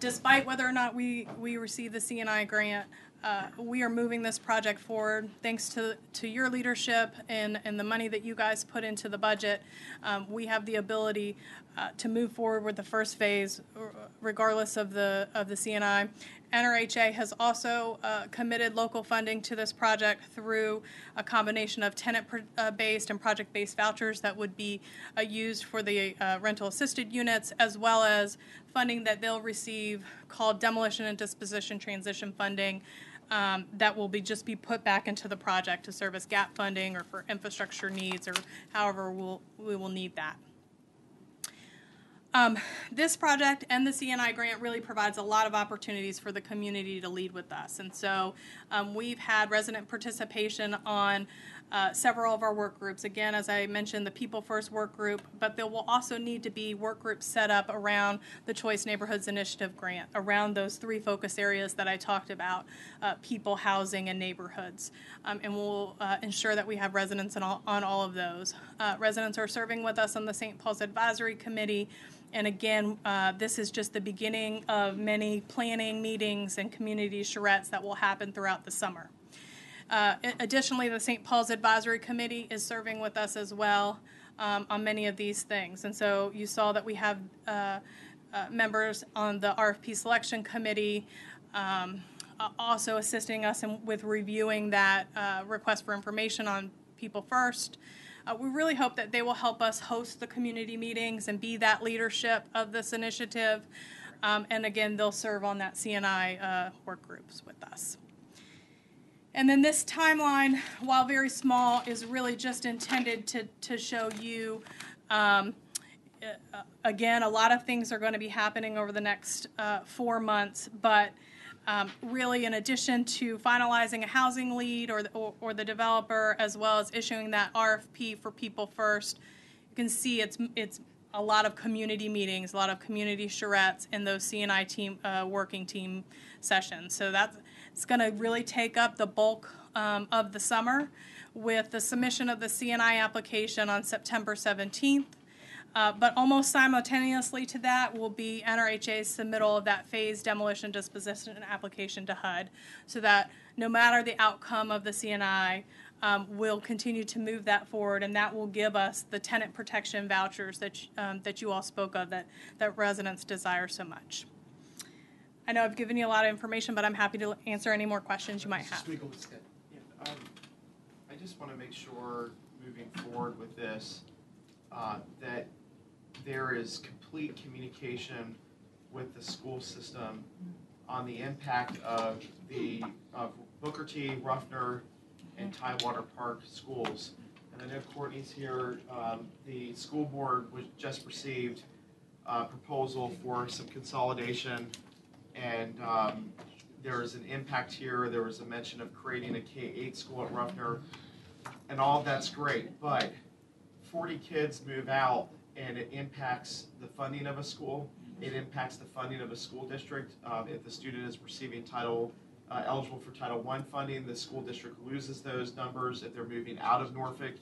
[0.00, 2.86] despite whether or not we, we receive the CNI grant,
[3.24, 7.84] uh, we are moving this project forward thanks to, to your leadership and, and the
[7.84, 9.62] money that you guys put into the budget.
[10.02, 11.36] Um, we have the ability
[11.76, 13.60] uh, to move forward with the first phase
[14.20, 16.08] regardless of the, of the CNI.
[16.52, 20.82] NRHA has also uh, committed local funding to this project through
[21.16, 24.78] a combination of tenant-based and project-based vouchers that would be
[25.16, 28.36] uh, used for the uh, rental-assisted units, as well as
[28.74, 32.82] funding that they'll receive called demolition and disposition transition funding
[33.32, 36.54] um, that will be just be put back into the project to serve as gap
[36.54, 38.34] funding or for infrastructure needs or
[38.74, 40.36] however we'll, we will need that.
[42.34, 42.58] Um,
[42.90, 47.00] this project and the CNI grant really provides a lot of opportunities for the community
[47.00, 47.78] to lead with us.
[47.78, 48.34] And so
[48.70, 51.26] um, we've had resident participation on
[51.72, 53.04] uh, several of our work groups.
[53.04, 56.50] Again, as I mentioned, the People First work group, but there will also need to
[56.50, 61.38] be work groups set up around the Choice Neighborhoods Initiative grant, around those three focus
[61.38, 62.66] areas that I talked about
[63.00, 64.92] uh, people, housing, and neighborhoods.
[65.24, 68.54] Um, and we'll uh, ensure that we have residents all, on all of those.
[68.78, 70.58] Uh, residents are serving with us on the St.
[70.58, 71.88] Paul's Advisory Committee.
[72.34, 77.70] And again, uh, this is just the beginning of many planning meetings and community charrettes
[77.70, 79.08] that will happen throughout the summer.
[79.92, 81.22] Uh, additionally, the St.
[81.22, 84.00] Paul's Advisory Committee is serving with us as well
[84.38, 85.84] um, on many of these things.
[85.84, 87.78] And so you saw that we have uh,
[88.32, 91.06] uh, members on the RFP Selection Committee
[91.52, 92.02] um,
[92.58, 97.76] also assisting us in, with reviewing that uh, request for information on People First.
[98.26, 101.58] Uh, we really hope that they will help us host the community meetings and be
[101.58, 103.62] that leadership of this initiative.
[104.22, 107.98] Um, and again, they'll serve on that CNI uh, work groups with us.
[109.34, 114.62] And then this timeline, while very small, is really just intended to, to show you,
[115.08, 115.54] um,
[116.22, 119.80] uh, again, a lot of things are going to be happening over the next uh,
[119.80, 121.12] four months, but
[121.66, 126.36] um, really, in addition to finalizing a housing lead or the, or, or the developer,
[126.38, 129.20] as well as issuing that RFP for People First,
[129.70, 130.80] you can see it's it's
[131.14, 135.24] a lot of community meetings, a lot of community charrettes in those CNI team uh,
[135.28, 136.02] working team
[136.40, 136.94] sessions.
[136.94, 137.36] So that's
[137.72, 140.90] it's going to really take up the bulk um, of the summer
[141.34, 145.06] with the submission of the CNI application on September 17th.
[145.74, 151.34] Uh, but almost simultaneously to that will be NRHA's submittal of that phase demolition disposition
[151.48, 152.50] application to HUD
[152.86, 155.64] so that no matter the outcome of the CNI,
[156.02, 160.08] um, we'll continue to move that forward, and that will give us the tenant protection
[160.08, 162.26] vouchers that, um, that you all spoke of that,
[162.58, 164.26] that residents desire so much.
[165.52, 167.84] I know I've given you a lot of information, but I'm happy to answer any
[167.84, 168.78] more questions you might have.
[170.06, 170.14] Um,
[171.10, 172.30] I just want to make sure,
[172.66, 174.00] moving forward with this,
[174.74, 175.46] uh, that
[176.24, 178.34] there is complete communication
[178.92, 180.24] with the school system
[180.88, 184.80] on the impact of the, of Booker T, Ruffner,
[185.36, 187.10] and Tidewater Park schools.
[187.52, 191.60] And I know Courtney's here, um, the school board was just received
[192.24, 194.66] a proposal for some consolidation
[195.34, 196.32] and um,
[196.82, 198.08] there is an impact here.
[198.08, 200.80] There was a mention of creating a K-8 school at Ruffner,
[201.68, 202.80] and all that's great.
[202.80, 203.12] But
[203.90, 207.90] 40 kids move out, and it impacts the funding of a school.
[208.20, 210.12] It impacts the funding of a school district.
[210.24, 212.12] Um, if the student is receiving Title
[212.50, 216.02] uh, eligible for Title I funding, the school district loses those numbers.
[216.02, 217.34] If they're moving out of Norfolk,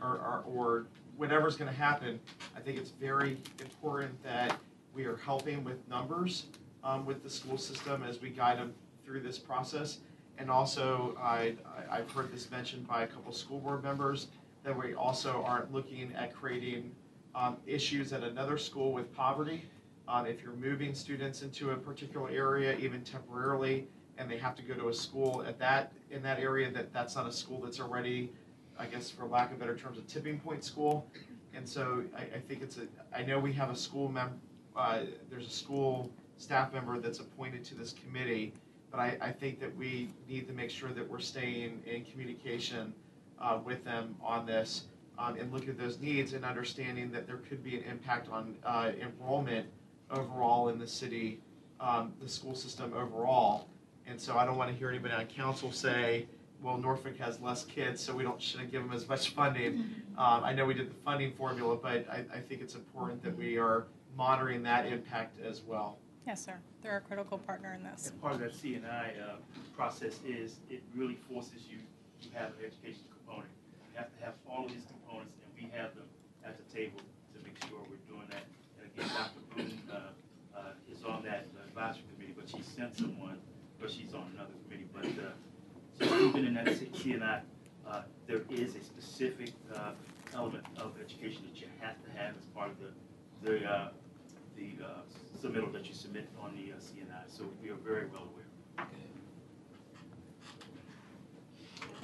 [0.00, 2.20] or, or, or whatever's going to happen,
[2.56, 4.56] I think it's very important that
[4.94, 6.46] we are helping with numbers
[6.88, 8.72] um, with the school system as we guide them
[9.04, 9.98] through this process.
[10.38, 11.54] And also, I,
[11.90, 14.28] I've heard this mentioned by a couple school board members,
[14.64, 16.92] that we also aren't looking at creating
[17.34, 19.64] um, issues at another school with poverty.
[20.06, 23.86] Um, if you're moving students into a particular area, even temporarily,
[24.16, 27.14] and they have to go to a school at that, in that area, that that's
[27.14, 28.32] not a school that's already,
[28.78, 31.06] I guess for lack of better terms, a tipping point school.
[31.54, 32.86] And so I, I think it's a,
[33.16, 34.40] I know we have a school mem,
[34.76, 35.00] uh,
[35.30, 38.52] there's a school staff member that's appointed to this committee,
[38.90, 42.94] but I, I think that we need to make sure that we're staying in communication
[43.40, 44.84] uh, with them on this
[45.18, 48.54] um, and look at those needs and understanding that there could be an impact on
[48.64, 49.66] uh, enrollment
[50.10, 51.40] overall in the city,
[51.80, 53.68] um, the school system overall.
[54.06, 56.26] And so I don't want to hear anybody on council say,
[56.62, 59.84] well, Norfolk has less kids, so we don't shouldn't give them as much funding.
[60.18, 63.38] Um, I know we did the funding formula, but I, I think it's important that
[63.38, 63.86] we are
[64.16, 65.96] monitoring that impact as well.
[66.28, 66.60] Yes, sir.
[66.82, 68.10] They're a critical partner in this.
[68.10, 69.36] And part of that CNI uh,
[69.74, 71.78] process is it really forces you
[72.20, 73.48] to have an education component.
[73.72, 76.04] You have to have all of these components, and we have them
[76.44, 77.00] at the table
[77.32, 78.44] to make sure we're doing that.
[78.76, 79.40] And again, Dr.
[79.56, 80.12] Boone uh,
[80.52, 83.40] uh, is on that advisory committee, but she sent someone,
[83.80, 84.84] but she's on another committee.
[84.92, 85.32] But uh,
[85.96, 87.40] so even in that CNI,
[87.88, 89.92] uh, there is a specific uh,
[90.34, 92.92] element of education that you have to have as part of the
[93.48, 93.64] the
[94.56, 94.76] the
[95.42, 98.44] submittal that you submit on the uh, CNI, so we are very well aware.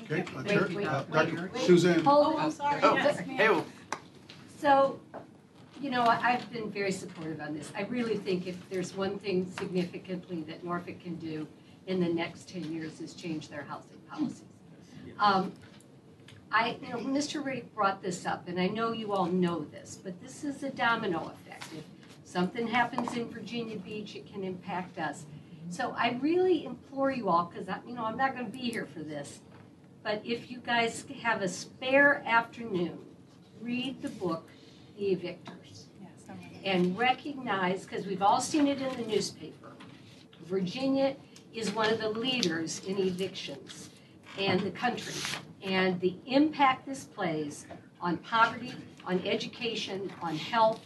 [0.03, 1.51] Okay, uh, Wait, Chair- wait, uh, wait, Dr.
[1.55, 1.63] wait.
[1.63, 2.03] Suzanne.
[2.07, 2.81] Oh, I'm sorry.
[2.83, 3.63] Oh, Yes, hey.
[4.59, 5.01] So,
[5.81, 7.73] you know, I- I've been very supportive on this.
[7.77, 11.47] I really think if there's one thing significantly that Norfolk can do
[11.87, 14.43] in the next 10 years is change their housing policies.
[15.19, 15.53] Um,
[16.51, 17.43] I, you know, Mr.
[17.43, 20.71] Riddick brought this up, and I know you all know this, but this is a
[20.71, 21.65] domino effect.
[21.77, 21.85] If
[22.35, 25.25] Something happens in Virginia Beach, it can impact us.
[25.71, 28.87] So I really implore you all, because I, you know, I'm not gonna be here
[28.93, 29.39] for this,
[30.03, 32.99] but if you guys have a spare afternoon,
[33.61, 34.49] read the book,
[34.99, 39.71] The Evictors Yes, and recognize, because we've all seen it in the newspaper,
[40.45, 41.15] Virginia
[41.55, 43.91] is one of the leaders in evictions
[44.41, 45.15] and the country.
[45.63, 47.67] And the impact this plays
[48.01, 48.75] on poverty,
[49.07, 50.81] on education, on health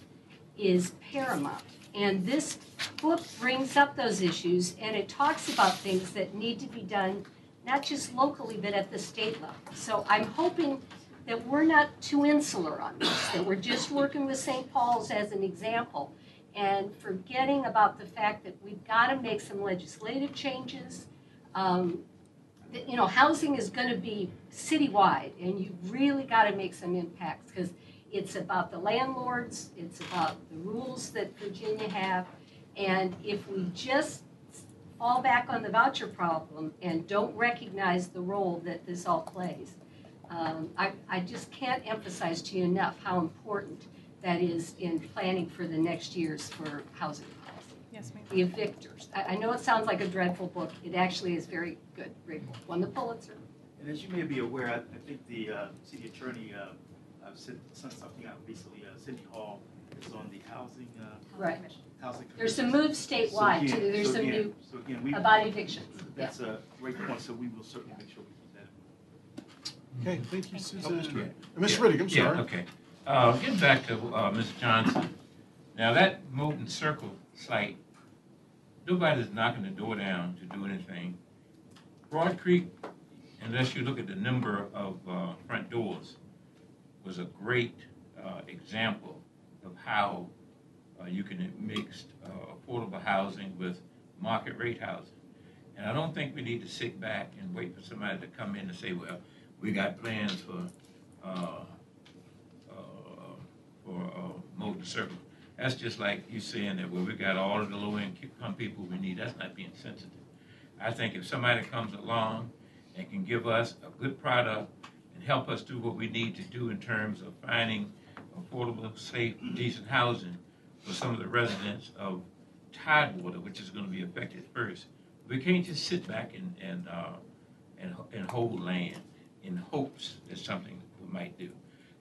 [0.59, 1.63] is paramount.
[1.95, 2.59] And this
[3.01, 7.25] book brings up those issues and it talks about things that need to be done,
[7.67, 9.57] not just locally, but at the state level.
[9.75, 10.83] So I'm hoping
[11.27, 14.73] that we're not too insular on this, that we're just working with St.
[14.73, 16.13] Paul's as an example
[16.55, 21.07] and forgetting about the fact that we've got to make some legislative changes.
[21.55, 22.01] Um,
[22.73, 26.75] that, you know, housing is going to be citywide, and you've really got to make
[26.75, 27.71] some impacts because
[28.13, 32.27] it's about the landlords, it's about the rules that Virginia have,
[32.77, 34.23] and if we just
[34.99, 39.75] fall back on the voucher problem and don't recognize the role that this all plays,
[40.31, 43.87] um, I, I just can't emphasize to you enough how important
[44.23, 47.77] that is in planning for the next years for housing policy.
[47.93, 48.25] Yes, ma'am.
[48.31, 49.09] The Evictors.
[49.15, 50.71] I, I know it sounds like a dreadful book.
[50.85, 52.57] It actually is very good, great book.
[52.67, 53.37] Won the Pulitzer.
[53.81, 56.73] And as you may be aware, I, I think the uh, city attorney uh,
[57.29, 58.83] uh, sent, sent something out recently.
[58.85, 59.61] Uh, Cindy Hall
[60.01, 61.05] is on the housing uh,
[61.37, 61.59] Right.
[62.01, 62.27] housing.
[62.37, 62.89] There's some commission.
[62.89, 63.93] moves So statewide again- too.
[63.93, 65.87] There's so some again- new So again, we about evictions.
[65.97, 66.03] Yeah.
[66.17, 67.21] that's a great point.
[67.21, 70.11] So we will certainly make sure we keep that.
[70.13, 71.01] Okay, thank you, Oh, Suzanne.
[71.01, 71.13] Mr.
[71.13, 71.33] Riddick.
[71.57, 71.79] Uh, Mr.
[71.81, 72.39] Riddick, I'm Yeah, sorry.
[72.39, 72.65] okay.
[73.07, 74.53] Uh, getting back to, uh, Ms.
[74.61, 75.15] Johnson.
[75.77, 77.77] Now, that Moton Circle site,
[78.87, 81.17] nobody's knocking the door down to do anything.
[82.11, 82.67] Broad Creek,
[83.43, 86.17] unless you look at the number of, uh, front doors,
[87.09, 87.75] was a great,
[88.23, 89.19] uh, example
[89.65, 90.27] of how,
[91.01, 93.81] uh, you can mix, uh, affordable housing with
[94.21, 95.15] market rate housing.
[95.79, 98.57] And I don't think we need to sit back and wait for somebody to come
[98.57, 99.19] in and say, well,
[99.63, 100.67] we got plans for,
[101.25, 101.61] uh,
[102.71, 103.37] uh,
[103.87, 105.17] for, uh, Moton Circle.
[105.57, 108.99] That's just like you saying that, well, we got all of the low-income people we
[108.99, 109.17] need.
[109.17, 110.11] That's not being sensitive.
[110.79, 112.51] I think if somebody comes along
[112.95, 114.78] and can give us a good product
[115.29, 117.93] help us do what we need to do in terms of finding
[118.41, 120.39] affordable, safe, decent housing
[120.81, 122.23] for some of the residents of
[122.73, 124.87] Tidewater, which is gonna be affected first,
[125.29, 127.13] we can't just sit back and, and, uh,
[127.79, 129.03] and, and hold land
[129.45, 131.51] in hopes that something we might do.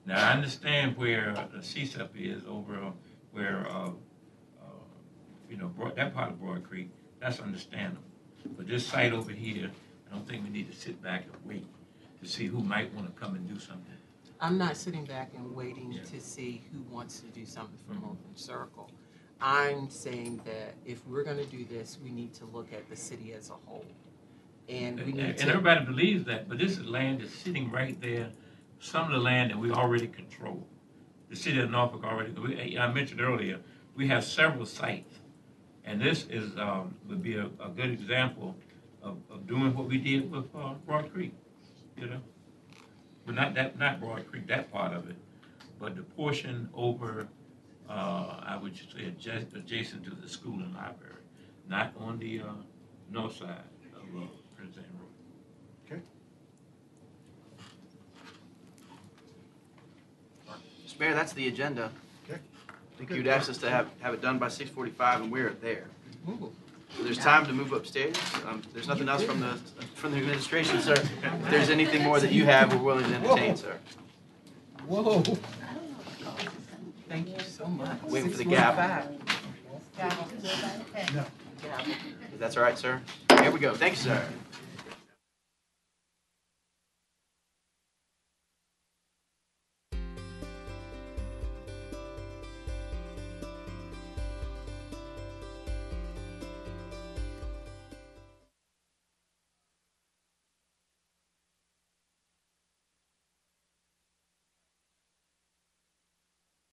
[0.06, 2.92] Now, I understand where the is over
[3.32, 4.84] where, uh, uh,
[5.50, 6.88] you know, Broad- that part of Broad Creek,
[7.20, 8.00] that's understandable.
[8.56, 9.70] But this site over here,
[10.10, 11.66] I don't think we need to sit back and wait
[12.22, 13.84] to see who might want to come and do something.
[14.40, 16.02] I'm not sitting back and waiting Yeah.
[16.04, 18.90] to see who wants to do something for Moton Circle.
[19.40, 23.32] I'm saying that if we're gonna do this, we need to look at the city
[23.34, 23.84] as a whole.
[24.68, 27.70] And we And, need and to, everybody believes that, but this is land that's sitting
[27.70, 28.30] right there,
[28.80, 30.66] some of the land that we already control.
[31.30, 33.60] The city of Norfolk already, we, I mentioned earlier,
[33.94, 35.14] we have several sites.
[35.84, 38.54] And this is, um, would be a, a good example
[39.02, 41.32] of, of doing what we did with, uh, Broad Creek,
[42.00, 42.20] you know?
[43.26, 45.16] But not that, not Broad Creek, that part of it,
[45.78, 47.28] but the portion over,
[47.88, 51.22] uh, I would say adjacent, adjacent to the school and library,
[51.68, 52.44] not on the, uh,
[53.10, 53.64] north side
[53.94, 54.26] of, uh,
[54.56, 56.02] Prince Anne Road.
[60.86, 61.00] Mr.
[61.00, 61.90] Mayor, that's the agenda.
[62.24, 62.40] Okay.
[62.70, 65.50] I think you'd asked us to have, have it done by six forty-five, and we're
[65.60, 65.86] there.
[66.26, 66.52] So
[67.00, 68.16] There's time to move upstairs.
[68.46, 69.58] Um, there's nothing else from the,
[69.94, 70.94] from the administration, sir.
[70.94, 73.78] If there's anything more that you have, we're willing to entertain, sir.
[74.86, 75.22] Whoa.
[77.08, 78.02] thank you so much.
[78.02, 79.18] Waiting for the gavel.
[79.98, 81.26] 6:45.
[82.32, 83.00] If that's all right, sir.
[83.42, 83.74] Here we go.
[83.74, 84.24] Thank you, sir.